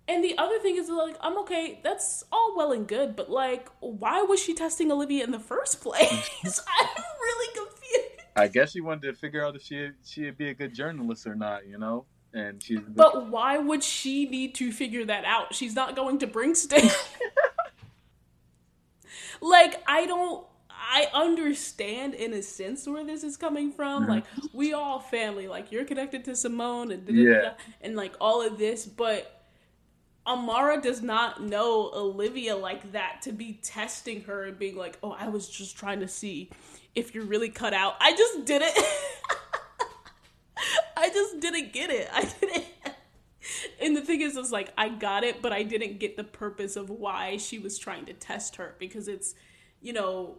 And 0.09 0.22
the 0.22 0.36
other 0.36 0.59
thing 0.59 0.76
is 0.76 0.88
like, 0.88 1.16
I'm 1.20 1.38
okay, 1.38 1.80
that's 1.84 2.24
all 2.32 2.55
well 2.57 2.72
and 2.72 2.88
good, 2.88 3.14
but 3.14 3.30
like, 3.30 3.68
why 3.80 4.22
was 4.22 4.42
she 4.42 4.53
testing 4.53 4.90
Olivia 4.90 5.24
in 5.24 5.30
the 5.30 5.38
first 5.38 5.80
place? 5.82 6.00
I'm 6.80 7.03
really 7.20 7.55
confused. 7.55 7.72
I 8.34 8.48
guess 8.48 8.72
she 8.72 8.80
wanted 8.80 9.03
to 9.03 9.14
figure 9.14 9.44
out 9.44 9.57
if 9.57 9.62
she 9.62 9.90
she'd 10.05 10.36
be 10.36 10.48
a 10.48 10.55
good 10.55 10.74
journalist 10.74 11.26
or 11.26 11.34
not, 11.34 11.66
you 11.66 11.78
know. 11.78 12.07
And 12.34 12.62
she's 12.62 12.80
but 12.80 13.28
why 13.28 13.59
would 13.59 13.84
she 13.84 14.26
need 14.26 14.55
to 14.57 14.72
figure 14.72 15.05
that 15.05 15.24
out? 15.24 15.55
She's 15.55 15.74
not 15.74 15.94
going 15.94 16.18
to 16.20 16.26
bring 16.26 16.53
Bringston. 16.53 16.90
like 19.42 19.82
I 19.86 20.07
don't 20.07 20.46
I 20.70 21.09
understand 21.12 22.14
in 22.14 22.32
a 22.32 22.42
sense 22.42 22.86
where 22.86 23.05
this 23.05 23.22
is 23.22 23.36
coming 23.36 23.70
from. 23.70 24.03
Mm-hmm. 24.03 24.12
Like 24.12 24.24
we 24.55 24.72
all 24.72 24.98
family. 24.98 25.46
Like 25.46 25.70
you're 25.70 25.84
connected 25.84 26.24
to 26.24 26.34
Simone 26.34 26.90
and 26.90 27.07
yeah. 27.09 27.53
and 27.82 27.96
like 27.96 28.14
all 28.18 28.40
of 28.40 28.59
this, 28.59 28.86
but 28.86 29.41
Amara 30.26 30.80
does 30.80 31.02
not 31.02 31.42
know 31.42 31.90
Olivia 31.92 32.56
like 32.56 32.92
that 32.92 33.22
to 33.22 33.32
be 33.32 33.54
testing 33.62 34.22
her 34.22 34.44
and 34.44 34.58
being 34.58 34.76
like, 34.76 34.98
"Oh, 35.02 35.16
I 35.18 35.28
was 35.28 35.48
just 35.48 35.76
trying 35.76 36.00
to 36.00 36.08
see 36.08 36.50
if 36.94 37.14
you're 37.14 37.24
really 37.24 37.48
cut 37.48 37.74
out." 37.74 37.96
I 38.00 38.14
just 38.14 38.44
didn't. 38.44 38.72
I 40.96 41.08
just 41.08 41.40
didn't 41.40 41.72
get 41.72 41.90
it. 41.90 42.08
I 42.12 42.30
didn't. 42.40 42.64
And 43.80 43.96
the 43.96 44.02
thing 44.02 44.20
is, 44.20 44.36
is 44.36 44.52
like 44.52 44.72
I 44.78 44.88
got 44.88 45.24
it, 45.24 45.42
but 45.42 45.52
I 45.52 45.64
didn't 45.64 45.98
get 45.98 46.16
the 46.16 46.24
purpose 46.24 46.76
of 46.76 46.88
why 46.88 47.36
she 47.38 47.58
was 47.58 47.76
trying 47.76 48.06
to 48.06 48.12
test 48.12 48.56
her 48.56 48.76
because 48.78 49.08
it's, 49.08 49.34
you 49.80 49.92
know, 49.92 50.36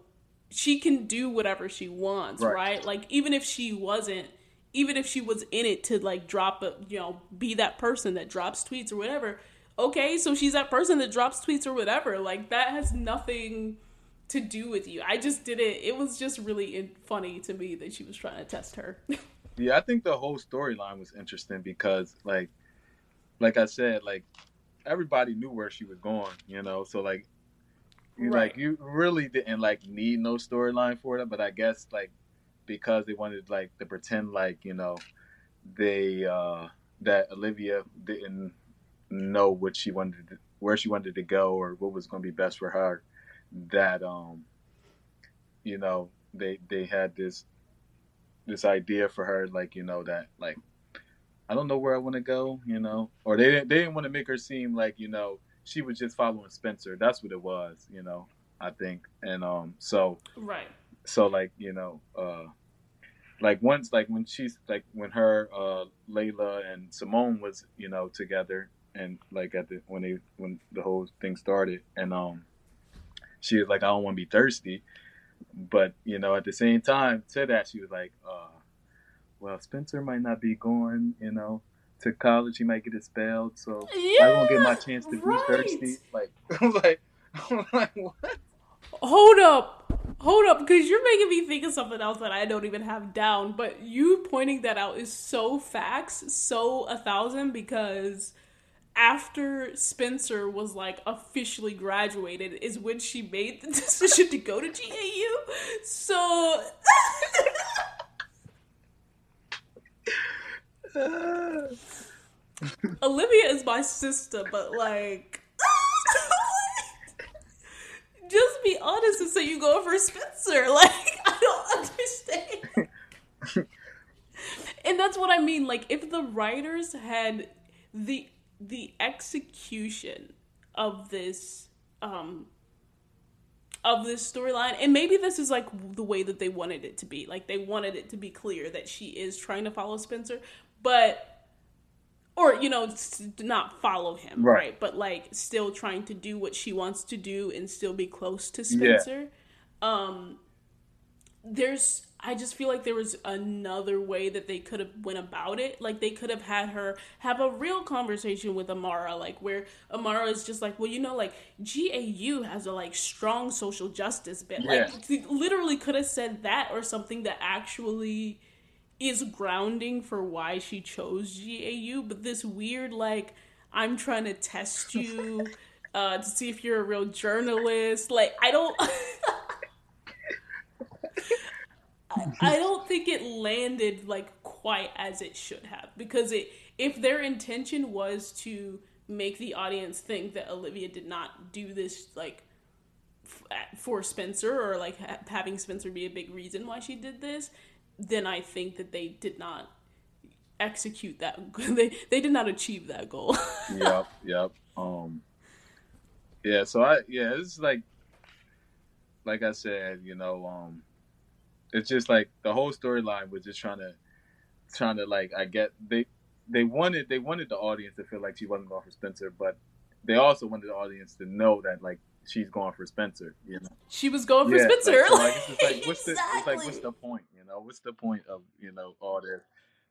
she 0.50 0.80
can 0.80 1.08
do 1.08 1.30
whatever 1.30 1.68
she 1.68 1.90
wants, 1.90 2.42
right? 2.42 2.54
right? 2.54 2.86
Like 2.86 3.06
even 3.10 3.34
if 3.34 3.44
she 3.44 3.74
wasn't 3.74 4.28
even 4.74 4.98
if 4.98 5.06
she 5.06 5.22
was 5.22 5.44
in 5.52 5.66
it 5.66 5.84
to 5.86 6.00
like 6.00 6.28
drop 6.28 6.64
a 6.64 6.76
you 6.88 6.98
know 6.98 7.22
be 7.38 7.54
that 7.56 7.78
person 7.78 8.16
that 8.16 8.30
drops 8.30 8.64
tweets 8.64 8.92
or 8.92 8.96
whatever 8.96 9.40
okay, 9.78 10.18
so 10.18 10.36
she's 10.36 10.54
that 10.54 10.70
person 10.70 10.98
that 11.00 11.12
drops 11.12 11.46
tweets 11.46 11.66
or 11.66 11.74
whatever. 11.74 12.20
Like 12.20 12.50
that 12.50 12.70
has 12.70 12.94
nothing 12.94 13.78
to 14.30 14.40
do 14.40 14.70
with 14.70 14.88
you. 14.88 15.02
I 15.08 15.18
just 15.18 15.44
did 15.44 15.60
it. 15.60 15.84
It 15.84 15.98
was 15.98 16.18
just 16.18 16.40
really 16.40 16.92
funny 17.06 17.40
to 17.42 17.54
me 17.54 17.76
that 17.76 17.94
she 17.94 18.04
was 18.04 18.16
trying 18.16 18.38
to 18.38 18.46
test 18.46 18.76
her. 18.76 18.98
yeah, 19.58 19.78
I 19.78 19.82
think 19.82 20.04
the 20.04 20.18
whole 20.18 20.38
storyline 20.38 21.00
was 21.00 21.14
interesting 21.18 21.62
because, 21.62 22.16
like, 22.24 22.50
like 23.40 23.58
I 23.58 23.66
said, 23.66 24.04
like 24.04 24.24
everybody 24.86 25.34
knew 25.36 25.50
where 25.50 25.70
she 25.70 25.86
was 25.86 26.00
going, 26.00 26.32
you 26.48 26.62
know. 26.62 26.84
So 26.84 27.02
like, 27.02 27.26
you 28.18 28.30
right. 28.30 28.50
like 28.50 28.58
you 28.58 28.78
really 28.80 29.28
didn't 29.28 29.60
like 29.60 29.86
need 29.88 30.20
no 30.20 30.36
storyline 30.36 31.00
for 31.02 31.18
it, 31.18 31.30
but 31.30 31.42
I 31.42 31.50
guess 31.50 31.88
like 31.92 32.12
because 32.66 33.06
they 33.06 33.14
wanted 33.14 33.50
like 33.50 33.78
to 33.80 33.86
pretend 33.86 34.32
like 34.32 34.60
you 34.64 34.74
know 34.74 34.98
they 35.76 36.26
uh 36.26 36.68
that 37.02 37.32
Olivia 37.32 37.84
didn't 38.06 38.54
know 39.14 39.52
what 39.52 39.76
she 39.76 39.92
wanted 39.92 40.28
to, 40.30 40.38
where 40.60 40.78
she 40.78 40.90
wanted 40.90 41.16
to 41.16 41.24
go 41.24 41.54
or 41.54 41.76
what 41.80 41.94
was 41.94 42.08
going 42.08 42.22
to 42.22 42.28
be 42.28 42.32
best 42.32 42.58
for 42.58 42.70
her 42.70 43.04
that 43.70 44.02
um 44.02 44.44
you 45.64 45.78
know 45.78 46.10
they 46.34 46.60
they 46.70 46.86
had 46.86 47.16
this 47.16 47.46
this 48.48 48.66
idea 48.66 49.08
for 49.08 49.26
her 49.26 49.48
like 49.48 49.76
you 49.76 49.84
know 49.84 50.04
that 50.04 50.28
like 50.40 50.58
I 51.48 51.54
don't 51.54 51.68
know 51.68 51.78
where 51.78 51.94
I 51.94 52.00
want 52.00 52.16
to 52.16 52.22
go 52.22 52.60
you 52.66 52.80
know? 52.80 53.12
Or 53.26 53.38
they 53.38 53.52
didn't 53.52 53.70
they 53.70 53.80
didn't 53.80 53.94
want 53.94 54.06
to 54.06 54.10
make 54.10 54.28
her 54.28 54.38
seem 54.38 54.76
like 54.76 54.96
you 54.98 55.08
know 55.08 55.40
she 55.64 55.82
was 55.82 55.98
just 55.98 56.18
following 56.18 56.50
Spencer. 56.50 56.98
That's 57.00 57.24
what 57.24 57.32
it 57.32 57.42
was 57.42 57.88
you 57.92 58.04
know 58.04 58.28
I 58.64 58.72
think. 58.72 59.02
And 59.22 59.44
um 59.44 59.76
so 59.80 60.18
right. 60.38 60.68
so 61.06 61.28
like 61.28 61.52
you 61.58 61.74
know, 61.74 62.02
uh, 62.18 62.46
like 63.42 63.62
once 63.62 63.92
like 63.92 64.08
when 64.08 64.26
she's 64.26 64.58
like 64.68 64.84
when 64.94 65.12
her 65.12 65.50
uh, 65.56 65.86
Layla 66.10 66.72
and 66.72 66.94
Simone 66.94 67.42
was 67.42 67.66
you 67.78 67.90
know 67.90 68.08
together 68.08 68.70
and 68.96 69.18
like 69.32 69.56
at 69.56 69.70
the 69.70 69.82
when 69.88 70.02
they 70.02 70.18
when 70.38 70.60
the 70.72 70.82
whole 70.82 71.08
thing 71.22 71.36
started 71.36 71.82
and 71.96 72.14
um 72.14 72.46
she 73.40 73.58
was 73.58 73.68
like 73.68 73.84
I 73.84 73.88
don't 73.88 74.04
want 74.04 74.16
to 74.16 74.24
be 74.24 74.30
thirsty, 74.30 74.84
but 75.54 75.94
you 76.06 76.20
know 76.20 76.36
at 76.36 76.46
the 76.46 76.54
same 76.54 76.82
time 76.82 77.24
to 77.34 77.46
that 77.46 77.68
she 77.68 77.80
was 77.80 77.92
like 77.92 78.12
uh 78.28 78.48
well 79.40 79.60
Spencer 79.60 80.02
might 80.02 80.22
not 80.22 80.40
be 80.40 80.56
going 80.56 81.16
you 81.20 81.32
know 81.32 81.62
to 82.02 82.12
college 82.14 82.58
he 82.58 82.64
might 82.64 82.84
get 82.84 82.94
expelled 82.94 83.58
so 83.58 83.88
yeah, 83.96 84.28
I 84.28 84.34
won't 84.34 84.50
get 84.50 84.62
my 84.62 84.76
chance 84.76 85.06
to 85.06 85.18
right. 85.20 85.48
be 85.48 85.54
thirsty 85.54 85.98
like 86.14 86.32
I'm 86.62 86.72
like 86.72 87.02
I'm 87.50 87.66
like 87.72 87.92
what 87.96 88.16
hold 89.02 89.40
up 89.40 90.16
hold 90.20 90.46
up 90.48 90.60
because 90.60 90.88
you're 90.88 91.04
making 91.04 91.30
me 91.30 91.46
think 91.46 91.64
of 91.66 91.74
something 91.74 92.00
else 92.00 92.20
that 92.20 92.32
i 92.32 92.46
don't 92.46 92.66
even 92.66 92.82
have 92.82 93.14
down 93.14 93.52
but 93.52 93.82
you 93.82 94.26
pointing 94.30 94.62
that 94.62 94.78
out 94.78 94.98
is 94.98 95.12
so 95.12 95.60
facts 95.60 96.32
so 96.34 96.84
a 96.84 96.98
thousand 96.98 97.52
because 97.52 98.34
after 98.96 99.76
spencer 99.76 100.50
was 100.50 100.76
like 100.76 101.00
officially 101.06 101.74
graduated 101.74 102.54
is 102.62 102.78
when 102.78 103.00
she 103.00 103.22
made 103.22 103.62
the 103.62 103.68
decision 103.72 104.30
to 104.30 104.38
go 104.38 104.62
to 104.62 104.70
gau 104.70 105.54
so 105.84 106.64
olivia 113.04 113.46
is 113.48 113.66
my 113.66 113.82
sister 113.82 114.44
but 114.52 114.72
like 114.72 115.42
just 118.34 118.64
be 118.64 118.78
honest 118.82 119.22
and 119.22 119.30
say 119.30 119.46
you 119.46 119.60
go 119.60 119.82
for 119.84 119.98
Spencer. 119.98 120.70
Like, 120.74 121.20
I 121.26 121.38
don't 121.40 121.78
understand. 121.78 122.90
and 124.86 125.00
that's 125.00 125.18
what 125.18 125.30
I 125.30 125.40
mean. 125.40 125.68
Like, 125.68 125.86
if 125.90 126.10
the 126.10 126.24
writers 126.24 126.94
had 126.94 127.50
the 127.94 128.28
the 128.68 128.94
execution 129.00 130.34
of 130.76 131.10
this 131.10 131.68
um 132.02 132.46
of 133.84 134.06
this 134.06 134.32
storyline 134.32 134.76
and 134.80 134.94
maybe 134.94 135.18
this 135.18 135.40
is 135.40 135.52
like 135.52 135.68
the 135.96 136.04
way 136.04 136.24
that 136.24 136.40
they 136.40 136.50
wanted 136.50 136.86
it 136.86 136.98
to 136.98 137.06
be 137.06 137.26
like 137.26 137.48
they 137.48 137.58
wanted 137.58 137.96
it 137.96 138.10
to 138.10 138.18
be 138.18 138.30
clear 138.30 138.70
that 138.70 138.88
she 138.88 139.08
is 139.08 139.38
trying 139.38 139.66
to 139.66 139.72
follow 139.72 139.98
spencer 139.98 140.40
but 140.82 141.48
or 142.36 142.56
you 142.56 142.70
know 142.70 142.94
not 143.40 143.82
follow 143.82 144.16
him 144.16 144.44
right. 144.44 144.54
right. 144.54 144.80
but 144.80 144.96
like 144.98 145.28
still 145.32 145.72
trying 145.72 146.04
to 146.04 146.14
do 146.14 146.38
what 146.38 146.56
she 146.56 146.72
wants 146.72 147.04
to 147.04 147.18
do 147.18 147.52
and 147.54 147.70
still 147.70 147.94
be 147.94 148.08
close 148.08 148.50
to 148.50 148.64
spencer 148.64 149.22
yeah. 149.22 149.28
um 149.82 150.38
there's 151.44 152.08
i 152.24 152.34
just 152.34 152.56
feel 152.56 152.68
like 152.68 152.84
there 152.84 152.96
was 152.96 153.16
another 153.26 154.00
way 154.00 154.30
that 154.30 154.48
they 154.48 154.60
could 154.60 154.80
have 154.80 154.92
went 155.04 155.20
about 155.20 155.60
it 155.60 155.80
like 155.82 156.00
they 156.00 156.10
could 156.10 156.30
have 156.30 156.42
had 156.42 156.70
her 156.70 156.98
have 157.20 157.40
a 157.40 157.50
real 157.50 157.84
conversation 157.84 158.56
with 158.56 158.70
amara 158.70 159.16
like 159.16 159.40
where 159.42 159.66
amara 159.92 160.26
is 160.26 160.44
just 160.44 160.62
like 160.62 160.78
well 160.80 160.90
you 160.90 161.00
know 161.00 161.16
like 161.16 161.34
gau 161.64 162.44
has 162.44 162.66
a 162.66 162.72
like 162.72 162.96
strong 162.96 163.52
social 163.52 163.90
justice 163.90 164.42
bit 164.42 164.62
yeah. 164.64 164.90
like 165.10 165.26
literally 165.30 165.78
could 165.78 165.96
have 165.96 166.06
said 166.06 166.44
that 166.44 166.70
or 166.72 166.82
something 166.82 167.24
that 167.24 167.38
actually 167.40 168.40
is 169.00 169.24
grounding 169.24 170.02
for 170.02 170.24
why 170.24 170.60
she 170.60 170.80
chose 170.82 171.40
GAU, 171.40 172.02
but 172.02 172.24
this 172.24 172.46
weird 172.46 172.94
like 172.94 173.34
I'm 173.72 173.98
trying 173.98 174.26
to 174.26 174.34
test 174.34 174.94
you 174.94 175.48
uh, 175.94 176.18
to 176.20 176.26
see 176.26 176.50
if 176.50 176.64
you're 176.64 176.80
a 176.80 176.84
real 176.84 177.06
journalist. 177.06 178.12
Like 178.12 178.34
I 178.42 178.52
don't. 178.52 178.76
I, 182.42 182.58
don't 182.58 182.88
think 182.88 183.08
it 183.08 183.22
landed 183.24 184.08
like 184.08 184.44
quite 184.44 184.92
as 184.96 185.22
it 185.22 185.36
should 185.36 185.66
have 185.66 185.90
because 185.98 186.32
it 186.32 186.50
if 186.78 187.02
their 187.02 187.22
intention 187.22 187.92
was 187.92 188.32
to 188.32 188.80
make 189.08 189.38
the 189.38 189.54
audience 189.54 190.00
think 190.00 190.34
that 190.34 190.50
Olivia 190.50 190.88
did 190.88 191.08
not 191.08 191.52
do 191.52 191.74
this 191.74 192.08
like 192.16 192.44
f- 193.26 193.80
for 193.80 194.02
Spencer 194.02 194.60
or 194.60 194.78
like 194.78 194.98
ha- 195.00 195.20
having 195.28 195.58
Spencer 195.58 195.92
be 195.92 196.06
a 196.06 196.10
big 196.10 196.34
reason 196.34 196.66
why 196.66 196.80
she 196.80 196.96
did 196.96 197.22
this 197.22 197.50
then 198.00 198.26
I 198.26 198.42
think 198.42 198.78
that 198.78 198.92
they 198.92 199.10
did 199.20 199.38
not 199.38 199.72
execute 200.60 201.20
that. 201.20 201.40
they 201.58 201.96
they 202.10 202.22
did 202.22 202.32
not 202.32 202.48
achieve 202.48 202.88
that 202.88 203.10
goal. 203.10 203.38
yep, 203.76 204.08
yep. 204.24 204.52
Um, 204.76 205.22
yeah. 206.44 206.64
So 206.64 206.82
I 206.84 207.00
yeah, 207.08 207.34
it's 207.36 207.60
like 207.60 207.82
like 209.26 209.44
I 209.44 209.52
said, 209.52 210.02
you 210.04 210.16
know, 210.16 210.46
um, 210.46 210.82
it's 211.74 211.90
just 211.90 212.08
like 212.08 212.30
the 212.44 212.54
whole 212.54 212.72
storyline 212.72 213.30
was 213.30 213.44
just 213.44 213.60
trying 213.60 213.80
to 213.80 213.94
trying 214.74 214.98
to 214.98 215.06
like 215.06 215.32
I 215.38 215.46
get 215.46 215.72
they 215.86 216.06
they 216.48 216.64
wanted 216.64 217.10
they 217.10 217.20
wanted 217.20 217.50
the 217.50 217.58
audience 217.58 217.96
to 217.98 218.04
feel 218.04 218.22
like 218.22 218.38
she 218.38 218.46
wasn't 218.46 218.70
going 218.70 218.84
for 218.84 218.92
Spencer, 218.92 219.32
but 219.38 219.58
they 220.06 220.16
also 220.16 220.46
wanted 220.46 220.70
the 220.70 220.76
audience 220.76 221.16
to 221.16 221.26
know 221.26 221.62
that 221.62 221.82
like 221.82 222.00
she's 222.28 222.50
going 222.50 222.74
for 222.74 222.86
Spencer. 222.86 223.36
You 223.46 223.60
know, 223.60 223.70
she 223.90 224.10
was 224.10 224.26
going 224.26 224.50
for 224.50 224.58
yeah, 224.58 224.64
Spencer. 224.64 224.92
Like, 224.92 225.10
so, 225.10 225.16
like, 225.16 225.36
it's 225.50 225.64
like 225.64 225.88
what's 225.88 226.08
exactly. 226.08 226.42
the 226.42 226.58
like 226.58 226.66
what's 226.66 226.80
the 226.80 226.92
point? 226.92 227.24
You 227.36 227.46
know, 227.46 227.60
what's 227.60 227.80
the 227.80 227.94
point 227.94 228.24
of 228.30 228.42
you 228.60 228.72
know 228.72 228.96
all 229.00 229.22
this? 229.22 229.42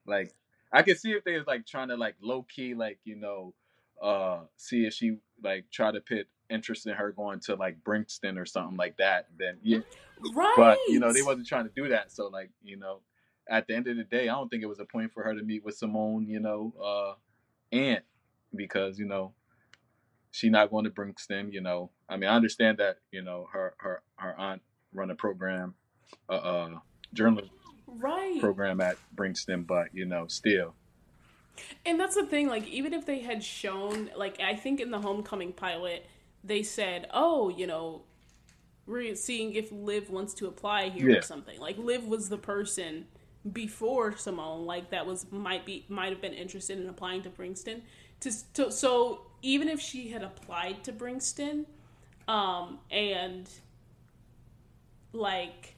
Like, 0.07 0.33
I 0.73 0.83
could 0.83 0.99
see 0.99 1.13
if 1.13 1.25
they 1.25 1.37
was 1.37 1.47
like 1.47 1.67
trying 1.67 1.89
to 1.89 1.97
like 1.97 2.17
low 2.21 2.43
key 2.43 2.75
like 2.75 2.99
you 3.05 3.17
know, 3.17 3.55
uh, 4.03 4.41
see 4.57 4.85
if 4.85 4.95
she 4.95 5.19
like 5.43 5.67
try 5.71 5.93
to 5.93 6.01
pit 6.01 6.29
interest 6.51 6.87
in 6.87 6.95
her 6.95 7.13
going 7.13 7.41
to 7.41 7.55
like 7.55 7.83
Bringston 7.83 8.39
or 8.39 8.45
something 8.45 8.77
like 8.77 8.97
that. 8.99 9.29
Then 9.39 9.59
yeah, 9.63 9.79
right. 10.35 10.55
But 10.57 10.79
you 10.89 11.01
know, 11.01 11.13
they 11.13 11.23
wasn't 11.23 11.47
trying 11.47 11.65
to 11.65 11.73
do 11.75 11.89
that. 11.89 12.13
So 12.13 12.29
like 12.29 12.51
you 12.63 12.77
know, 12.77 13.01
at 13.49 13.67
the 13.67 13.75
end 13.75 13.87
of 13.87 13.97
the 13.97 14.05
day, 14.05 14.29
I 14.29 14.35
don't 14.35 14.49
think 14.49 14.63
it 14.63 14.67
was 14.67 14.81
a 14.81 14.85
point 14.85 15.13
for 15.13 15.23
her 15.23 15.35
to 15.35 15.43
meet 15.43 15.65
with 15.65 15.77
Simone. 15.77 16.27
You 16.27 16.41
know, 16.41 16.75
uh, 16.83 17.77
aunt 17.77 18.05
because 18.55 18.99
you 18.99 19.07
know 19.07 19.33
she 20.31 20.49
not 20.49 20.71
going 20.71 20.85
to 20.85 20.91
Bringston. 20.91 21.53
You 21.53 21.61
know, 21.61 21.91
I 22.09 22.17
mean, 22.17 22.29
I 22.29 22.37
understand 22.37 22.79
that 22.79 22.99
you 23.11 23.23
know 23.23 23.49
her 23.53 23.75
her 23.79 24.03
her 24.17 24.39
aunt 24.39 24.63
run 24.93 25.11
a 25.11 25.15
program, 25.15 25.75
uh, 26.29 26.33
uh 26.33 26.79
journalism 27.15 27.51
right 27.87 28.41
program 28.41 28.81
at 28.81 28.97
Bringston, 29.15 29.67
but 29.67 29.89
you 29.93 30.05
know, 30.05 30.27
still. 30.27 30.75
And 31.85 31.99
that's 31.99 32.15
the 32.15 32.27
thing. 32.27 32.49
Like, 32.49 32.67
even 32.69 32.95
if 32.95 33.07
they 33.07 33.21
had 33.21 33.43
shown, 33.43 34.11
like, 34.17 34.41
I 34.41 34.55
think 34.55 34.81
in 34.81 34.91
the 34.91 35.01
homecoming 35.01 35.53
pilot, 35.53 36.07
they 36.45 36.63
said, 36.63 37.09
"Oh, 37.13 37.49
you 37.49 37.67
know, 37.67 38.03
we're 38.87 39.15
seeing 39.15 39.55
if 39.55 39.71
Liv 39.71 40.11
wants 40.11 40.35
to 40.35 40.47
apply 40.47 40.89
here 40.89 41.11
yeah. 41.11 41.19
or 41.19 41.23
something." 41.23 41.61
Like, 41.61 41.79
Liv 41.79 42.05
was 42.05 42.29
the 42.29 42.39
person 42.39 43.07
before 43.51 44.17
Simone, 44.17 44.67
like 44.67 44.91
that 44.91 45.07
was 45.07 45.27
might 45.33 45.67
be 45.67 45.85
might 45.89 46.11
have 46.11 46.21
been 46.21 46.33
interested 46.33 46.79
in 46.79 46.89
applying 46.89 47.23
to 47.23 47.31
Bringston. 47.31 47.81
To, 48.21 48.53
to 48.55 48.71
so 48.71 49.23
even 49.43 49.69
if 49.69 49.81
she 49.81 50.11
had 50.11 50.23
applied 50.23 50.85
to 50.85 50.93
Bringston, 50.93 51.67
um, 52.29 52.79
and 52.91 53.49
like 55.13 55.75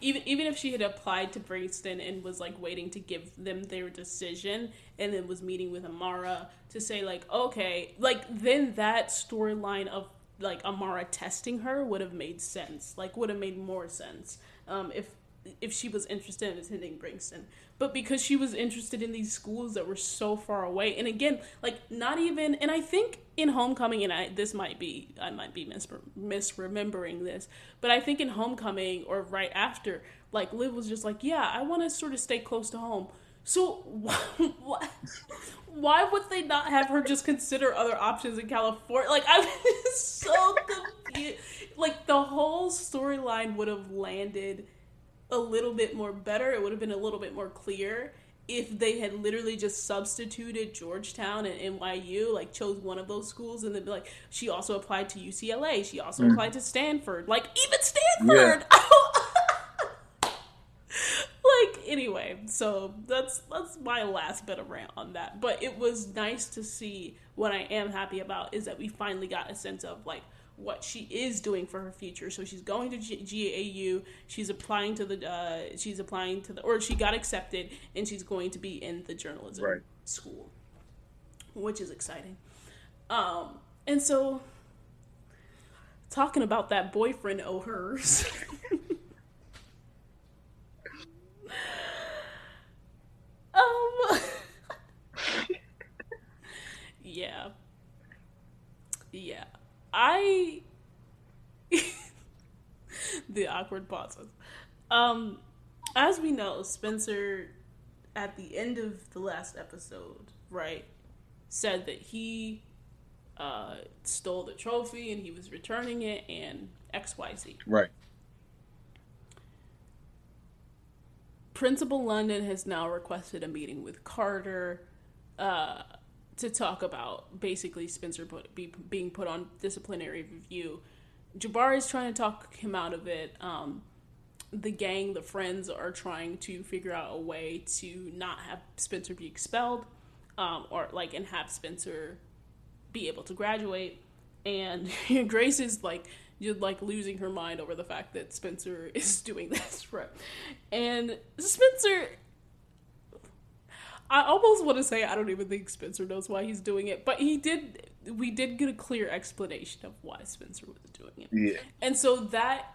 even 0.00 0.22
even 0.26 0.46
if 0.46 0.58
she 0.58 0.72
had 0.72 0.82
applied 0.82 1.32
to 1.32 1.40
Bringston 1.40 2.06
and 2.06 2.22
was 2.22 2.40
like 2.40 2.60
waiting 2.60 2.90
to 2.90 3.00
give 3.00 3.30
them 3.42 3.64
their 3.64 3.88
decision 3.88 4.72
and 4.98 5.12
then 5.12 5.26
was 5.26 5.42
meeting 5.42 5.72
with 5.72 5.84
Amara 5.84 6.48
to 6.70 6.80
say 6.80 7.02
like 7.02 7.30
okay 7.32 7.94
like 7.98 8.24
then 8.30 8.74
that 8.74 9.08
storyline 9.08 9.86
of 9.88 10.08
like 10.38 10.62
Amara 10.64 11.04
testing 11.04 11.60
her 11.60 11.84
would 11.84 12.00
have 12.00 12.12
made 12.12 12.40
sense 12.40 12.94
like 12.96 13.16
would 13.16 13.30
have 13.30 13.38
made 13.38 13.56
more 13.56 13.88
sense 13.88 14.38
um, 14.68 14.92
if 14.94 15.06
if 15.60 15.72
she 15.72 15.88
was 15.88 16.06
interested 16.06 16.52
in 16.52 16.58
attending 16.58 16.98
Bringston 16.98 17.42
but 17.78 17.92
because 17.92 18.22
she 18.22 18.36
was 18.36 18.54
interested 18.54 19.02
in 19.02 19.12
these 19.12 19.32
schools 19.32 19.74
that 19.74 19.86
were 19.86 19.96
so 19.96 20.36
far 20.36 20.64
away. 20.64 20.96
And 20.96 21.06
again 21.06 21.40
like 21.62 21.90
not 21.90 22.18
even 22.18 22.54
and 22.56 22.70
i 22.70 22.80
think 22.80 23.18
in 23.36 23.50
homecoming 23.50 24.04
and 24.04 24.12
i 24.12 24.28
this 24.34 24.54
might 24.54 24.78
be 24.78 25.08
i 25.20 25.30
might 25.30 25.52
be 25.54 25.64
mis- 25.64 25.88
misremembering 26.18 27.24
this 27.24 27.48
but 27.80 27.90
i 27.90 28.00
think 28.00 28.20
in 28.20 28.28
homecoming 28.28 29.04
or 29.04 29.22
right 29.22 29.50
after 29.54 30.02
like 30.32 30.52
liv 30.52 30.74
was 30.74 30.88
just 30.88 31.04
like 31.04 31.22
yeah 31.22 31.50
i 31.52 31.62
want 31.62 31.82
to 31.82 31.90
sort 31.90 32.12
of 32.12 32.20
stay 32.20 32.38
close 32.38 32.70
to 32.70 32.78
home. 32.78 33.08
So 33.44 33.74
why, 34.62 34.88
why 35.66 36.04
would 36.04 36.28
they 36.30 36.42
not 36.42 36.66
have 36.66 36.88
her 36.88 37.00
just 37.00 37.24
consider 37.24 37.72
other 37.74 37.96
options 37.96 38.38
in 38.38 38.48
california? 38.48 39.08
Like 39.08 39.24
i'm 39.28 39.46
so 39.94 40.54
confused. 40.66 41.38
Like 41.76 42.06
the 42.06 42.22
whole 42.22 42.70
storyline 42.70 43.56
would 43.56 43.68
have 43.68 43.90
landed 43.90 44.66
a 45.30 45.38
little 45.38 45.72
bit 45.72 45.94
more 45.94 46.12
better. 46.12 46.52
It 46.52 46.62
would 46.62 46.72
have 46.72 46.80
been 46.80 46.92
a 46.92 46.96
little 46.96 47.18
bit 47.18 47.34
more 47.34 47.48
clear 47.48 48.12
if 48.48 48.78
they 48.78 49.00
had 49.00 49.12
literally 49.12 49.56
just 49.56 49.86
substituted 49.86 50.72
Georgetown 50.72 51.46
and 51.46 51.80
NYU, 51.80 52.32
like 52.32 52.52
chose 52.52 52.78
one 52.78 52.98
of 52.98 53.08
those 53.08 53.28
schools, 53.28 53.64
and 53.64 53.74
then 53.74 53.84
be 53.84 53.90
like, 53.90 54.12
she 54.30 54.48
also 54.48 54.76
applied 54.76 55.08
to 55.10 55.18
UCLA. 55.18 55.84
She 55.84 56.00
also 56.00 56.22
mm. 56.22 56.32
applied 56.32 56.52
to 56.52 56.60
Stanford. 56.60 57.26
Like 57.26 57.46
even 57.66 57.78
Stanford. 57.80 58.66
Yeah. 58.70 58.92
like 60.22 61.80
anyway, 61.86 62.38
so 62.46 62.94
that's 63.06 63.42
that's 63.50 63.78
my 63.82 64.04
last 64.04 64.46
bit 64.46 64.60
of 64.60 64.70
rant 64.70 64.92
on 64.96 65.14
that. 65.14 65.40
But 65.40 65.62
it 65.62 65.76
was 65.78 66.14
nice 66.14 66.48
to 66.50 66.62
see. 66.62 67.16
What 67.34 67.52
I 67.52 67.62
am 67.62 67.90
happy 67.90 68.20
about 68.20 68.54
is 68.54 68.64
that 68.64 68.78
we 68.78 68.88
finally 68.88 69.26
got 69.26 69.50
a 69.50 69.54
sense 69.54 69.84
of 69.84 70.06
like 70.06 70.22
what 70.56 70.82
she 70.82 71.00
is 71.10 71.40
doing 71.40 71.66
for 71.66 71.80
her 71.80 71.92
future. 71.92 72.30
So 72.30 72.44
she's 72.44 72.62
going 72.62 72.90
to 72.90 72.98
G- 72.98 74.00
GAU. 74.00 74.04
She's 74.26 74.48
applying 74.50 74.94
to 74.96 75.04
the. 75.04 75.28
Uh, 75.30 75.76
she's 75.76 75.98
applying 75.98 76.42
to 76.42 76.52
the, 76.52 76.62
or 76.62 76.80
she 76.80 76.94
got 76.94 77.14
accepted, 77.14 77.70
and 77.94 78.06
she's 78.08 78.22
going 78.22 78.50
to 78.50 78.58
be 78.58 78.82
in 78.82 79.04
the 79.04 79.14
journalism 79.14 79.64
Right. 79.64 79.80
school, 80.04 80.50
which 81.54 81.80
is 81.80 81.90
exciting. 81.90 82.36
Um, 83.10 83.58
and 83.86 84.02
so 84.02 84.40
talking 86.10 86.42
about 86.42 86.70
that 86.70 86.92
boyfriend 86.92 87.40
o 87.42 87.60
hers. 87.60 88.24
um. 93.54 94.18
yeah. 97.02 97.48
Yeah. 99.12 99.44
I. 99.96 100.60
the 103.30 103.48
awkward 103.48 103.88
pauses. 103.88 104.28
Um, 104.90 105.38
as 105.96 106.20
we 106.20 106.30
know, 106.30 106.62
Spencer, 106.62 107.48
at 108.14 108.36
the 108.36 108.56
end 108.56 108.76
of 108.76 109.10
the 109.10 109.20
last 109.20 109.56
episode, 109.56 110.32
right, 110.50 110.84
said 111.48 111.86
that 111.86 112.00
he 112.00 112.62
uh, 113.38 113.76
stole 114.02 114.44
the 114.44 114.52
trophy 114.52 115.12
and 115.12 115.22
he 115.22 115.30
was 115.30 115.50
returning 115.50 116.02
it 116.02 116.24
and 116.28 116.68
XYZ. 116.94 117.56
Right. 117.66 117.88
Principal 121.54 122.04
London 122.04 122.44
has 122.44 122.66
now 122.66 122.86
requested 122.86 123.42
a 123.42 123.48
meeting 123.48 123.82
with 123.82 124.04
Carter 124.04 124.82
uh, 125.38 125.82
to 126.38 126.50
talk 126.50 126.82
about 126.82 127.40
basically 127.40 127.88
Spencer 127.88 128.26
put, 128.26 128.54
be, 128.54 128.72
being 128.90 129.10
put 129.10 129.26
on 129.26 129.48
disciplinary 129.60 130.22
review. 130.22 130.80
Jabari 131.38 131.78
is 131.78 131.86
trying 131.86 132.12
to 132.12 132.16
talk 132.16 132.54
him 132.54 132.74
out 132.74 132.92
of 132.92 133.06
it. 133.06 133.34
Um, 133.40 133.82
the 134.52 134.70
gang, 134.70 135.14
the 135.14 135.22
friends, 135.22 135.68
are 135.68 135.90
trying 135.90 136.38
to 136.38 136.62
figure 136.62 136.92
out 136.92 137.14
a 137.14 137.18
way 137.18 137.64
to 137.78 138.12
not 138.14 138.38
have 138.40 138.60
Spencer 138.76 139.14
be 139.14 139.26
expelled, 139.26 139.84
um, 140.38 140.66
or 140.70 140.88
like 140.92 141.14
and 141.14 141.26
have 141.26 141.50
Spencer 141.50 142.18
be 142.92 143.08
able 143.08 143.22
to 143.24 143.34
graduate. 143.34 144.02
And 144.44 144.90
Grace 145.28 145.60
is 145.60 145.82
like 145.82 146.06
you're 146.38 146.54
like 146.54 146.82
losing 146.82 147.18
her 147.18 147.30
mind 147.30 147.60
over 147.60 147.74
the 147.74 147.84
fact 147.84 148.14
that 148.14 148.32
Spencer 148.32 148.90
is 148.94 149.20
doing 149.22 149.48
this, 149.48 149.92
right? 149.92 150.08
And 150.70 151.18
Spencer 151.38 152.08
I 154.08 154.22
almost 154.22 154.64
want 154.64 154.78
to 154.78 154.84
say 154.84 155.04
I 155.04 155.14
don't 155.14 155.30
even 155.30 155.48
think 155.48 155.68
Spencer 155.68 156.04
knows 156.04 156.28
why 156.28 156.44
he's 156.44 156.60
doing 156.60 156.88
it, 156.88 157.04
but 157.04 157.18
he 157.18 157.36
did 157.36 157.90
we 158.12 158.30
did 158.30 158.56
get 158.58 158.68
a 158.68 158.72
clear 158.72 159.08
explanation 159.08 159.84
of 159.84 159.92
why 160.02 160.20
Spencer 160.24 160.66
was 160.66 160.90
doing 160.92 161.12
it. 161.18 161.28
Yeah. 161.32 161.60
And 161.82 161.96
so 161.96 162.16
that 162.16 162.74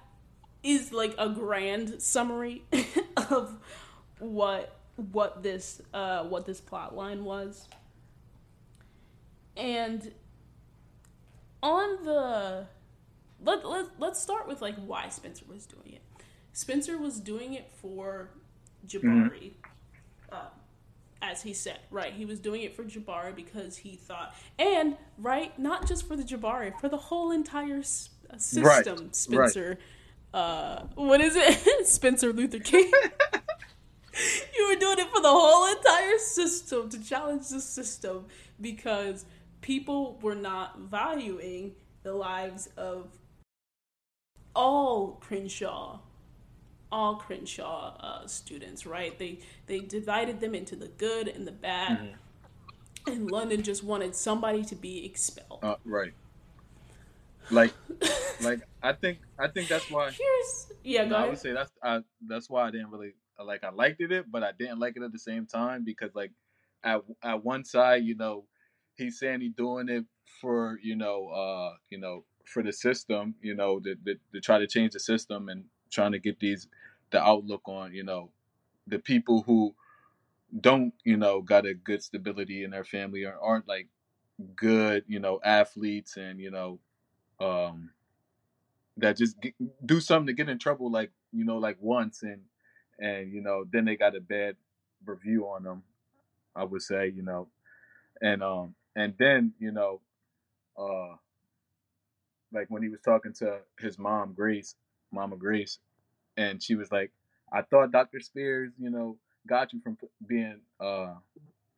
is 0.63 0.91
like 0.91 1.15
a 1.17 1.29
grand 1.29 2.01
summary 2.01 2.63
of 3.29 3.57
what 4.19 4.77
what 4.95 5.41
this 5.41 5.81
uh 5.93 6.23
what 6.25 6.45
this 6.45 6.59
plot 6.59 6.95
line 6.95 7.23
was. 7.23 7.67
And 9.55 10.11
on 11.63 12.03
the 12.03 12.67
let, 13.43 13.65
let 13.67 13.85
let's 13.99 14.21
start 14.21 14.47
with 14.47 14.61
like 14.61 14.75
why 14.85 15.09
Spencer 15.09 15.45
was 15.47 15.65
doing 15.65 15.93
it. 15.93 16.01
Spencer 16.53 16.97
was 16.97 17.19
doing 17.19 17.53
it 17.53 17.71
for 17.81 18.31
Jabari. 18.85 19.51
Uh, 19.60 19.60
as 21.21 21.41
he 21.41 21.53
said, 21.53 21.79
right? 21.89 22.13
He 22.13 22.25
was 22.25 22.39
doing 22.39 22.61
it 22.61 22.75
for 22.75 22.83
Jabari 22.83 23.35
because 23.35 23.77
he 23.77 23.95
thought, 23.95 24.35
and 24.57 24.97
right, 25.17 25.57
not 25.59 25.87
just 25.87 26.07
for 26.07 26.15
the 26.15 26.23
Jabari, 26.23 26.77
for 26.79 26.89
the 26.89 26.97
whole 26.97 27.31
entire 27.31 27.79
uh, 27.79 28.37
system. 28.37 28.63
Right, 28.63 29.15
Spencer, 29.15 29.77
uh, 30.33 30.83
what 30.95 31.21
is 31.21 31.35
it? 31.35 31.87
Spencer 31.87 32.33
Luther 32.33 32.59
King. 32.59 32.91
you 34.57 34.67
were 34.69 34.79
doing 34.79 34.99
it 34.99 35.09
for 35.09 35.21
the 35.21 35.29
whole 35.29 35.71
entire 35.75 36.17
system 36.17 36.89
to 36.89 37.03
challenge 37.03 37.49
the 37.49 37.61
system 37.61 38.25
because 38.59 39.25
people 39.61 40.19
were 40.21 40.35
not 40.35 40.79
valuing 40.79 41.73
the 42.03 42.13
lives 42.13 42.67
of 42.77 43.11
all 44.55 45.19
Crenshaw 45.21 45.99
all 46.91 47.15
Crenshaw 47.15 47.95
uh, 47.99 48.27
students, 48.27 48.85
right? 48.85 49.17
They 49.17 49.39
they 49.67 49.79
divided 49.79 50.39
them 50.39 50.53
into 50.55 50.75
the 50.75 50.87
good 50.87 51.27
and 51.27 51.47
the 51.47 51.51
bad, 51.51 51.99
Mm-hmm. 53.05 53.11
and 53.11 53.31
London 53.31 53.63
just 53.63 53.83
wanted 53.83 54.15
somebody 54.15 54.63
to 54.65 54.75
be 54.75 55.05
expelled. 55.05 55.59
Uh, 55.63 55.75
right. 55.85 56.13
Like, 57.49 57.73
like 58.41 58.61
I 58.83 58.93
think 58.93 59.19
I 59.39 59.47
think 59.47 59.67
that's 59.67 59.89
why. 59.89 60.11
Here's 60.11 60.67
yeah, 60.83 61.05
go 61.05 61.15
I 61.15 61.27
would 61.29 61.39
say 61.39 61.53
that's 61.53 61.71
I, 61.83 62.01
that's 62.27 62.49
why 62.49 62.67
I 62.67 62.71
didn't 62.71 62.91
really 62.91 63.13
like. 63.43 63.63
I 63.63 63.71
liked 63.71 64.01
it, 64.01 64.31
but 64.31 64.43
I 64.43 64.51
didn't 64.57 64.79
like 64.79 64.95
it 64.97 65.03
at 65.03 65.11
the 65.11 65.19
same 65.19 65.45
time 65.45 65.83
because 65.83 66.11
like 66.15 66.31
at 66.83 67.01
at 67.23 67.43
one 67.43 67.63
side, 67.65 68.03
you 68.03 68.15
know, 68.15 68.45
he's 68.95 69.19
saying 69.19 69.41
he's 69.41 69.53
doing 69.53 69.89
it 69.89 70.05
for 70.39 70.79
you 70.81 70.95
know, 70.95 71.27
uh, 71.27 71.75
you 71.89 71.97
know, 71.97 72.25
for 72.45 72.63
the 72.63 72.73
system, 72.73 73.35
you 73.41 73.55
know, 73.55 73.79
to, 73.79 73.95
to, 73.95 74.15
to 74.33 74.41
try 74.41 74.57
to 74.59 74.67
change 74.67 74.93
the 74.93 74.99
system 74.99 75.49
and 75.49 75.65
trying 75.91 76.11
to 76.11 76.19
get 76.19 76.39
these 76.39 76.67
the 77.11 77.21
outlook 77.23 77.61
on 77.67 77.93
you 77.93 78.03
know 78.03 78.31
the 78.87 78.99
people 78.99 79.43
who 79.43 79.75
don't 80.61 80.93
you 81.05 81.17
know 81.17 81.41
got 81.41 81.65
a 81.65 81.73
good 81.73 82.03
stability 82.03 82.63
in 82.63 82.71
their 82.71 82.83
family 82.85 83.25
or 83.25 83.37
aren't 83.41 83.67
like 83.67 83.87
good 84.55 85.03
you 85.07 85.19
know 85.19 85.39
athletes 85.43 86.17
and 86.17 86.39
you 86.39 86.51
know 86.51 86.79
um 87.41 87.91
that 88.97 89.17
just 89.17 89.39
get, 89.41 89.53
do 89.85 89.99
something 89.99 90.27
to 90.27 90.33
get 90.33 90.49
in 90.49 90.59
trouble 90.59 90.91
like 90.91 91.11
you 91.31 91.45
know 91.45 91.57
like 91.57 91.77
once 91.81 92.23
and 92.23 92.41
and 92.99 93.33
you 93.33 93.41
know 93.41 93.65
then 93.71 93.85
they 93.85 93.95
got 93.95 94.15
a 94.15 94.21
bad 94.21 94.55
review 95.05 95.45
on 95.47 95.63
them 95.63 95.83
i 96.55 96.63
would 96.63 96.81
say 96.81 97.07
you 97.09 97.23
know 97.23 97.47
and 98.21 98.43
um 98.43 98.75
and 98.95 99.15
then 99.19 99.53
you 99.59 99.71
know 99.71 100.01
uh 100.79 101.15
like 102.53 102.67
when 102.69 102.83
he 102.83 102.89
was 102.89 103.01
talking 103.01 103.33
to 103.33 103.59
his 103.79 103.99
mom 103.99 104.33
grace 104.33 104.75
mama 105.11 105.35
grace 105.37 105.79
and 106.37 106.61
she 106.61 106.75
was 106.75 106.91
like 106.91 107.11
i 107.51 107.61
thought 107.61 107.91
dr 107.91 108.19
spears 108.21 108.71
you 108.79 108.89
know 108.89 109.17
got 109.47 109.73
you 109.73 109.81
from 109.81 109.97
being 110.27 110.59
uh 110.79 111.13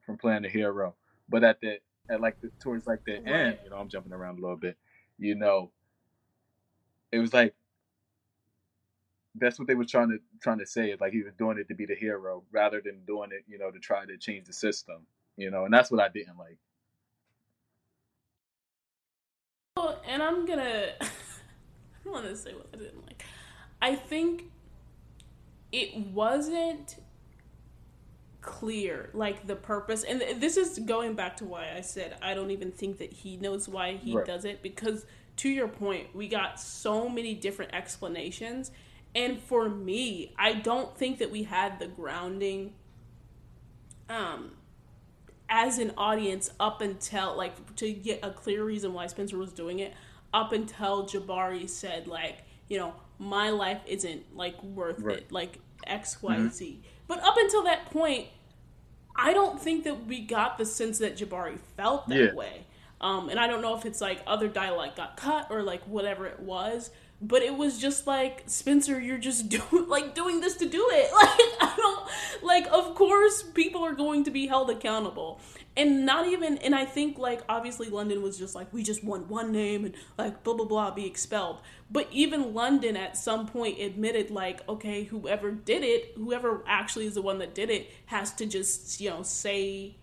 from 0.05 0.17
playing 0.17 0.43
the 0.43 0.49
hero 0.49 0.95
but 1.29 1.43
at 1.43 1.59
the 1.61 1.77
at 2.09 2.21
like 2.21 2.39
the 2.41 2.49
towards 2.61 2.85
like 2.87 3.03
the 3.05 3.13
Right. 3.13 3.27
end 3.27 3.57
you 3.63 3.69
know 3.69 3.77
i'm 3.77 3.89
jumping 3.89 4.13
around 4.13 4.37
a 4.39 4.41
little 4.41 4.57
bit 4.57 4.77
you 5.17 5.35
know 5.35 5.71
it 7.11 7.19
was 7.19 7.33
like 7.33 7.55
that's 9.35 9.57
what 9.57 9.67
they 9.67 9.75
were 9.75 9.85
trying 9.85 10.09
to 10.09 10.19
trying 10.41 10.59
to 10.59 10.65
say 10.65 10.91
is 10.91 11.01
like 11.01 11.13
he 11.13 11.23
was 11.23 11.33
doing 11.33 11.57
it 11.57 11.67
to 11.67 11.73
be 11.75 11.85
the 11.85 11.95
hero 11.95 12.43
rather 12.51 12.81
than 12.83 12.99
doing 13.07 13.29
it 13.31 13.43
you 13.47 13.57
know 13.57 13.71
to 13.71 13.79
try 13.79 14.05
to 14.05 14.17
change 14.17 14.45
the 14.45 14.53
system 14.53 15.05
you 15.37 15.49
know 15.49 15.65
and 15.65 15.73
that's 15.73 15.89
what 15.89 15.99
i 16.01 16.07
didn't 16.09 16.37
like 16.37 16.57
Well, 19.75 19.99
and 20.07 20.21
I'm 20.21 20.45
gonna. 20.45 20.93
I 21.01 22.09
want 22.09 22.25
to 22.25 22.35
say 22.37 22.53
what 22.53 22.67
I 22.73 22.77
didn't 22.77 23.05
like. 23.07 23.25
I 23.83 23.95
think 23.95 24.45
it 25.73 25.93
wasn't 25.97 26.95
clear, 28.39 29.09
like 29.13 29.45
the 29.45 29.57
purpose, 29.57 30.05
and 30.05 30.21
this 30.41 30.55
is 30.55 30.79
going 30.79 31.15
back 31.15 31.35
to 31.37 31.45
why 31.45 31.73
I 31.75 31.81
said 31.81 32.15
I 32.21 32.33
don't 32.33 32.51
even 32.51 32.71
think 32.71 32.99
that 32.99 33.11
he 33.11 33.35
knows 33.35 33.67
why 33.67 33.97
he 33.97 34.15
Right. 34.15 34.25
does 34.25 34.45
it 34.45 34.63
because, 34.63 35.05
to 35.37 35.49
your 35.49 35.67
point, 35.67 36.15
we 36.15 36.29
got 36.29 36.61
so 36.61 37.09
many 37.09 37.33
different 37.35 37.73
explanations, 37.73 38.71
and 39.13 39.37
for 39.37 39.67
me, 39.67 40.33
I 40.39 40.53
don't 40.53 40.97
think 40.97 41.19
that 41.19 41.29
we 41.29 41.43
had 41.43 41.79
the 41.79 41.87
grounding. 41.87 42.75
Um, 44.09 44.51
as 45.49 45.77
an 45.77 45.91
audience 45.97 46.49
up 46.59 46.79
until 46.79 47.35
like 47.35 47.75
to 47.75 47.91
get 47.91 48.19
a 48.23 48.31
clear 48.31 48.63
reason 48.63 48.93
why 48.93 49.07
Spencer 49.07 49.37
was 49.37 49.51
doing 49.51 49.79
it 49.79 49.93
up 50.33 50.53
until 50.53 51.05
Jabari 51.05 51.69
said 51.69 52.07
like 52.07 52.37
you 52.69 52.77
know 52.77 52.93
my 53.19 53.49
life 53.49 53.81
isn't 53.87 54.35
like 54.35 54.61
worth 54.63 54.99
Right. 54.99 55.17
it 55.19 55.31
like 55.31 55.59
X 55.85 56.21
Y 56.21 56.47
Z 56.49 56.81
but 57.07 57.19
up 57.23 57.35
until 57.37 57.63
that 57.63 57.85
point 57.91 58.27
I 59.15 59.33
don't 59.33 59.61
think 59.61 59.83
that 59.83 60.07
we 60.07 60.21
got 60.21 60.57
the 60.57 60.65
sense 60.65 60.97
that 60.99 61.17
Jabari 61.17 61.59
felt 61.77 62.07
that 62.09 62.17
Yeah. 62.17 62.33
way 62.33 62.65
um 63.01 63.29
and 63.29 63.39
I 63.39 63.47
don't 63.47 63.61
know 63.61 63.75
if 63.77 63.85
it's 63.85 64.01
like 64.01 64.21
other 64.25 64.47
dialogue 64.47 64.95
got 64.95 65.17
cut 65.17 65.47
or 65.49 65.61
like 65.63 65.83
whatever 65.83 66.25
it 66.25 66.39
was 66.39 66.89
but 67.23 67.41
it 67.41 67.55
was 67.55 67.79
just 67.79 68.05
like 68.05 68.43
Spencer 68.47 68.99
you're 68.99 69.17
just 69.17 69.47
doing 69.71 69.87
like 69.87 70.13
doing 70.13 70.41
this 70.41 70.57
to 70.57 70.67
do 70.67 70.85
it. 70.91 71.09
Like 71.23 71.61
I 71.61 71.73
don't 71.77 72.09
like 72.43 72.67
of 72.71 72.95
course 72.95 73.43
people 73.43 73.83
are 73.83 73.93
going 73.93 74.25
to 74.25 74.31
be 74.31 74.45
held 74.45 74.69
accountable. 74.69 75.39
And 75.75 76.05
not 76.05 76.27
even 76.27 76.57
and 76.57 76.75
I 76.75 76.85
think 76.85 77.17
like 77.17 77.41
obviously 77.47 77.89
London 77.89 78.21
was 78.21 78.37
just 78.37 78.53
like 78.53 78.71
we 78.73 78.83
just 78.83 79.03
want 79.03 79.29
one 79.29 79.51
name 79.51 79.85
and 79.85 79.95
like 80.17 80.43
blah 80.43 80.53
blah 80.53 80.65
blah 80.65 80.91
be 80.91 81.05
expelled. 81.05 81.61
But 81.89 82.09
even 82.11 82.53
London 82.53 82.97
at 82.97 83.17
some 83.17 83.47
point 83.47 83.79
admitted 83.79 84.29
like 84.29 84.67
okay 84.67 85.05
whoever 85.05 85.51
did 85.51 85.83
it 85.83 86.13
whoever 86.15 86.61
actually 86.67 87.05
is 87.05 87.13
the 87.13 87.21
one 87.21 87.39
that 87.39 87.55
did 87.55 87.69
it 87.69 87.89
has 88.07 88.33
to 88.33 88.45
just 88.45 88.99
you 88.99 89.09
know 89.09 89.23
say 89.23 89.95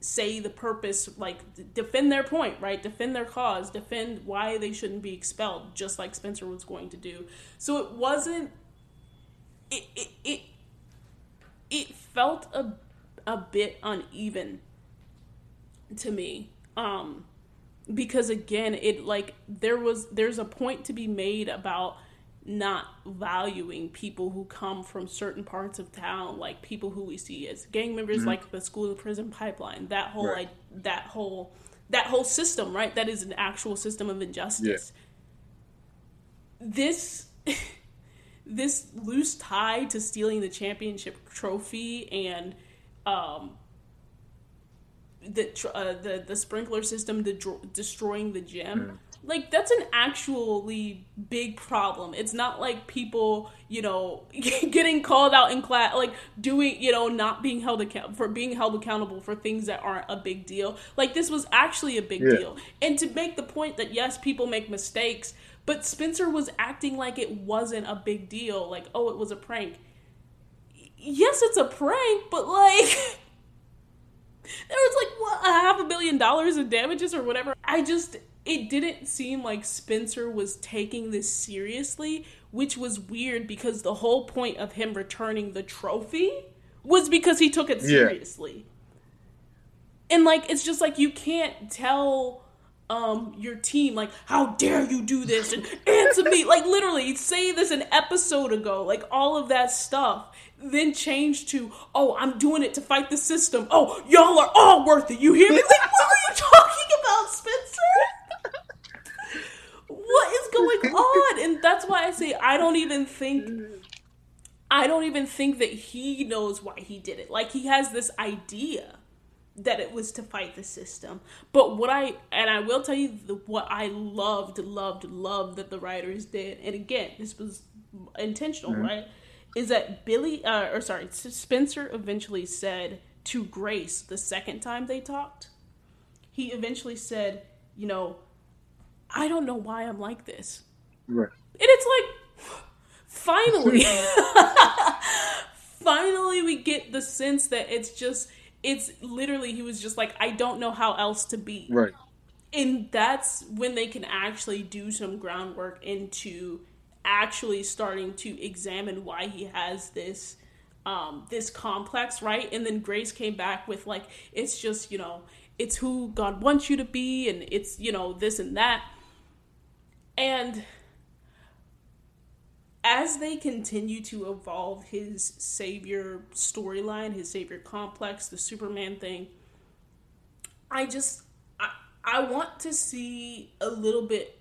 say 0.00 0.40
the 0.40 0.50
purpose, 0.50 1.08
like 1.18 1.38
defend 1.74 2.12
their 2.12 2.22
point, 2.22 2.56
right? 2.60 2.82
Defend 2.82 3.16
their 3.16 3.24
cause, 3.24 3.70
defend 3.70 4.24
why 4.24 4.58
they 4.58 4.72
shouldn't 4.72 5.02
be 5.02 5.12
expelled, 5.12 5.74
just 5.74 5.98
like 5.98 6.14
Spencer 6.14 6.46
was 6.46 6.64
going 6.64 6.88
to 6.90 6.96
do. 6.96 7.26
So 7.58 7.78
it 7.78 7.92
wasn't. 7.92 8.50
It 9.70 9.84
it 9.96 10.08
it, 10.24 10.40
it 11.70 11.94
felt 11.94 12.46
a 12.54 12.74
a 13.26 13.36
bit 13.36 13.78
uneven 13.82 14.60
to 15.96 16.10
me. 16.10 16.50
Um, 16.76 17.24
because 17.92 18.30
again, 18.30 18.74
it 18.74 19.04
like 19.04 19.34
there 19.48 19.76
was 19.76 20.06
there's 20.10 20.38
a 20.38 20.44
point 20.44 20.84
to 20.86 20.92
be 20.92 21.06
made 21.06 21.48
about 21.48 21.96
not 22.48 22.86
valuing 23.04 23.90
people 23.90 24.30
who 24.30 24.46
come 24.46 24.82
from 24.82 25.06
certain 25.06 25.44
parts 25.44 25.78
of 25.78 25.92
town, 25.92 26.38
like 26.38 26.62
people 26.62 26.88
who 26.88 27.04
we 27.04 27.18
see 27.18 27.46
as 27.46 27.66
gang 27.66 27.94
members, 27.94 28.20
mm-hmm. 28.20 28.28
like 28.28 28.50
the 28.50 28.60
school 28.60 28.88
to 28.88 28.94
prison 28.94 29.30
pipeline. 29.30 29.86
That 29.88 30.08
whole 30.08 30.28
right. 30.28 30.36
like 30.36 30.82
that 30.82 31.02
whole 31.02 31.52
that 31.90 32.06
whole 32.06 32.24
system, 32.24 32.74
right? 32.74 32.94
That 32.94 33.10
is 33.10 33.22
an 33.22 33.34
actual 33.34 33.76
system 33.76 34.08
of 34.08 34.22
injustice. 34.22 34.92
Yeah. 36.58 36.66
This 36.68 37.26
this 38.46 38.86
loose 38.94 39.34
tie 39.34 39.84
to 39.84 40.00
stealing 40.00 40.40
the 40.40 40.48
championship 40.48 41.28
trophy 41.28 42.10
and 42.10 42.54
um 43.04 43.58
the 45.20 45.50
uh, 45.74 46.00
the 46.02 46.24
the 46.26 46.34
sprinkler 46.34 46.82
system 46.82 47.22
de- 47.22 47.58
destroying 47.74 48.32
the 48.32 48.40
gym. 48.40 48.78
Mm 48.78 48.98
like 49.24 49.50
that's 49.50 49.70
an 49.70 49.84
actually 49.92 51.06
big 51.28 51.56
problem. 51.56 52.14
It's 52.14 52.32
not 52.32 52.60
like 52.60 52.86
people 52.86 53.50
you 53.68 53.82
know 53.82 54.22
getting 54.32 55.02
called 55.02 55.34
out 55.34 55.52
in 55.52 55.60
class 55.62 55.94
like 55.94 56.14
doing 56.40 56.80
you 56.80 56.92
know 56.92 57.08
not 57.08 57.42
being 57.42 57.60
held 57.60 57.82
account 57.82 58.16
for 58.16 58.28
being 58.28 58.56
held 58.56 58.74
accountable 58.74 59.20
for 59.20 59.34
things 59.34 59.66
that 59.66 59.80
aren't 59.82 60.06
a 60.08 60.16
big 60.16 60.46
deal. 60.46 60.76
Like 60.96 61.14
this 61.14 61.30
was 61.30 61.46
actually 61.52 61.98
a 61.98 62.02
big 62.02 62.22
yeah. 62.22 62.30
deal. 62.30 62.56
And 62.80 62.98
to 62.98 63.08
make 63.10 63.36
the 63.36 63.42
point 63.42 63.76
that 63.76 63.92
yes 63.92 64.18
people 64.18 64.46
make 64.46 64.70
mistakes 64.70 65.34
but 65.66 65.84
spencer 65.84 66.30
was 66.30 66.48
acting 66.58 66.96
like 66.96 67.18
it 67.18 67.30
wasn't 67.30 67.86
a 67.86 67.94
big 67.94 68.28
deal. 68.28 68.70
Like 68.70 68.86
oh 68.94 69.10
it 69.10 69.18
was 69.18 69.30
a 69.30 69.36
prank. 69.36 69.76
Yes 70.96 71.42
it's 71.42 71.56
a 71.56 71.64
prank 71.64 72.24
but 72.30 72.46
like 72.46 72.86
there 74.68 74.78
was 74.78 75.04
like 75.04 75.20
what 75.20 75.48
a 75.48 75.52
half 75.52 75.80
a 75.80 75.84
billion 75.84 76.18
dollars 76.18 76.56
in 76.56 76.68
damages 76.68 77.14
or 77.14 77.22
whatever. 77.22 77.54
I 77.64 77.82
just 77.82 78.16
it 78.48 78.70
didn't 78.70 79.06
seem 79.06 79.42
like 79.42 79.64
Spencer 79.64 80.30
was 80.30 80.56
taking 80.56 81.10
this 81.10 81.30
seriously, 81.30 82.26
which 82.50 82.78
was 82.78 82.98
weird 82.98 83.46
because 83.46 83.82
the 83.82 83.94
whole 83.94 84.24
point 84.24 84.56
of 84.56 84.72
him 84.72 84.94
returning 84.94 85.52
the 85.52 85.62
trophy 85.62 86.32
was 86.82 87.10
because 87.10 87.38
he 87.38 87.50
took 87.50 87.68
it 87.68 87.82
seriously. 87.82 88.64
Yeah. 90.10 90.16
And 90.16 90.24
like 90.24 90.48
it's 90.48 90.64
just 90.64 90.80
like 90.80 90.98
you 90.98 91.10
can't 91.10 91.70
tell 91.70 92.44
um 92.88 93.34
your 93.36 93.54
team 93.54 93.94
like 93.94 94.10
how 94.24 94.54
dare 94.54 94.90
you 94.90 95.02
do 95.02 95.26
this 95.26 95.52
and 95.52 95.66
answer 95.86 96.22
me? 96.22 96.46
Like 96.46 96.64
literally 96.64 97.14
say 97.16 97.52
this 97.52 97.70
an 97.70 97.84
episode 97.92 98.50
ago 98.54 98.82
like 98.82 99.02
all 99.10 99.36
of 99.36 99.50
that 99.50 99.70
stuff 99.70 100.34
then 100.56 100.94
change 100.94 101.46
to 101.46 101.70
oh 101.94 102.16
i'm 102.18 102.38
doing 102.38 102.62
it 102.62 102.72
to 102.74 102.80
fight 102.80 103.10
the 103.10 103.18
system. 103.18 103.68
Oh 103.70 104.02
y'all 104.08 104.38
are 104.38 104.50
all 104.54 104.86
worth 104.86 105.10
it. 105.10 105.20
You 105.20 105.34
hear 105.34 105.50
me? 105.50 105.56
Like 105.56 105.66
what 105.66 106.08
are 106.08 106.30
you 106.30 106.34
talking 106.34 106.96
about 107.02 107.30
spencer 107.30 108.17
what 110.08 110.32
is 110.32 110.48
going 110.52 110.94
on? 110.94 111.42
And 111.44 111.62
that's 111.62 111.86
why 111.86 112.06
I 112.06 112.10
say 112.10 112.34
I 112.34 112.56
don't 112.56 112.76
even 112.76 113.06
think 113.06 113.50
I 114.70 114.86
don't 114.86 115.04
even 115.04 115.26
think 115.26 115.58
that 115.58 115.70
he 115.70 116.24
knows 116.24 116.62
why 116.62 116.74
he 116.76 116.98
did 116.98 117.18
it. 117.18 117.30
Like 117.30 117.52
he 117.52 117.66
has 117.66 117.92
this 117.92 118.10
idea 118.18 118.96
that 119.56 119.80
it 119.80 119.92
was 119.92 120.12
to 120.12 120.22
fight 120.22 120.54
the 120.54 120.62
system. 120.62 121.20
But 121.52 121.76
what 121.76 121.90
I 121.90 122.14
and 122.30 122.48
I 122.50 122.60
will 122.60 122.82
tell 122.82 122.94
you 122.94 123.18
the, 123.26 123.34
what 123.46 123.66
I 123.70 123.88
loved, 123.88 124.58
loved, 124.58 125.04
loved 125.04 125.56
that 125.56 125.70
the 125.70 125.78
writers 125.78 126.26
did. 126.26 126.58
And 126.62 126.74
again, 126.74 127.12
this 127.18 127.38
was 127.38 127.62
intentional, 128.18 128.72
mm-hmm. 128.72 128.82
right? 128.82 129.04
Is 129.56 129.68
that 129.68 130.04
Billy 130.04 130.44
uh, 130.44 130.70
or 130.70 130.80
sorry, 130.80 131.08
Spencer 131.10 131.90
eventually 131.92 132.46
said 132.46 133.00
to 133.24 133.44
Grace 133.44 134.00
the 134.00 134.18
second 134.18 134.60
time 134.60 134.86
they 134.86 135.00
talked. 135.00 135.48
He 136.30 136.52
eventually 136.52 136.96
said, 136.96 137.42
you 137.76 137.86
know, 137.86 138.16
I 139.14 139.28
don't 139.28 139.46
know 139.46 139.54
why 139.54 139.84
I'm 139.84 139.98
like 139.98 140.24
this. 140.24 140.62
Right. 141.06 141.28
And 141.60 141.62
it's 141.62 141.86
like, 141.86 142.56
finally, 143.06 143.82
finally, 145.80 146.42
we 146.42 146.62
get 146.62 146.92
the 146.92 147.02
sense 147.02 147.48
that 147.48 147.70
it's 147.70 147.90
just, 147.90 148.28
it's 148.62 148.90
literally, 149.00 149.52
he 149.52 149.62
was 149.62 149.80
just 149.80 149.96
like, 149.96 150.14
I 150.20 150.30
don't 150.30 150.60
know 150.60 150.70
how 150.70 150.94
else 150.94 151.24
to 151.26 151.38
be. 151.38 151.66
Right. 151.70 151.92
And 152.52 152.88
that's 152.90 153.44
when 153.54 153.74
they 153.74 153.86
can 153.86 154.04
actually 154.04 154.62
do 154.62 154.90
some 154.90 155.18
groundwork 155.18 155.84
into 155.84 156.60
actually 157.04 157.62
starting 157.62 158.14
to 158.14 158.42
examine 158.42 159.04
why 159.04 159.28
he 159.28 159.44
has 159.44 159.90
this 159.90 160.36
um 160.84 161.24
this 161.30 161.50
complex 161.50 162.22
right 162.22 162.52
and 162.52 162.64
then 162.64 162.80
grace 162.80 163.12
came 163.12 163.34
back 163.34 163.66
with 163.66 163.86
like 163.86 164.04
it's 164.32 164.60
just 164.60 164.92
you 164.92 164.98
know 164.98 165.22
it's 165.58 165.76
who 165.76 166.08
god 166.14 166.40
wants 166.42 166.68
you 166.70 166.76
to 166.76 166.84
be 166.84 167.28
and 167.28 167.44
it's 167.50 167.80
you 167.80 167.90
know 167.90 168.12
this 168.12 168.38
and 168.38 168.56
that 168.56 168.84
and 170.18 170.64
as 172.82 173.18
they 173.18 173.36
continue 173.36 174.02
to 174.02 174.32
evolve 174.32 174.82
his 174.82 175.34
savior 175.38 176.22
storyline, 176.34 177.14
his 177.14 177.30
savior 177.30 177.58
complex, 177.58 178.26
the 178.26 178.36
Superman 178.36 178.96
thing, 178.96 179.28
I 180.72 180.86
just 180.86 181.22
I, 181.60 181.70
I 182.04 182.20
want 182.22 182.58
to 182.60 182.72
see 182.72 183.54
a 183.60 183.68
little 183.68 184.08
bit 184.08 184.37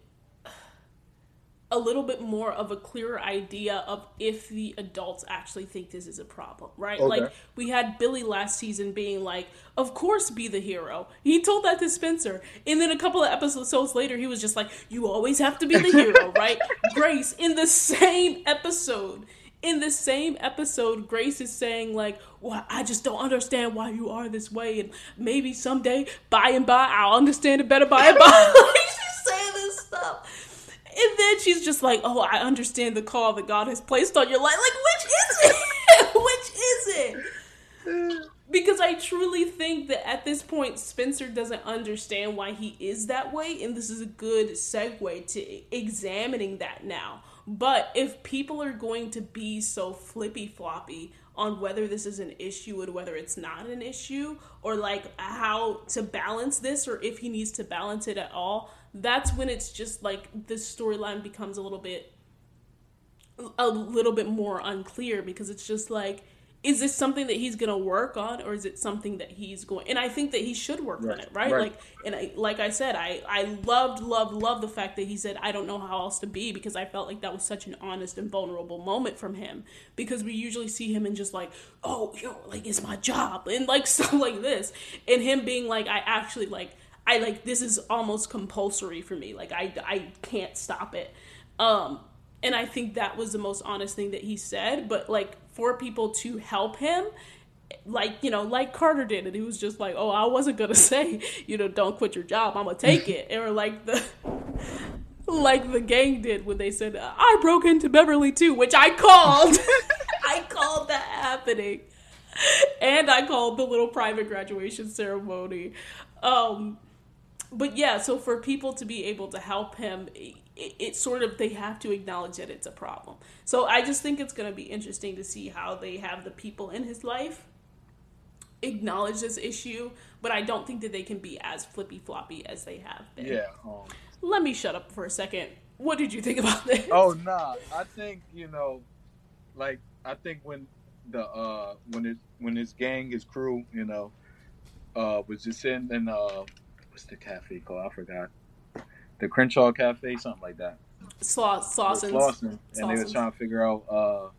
a 1.69 1.77
little 1.77 2.03
bit 2.03 2.21
more 2.21 2.51
of 2.51 2.71
a 2.71 2.77
clearer 2.77 3.19
idea 3.19 3.83
of 3.87 4.05
if 4.19 4.47
the 4.47 4.73
adults 4.77 5.25
actually 5.27 5.65
think 5.65 5.91
this 5.91 6.07
is 6.07 6.17
a 6.17 6.23
problem, 6.25 6.71
right? 6.77 6.99
Okay. 6.99 7.21
Like 7.21 7.33
we 7.55 7.69
had 7.69 7.97
Billy 7.97 8.23
last 8.23 8.57
season 8.57 8.93
being 8.93 9.21
like, 9.21 9.47
"Of 9.75 9.93
course, 9.93 10.29
be 10.29 10.47
the 10.47 10.61
hero." 10.61 11.07
He 11.23 11.41
told 11.41 11.65
that 11.65 11.79
to 11.79 11.89
Spencer, 11.89 12.41
and 12.65 12.79
then 12.79 12.91
a 12.91 12.97
couple 12.97 13.21
of 13.21 13.31
episodes 13.31 13.95
later, 13.95 14.15
he 14.15 14.27
was 14.27 14.39
just 14.39 14.55
like, 14.55 14.69
"You 14.87 15.07
always 15.07 15.39
have 15.39 15.59
to 15.59 15.67
be 15.67 15.77
the 15.77 15.91
hero, 15.91 16.31
right?" 16.37 16.57
Grace 16.93 17.33
in 17.37 17.55
the 17.55 17.67
same 17.67 18.43
episode. 18.45 19.25
In 19.63 19.79
the 19.79 19.91
same 19.91 20.37
episode, 20.39 21.07
Grace 21.07 21.41
is 21.41 21.51
saying 21.51 21.93
like, 21.93 22.17
"Well, 22.39 22.65
I 22.69 22.83
just 22.83 23.03
don't 23.03 23.19
understand 23.19 23.75
why 23.75 23.89
you 23.89 24.09
are 24.09 24.29
this 24.29 24.49
way, 24.49 24.79
and 24.79 24.91
maybe 25.17 25.51
someday, 25.51 26.05
by 26.29 26.51
and 26.51 26.65
by, 26.65 26.87
I'll 26.89 27.17
understand 27.17 27.59
it 27.59 27.67
better 27.67 27.87
by 27.87 28.07
and 28.07 28.17
by." 28.17 28.53
she's 28.85 29.25
saying 29.25 29.53
this 29.53 29.79
stuff 29.81 30.46
and 30.97 31.19
then 31.19 31.39
she's 31.39 31.63
just 31.63 31.83
like, 31.83 32.01
"Oh, 32.03 32.19
I 32.19 32.39
understand 32.39 32.97
the 32.97 33.01
call 33.01 33.33
that 33.33 33.47
God 33.47 33.67
has 33.67 33.81
placed 33.81 34.17
on 34.17 34.29
your 34.29 34.41
life." 34.41 34.57
Like, 34.57 34.73
which 34.83 35.05
is 35.05 35.51
it? 35.51 36.15
which 36.15 36.51
is 36.55 38.17
it? 38.17 38.29
Because 38.49 38.79
I 38.79 38.93
truly 38.93 39.45
think 39.45 39.89
that 39.89 40.07
at 40.07 40.23
this 40.23 40.41
point, 40.41 40.79
Spencer 40.79 41.27
doesn't 41.27 41.63
understand 41.65 42.37
why 42.37 42.53
he 42.53 42.75
is 42.79 43.07
that 43.07 43.33
way, 43.33 43.61
and 43.61 43.75
this 43.75 43.89
is 43.89 44.01
a 44.01 44.05
good 44.05 44.51
segue 44.51 45.27
to 45.33 45.75
examining 45.75 46.57
that 46.59 46.85
now. 46.85 47.23
But 47.45 47.91
if 47.93 48.23
people 48.23 48.61
are 48.63 48.73
going 48.73 49.11
to 49.11 49.21
be 49.21 49.61
so 49.61 49.93
flippy 49.93 50.47
floppy 50.47 51.13
on 51.35 51.59
whether 51.59 51.87
this 51.87 52.05
is 52.05 52.19
an 52.19 52.33
issue 52.39 52.81
and 52.81 52.93
whether 52.93 53.15
it's 53.15 53.37
not 53.37 53.67
an 53.67 53.81
issue, 53.81 54.37
or 54.63 54.75
like 54.75 55.03
how 55.19 55.81
to 55.89 56.01
balance 56.01 56.59
this, 56.59 56.87
or 56.87 57.01
if 57.01 57.19
he 57.19 57.29
needs 57.29 57.51
to 57.51 57.63
balance 57.63 58.07
it 58.07 58.17
at 58.17 58.31
all, 58.31 58.73
that's 58.93 59.33
when 59.33 59.49
it's 59.49 59.71
just 59.71 60.03
like 60.03 60.29
this 60.47 60.73
storyline 60.73 61.21
becomes 61.23 61.57
a 61.57 61.61
little 61.61 61.79
bit 61.79 62.13
a 63.57 63.67
little 63.67 64.13
bit 64.13 64.27
more 64.27 64.61
unclear 64.63 65.21
because 65.21 65.49
it's 65.49 65.65
just 65.65 65.89
like 65.89 66.23
is 66.63 66.79
this 66.79 66.93
something 66.93 67.27
that 67.27 67.35
he's 67.35 67.55
going 67.55 67.69
to 67.69 67.77
work 67.77 68.17
on 68.17 68.41
or 68.41 68.53
is 68.53 68.65
it 68.65 68.79
something 68.79 69.19
that 69.19 69.29
he's 69.29 69.63
going 69.63 69.87
and 69.87 69.99
i 69.99 70.09
think 70.09 70.31
that 70.31 70.41
he 70.41 70.53
should 70.55 70.79
work 70.83 70.99
right. 71.03 71.13
on 71.13 71.19
it 71.19 71.29
right? 71.31 71.51
right, 71.51 71.61
like 71.61 71.81
and 72.03 72.15
I, 72.15 72.31
like 72.35 72.59
i 72.59 72.69
said 72.69 72.95
i 72.95 73.21
i 73.27 73.43
loved 73.63 74.01
loved 74.01 74.33
loved 74.33 74.63
the 74.63 74.67
fact 74.67 74.95
that 74.95 75.07
he 75.07 75.17
said 75.17 75.37
i 75.41 75.51
don't 75.51 75.67
know 75.67 75.77
how 75.77 75.99
else 75.99 76.19
to 76.19 76.27
be 76.27 76.51
because 76.51 76.75
i 76.75 76.83
felt 76.83 77.07
like 77.07 77.21
that 77.21 77.31
was 77.31 77.43
such 77.43 77.67
an 77.67 77.75
honest 77.79 78.17
and 78.17 78.29
vulnerable 78.29 78.79
moment 78.79 79.19
from 79.19 79.35
him 79.35 79.65
because 79.95 80.23
we 80.23 80.33
usually 80.33 80.67
see 80.67 80.91
him 80.91 81.05
in 81.05 81.13
just 81.13 81.33
like 81.33 81.51
oh 81.83 82.13
yo 82.21 82.35
like 82.47 82.65
it's 82.65 82.81
my 82.81 82.95
job 82.95 83.47
and 83.47 83.67
like 83.67 83.85
stuff 83.87 84.13
like 84.13 84.41
this 84.41 84.73
and 85.07 85.21
him 85.21 85.45
being 85.45 85.67
like 85.67 85.87
i 85.87 85.99
actually 86.05 86.47
like 86.47 86.71
I 87.07 87.19
like 87.19 87.43
this 87.43 87.61
is 87.61 87.79
almost 87.89 88.29
compulsory 88.29 89.01
for 89.01 89.15
me. 89.15 89.33
Like 89.33 89.51
I 89.51 89.73
I 89.83 90.11
can't 90.21 90.55
stop 90.55 90.93
it. 90.93 91.11
Um 91.57 92.01
and 92.43 92.53
I 92.53 92.65
think 92.65 92.95
that 92.95 93.17
was 93.17 93.31
the 93.31 93.39
most 93.39 93.63
honest 93.65 93.95
thing 93.95 94.11
that 94.11 94.21
he 94.21 94.37
said, 94.37 94.87
but 94.87 95.09
like 95.09 95.35
for 95.53 95.77
people 95.77 96.09
to 96.09 96.37
help 96.37 96.75
him 96.77 97.05
like 97.85 98.17
you 98.21 98.29
know 98.31 98.43
like 98.43 98.71
carter 98.71 99.03
did 99.03 99.25
and 99.25 99.35
he 99.35 99.41
was 99.41 99.59
just 99.59 99.77
like 99.77 99.93
oh 99.97 100.09
i 100.09 100.23
wasn't 100.23 100.55
gonna 100.55 100.73
say 100.93 101.19
you 101.47 101.57
know 101.57 101.67
don't 101.67 101.97
quit 101.97 102.15
your 102.15 102.23
job 102.23 102.55
i'm 102.55 102.63
gonna 102.63 102.77
take 102.77 103.09
it 103.09 103.29
or 103.35 103.51
like 103.51 103.85
the 103.85 104.01
like 105.27 105.69
the 105.73 105.81
gang 105.81 106.21
did 106.21 106.45
when 106.45 106.57
they 106.57 106.71
said 106.71 106.95
i 106.95 107.37
broke 107.41 107.65
into 107.65 107.89
beverly 107.89 108.31
too 108.31 108.53
which 108.53 108.73
i 108.73 108.89
called 108.91 109.57
i 110.29 110.39
called 110.47 110.87
that 110.87 111.01
happening 111.01 111.81
and 112.81 113.09
I 113.09 113.25
called 113.25 113.57
the 113.57 113.63
little 113.63 113.87
private 113.87 114.27
graduation 114.27 114.89
ceremony. 114.89 115.73
Um, 116.21 116.77
but 117.51 117.77
yeah, 117.77 117.97
so 117.97 118.17
for 118.17 118.37
people 118.37 118.73
to 118.73 118.85
be 118.85 119.05
able 119.05 119.27
to 119.29 119.39
help 119.39 119.75
him, 119.75 120.09
it, 120.15 120.35
it, 120.55 120.95
sort 120.95 121.23
of 121.23 121.37
they 121.37 121.49
have 121.49 121.79
to 121.79 121.91
acknowledge 121.91 122.37
that 122.37 122.49
it's 122.49 122.67
a 122.67 122.71
problem. 122.71 123.17
So 123.45 123.65
I 123.65 123.81
just 123.81 124.01
think 124.01 124.19
it's 124.19 124.33
going 124.33 124.49
to 124.49 124.55
be 124.55 124.63
interesting 124.63 125.15
to 125.15 125.23
see 125.23 125.47
how 125.49 125.75
they 125.75 125.97
have 125.97 126.23
the 126.23 126.31
people 126.31 126.69
in 126.71 126.83
his 126.83 127.03
life 127.03 127.45
acknowledge 128.61 129.21
this 129.21 129.37
issue, 129.37 129.91
but 130.21 130.31
I 130.31 130.41
don't 130.41 130.65
think 130.65 130.81
that 130.81 130.91
they 130.91 131.03
can 131.03 131.19
be 131.19 131.39
as 131.41 131.65
flippy 131.65 131.99
floppy 131.99 132.45
as 132.45 132.63
they 132.63 132.77
have 132.77 133.05
been. 133.15 133.27
Yeah. 133.27 133.47
Um, 133.63 133.85
Let 134.21 134.41
me 134.41 134.53
shut 134.53 134.75
up 134.75 134.91
for 134.91 135.05
a 135.05 135.09
second. 135.09 135.49
What 135.77 135.97
did 135.97 136.11
you 136.11 136.21
think 136.21 136.39
about 136.39 136.65
this? 136.65 136.87
Oh 136.91 137.15
nah, 137.23 137.55
I 137.73 137.83
think 137.83 138.21
you 138.33 138.47
know, 138.47 138.81
like 139.55 139.79
I 140.03 140.15
think 140.15 140.39
when 140.43 140.67
the 141.11 141.25
uh 141.27 141.75
when 141.91 142.05
it 142.05 142.17
when 142.39 142.55
his 142.55 142.73
gang, 142.73 143.11
his 143.11 143.23
crew, 143.23 143.63
you 143.71 143.85
know, 143.85 144.11
uh 144.95 145.21
was 145.27 145.43
just 145.43 145.63
in 145.65 145.93
in 145.93 146.09
uh 146.09 146.43
what's 146.97 147.05
the 147.05 147.15
cafe 147.15 147.59
called? 147.59 147.85
I 147.85 147.93
forgot. 147.93 148.31
The 149.19 149.27
Crenshaw 149.27 149.71
Cafe, 149.71 150.15
something 150.15 150.41
like 150.41 150.57
that. 150.57 150.79
Slaw 151.21 151.59
Slauson. 151.59 152.09
Slauson. 152.09 152.57
And 152.73 152.89
they 152.89 153.03
were 153.03 153.07
trying 153.07 153.31
to 153.31 153.37
figure 153.37 153.63
out 153.63 153.83
uh 153.87 154.29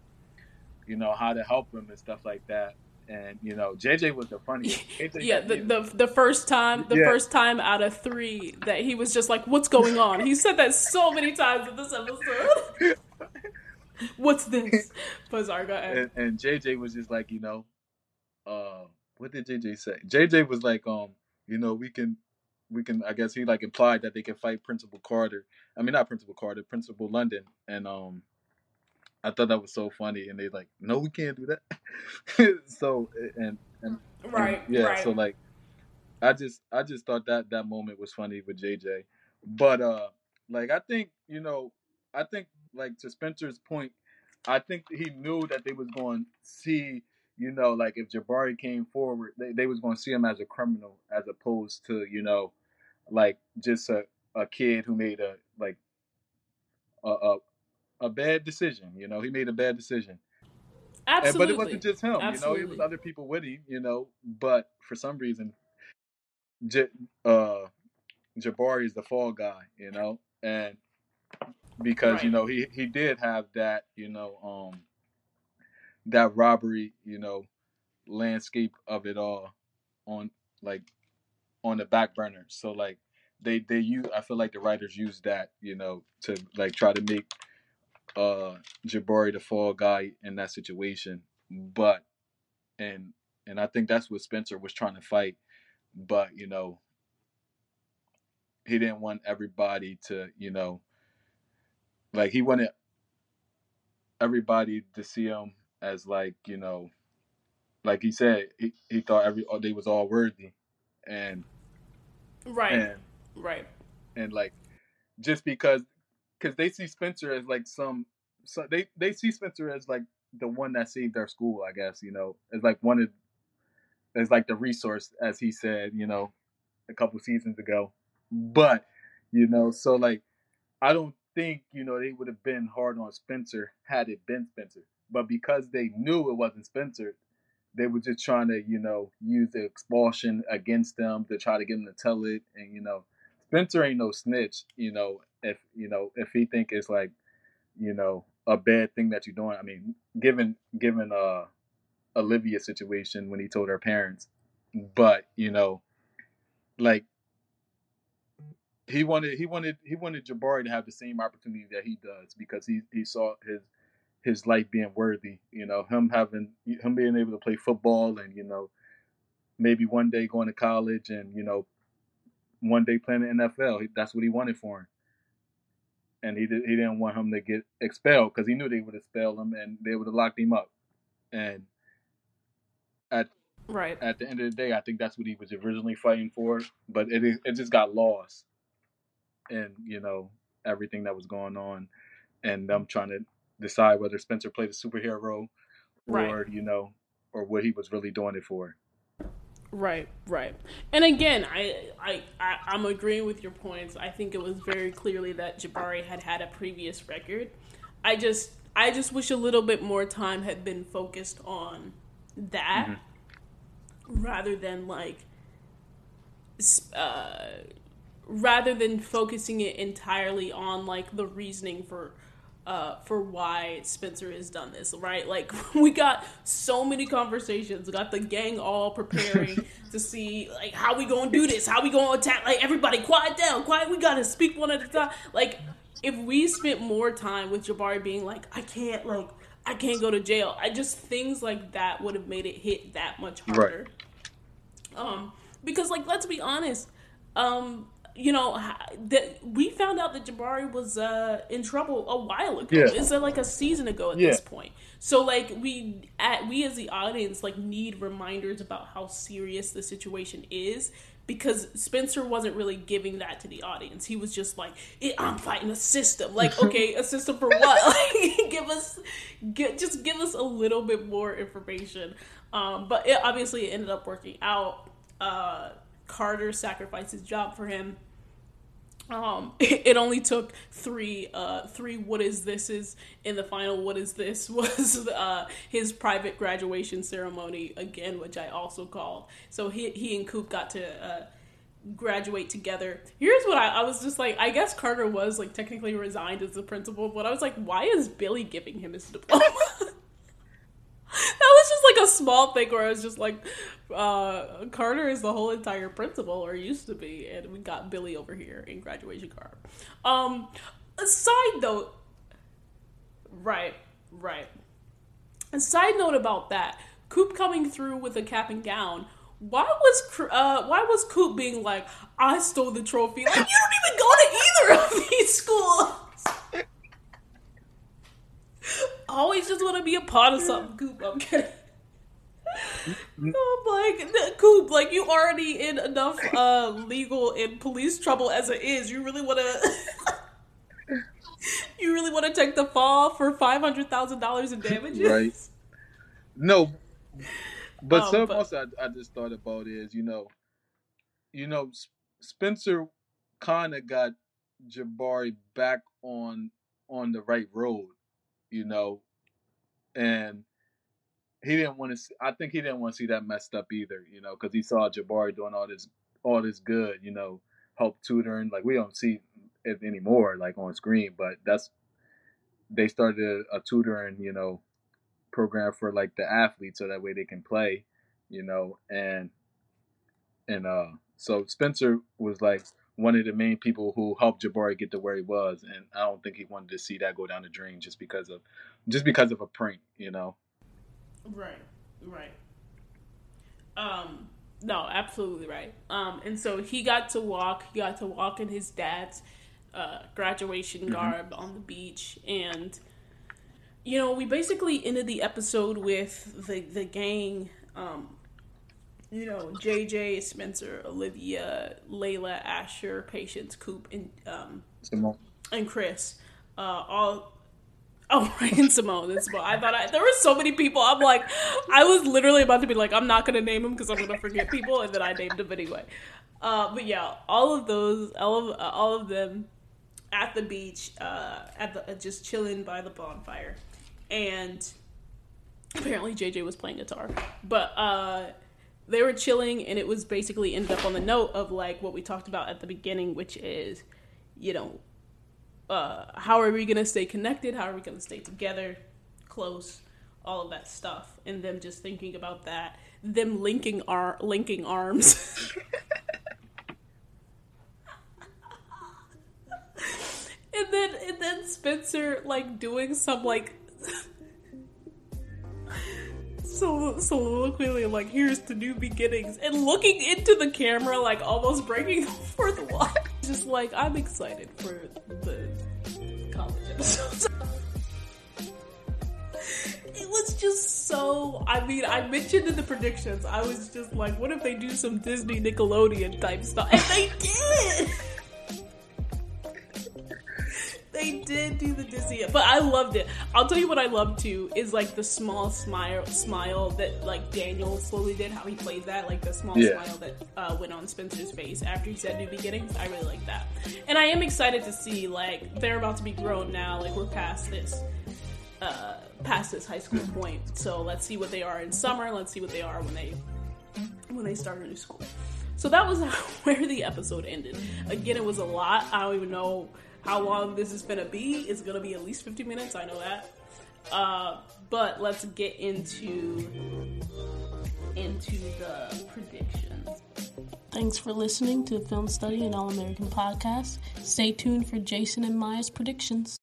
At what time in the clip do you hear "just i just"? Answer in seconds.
36.33-37.05, 208.17-209.13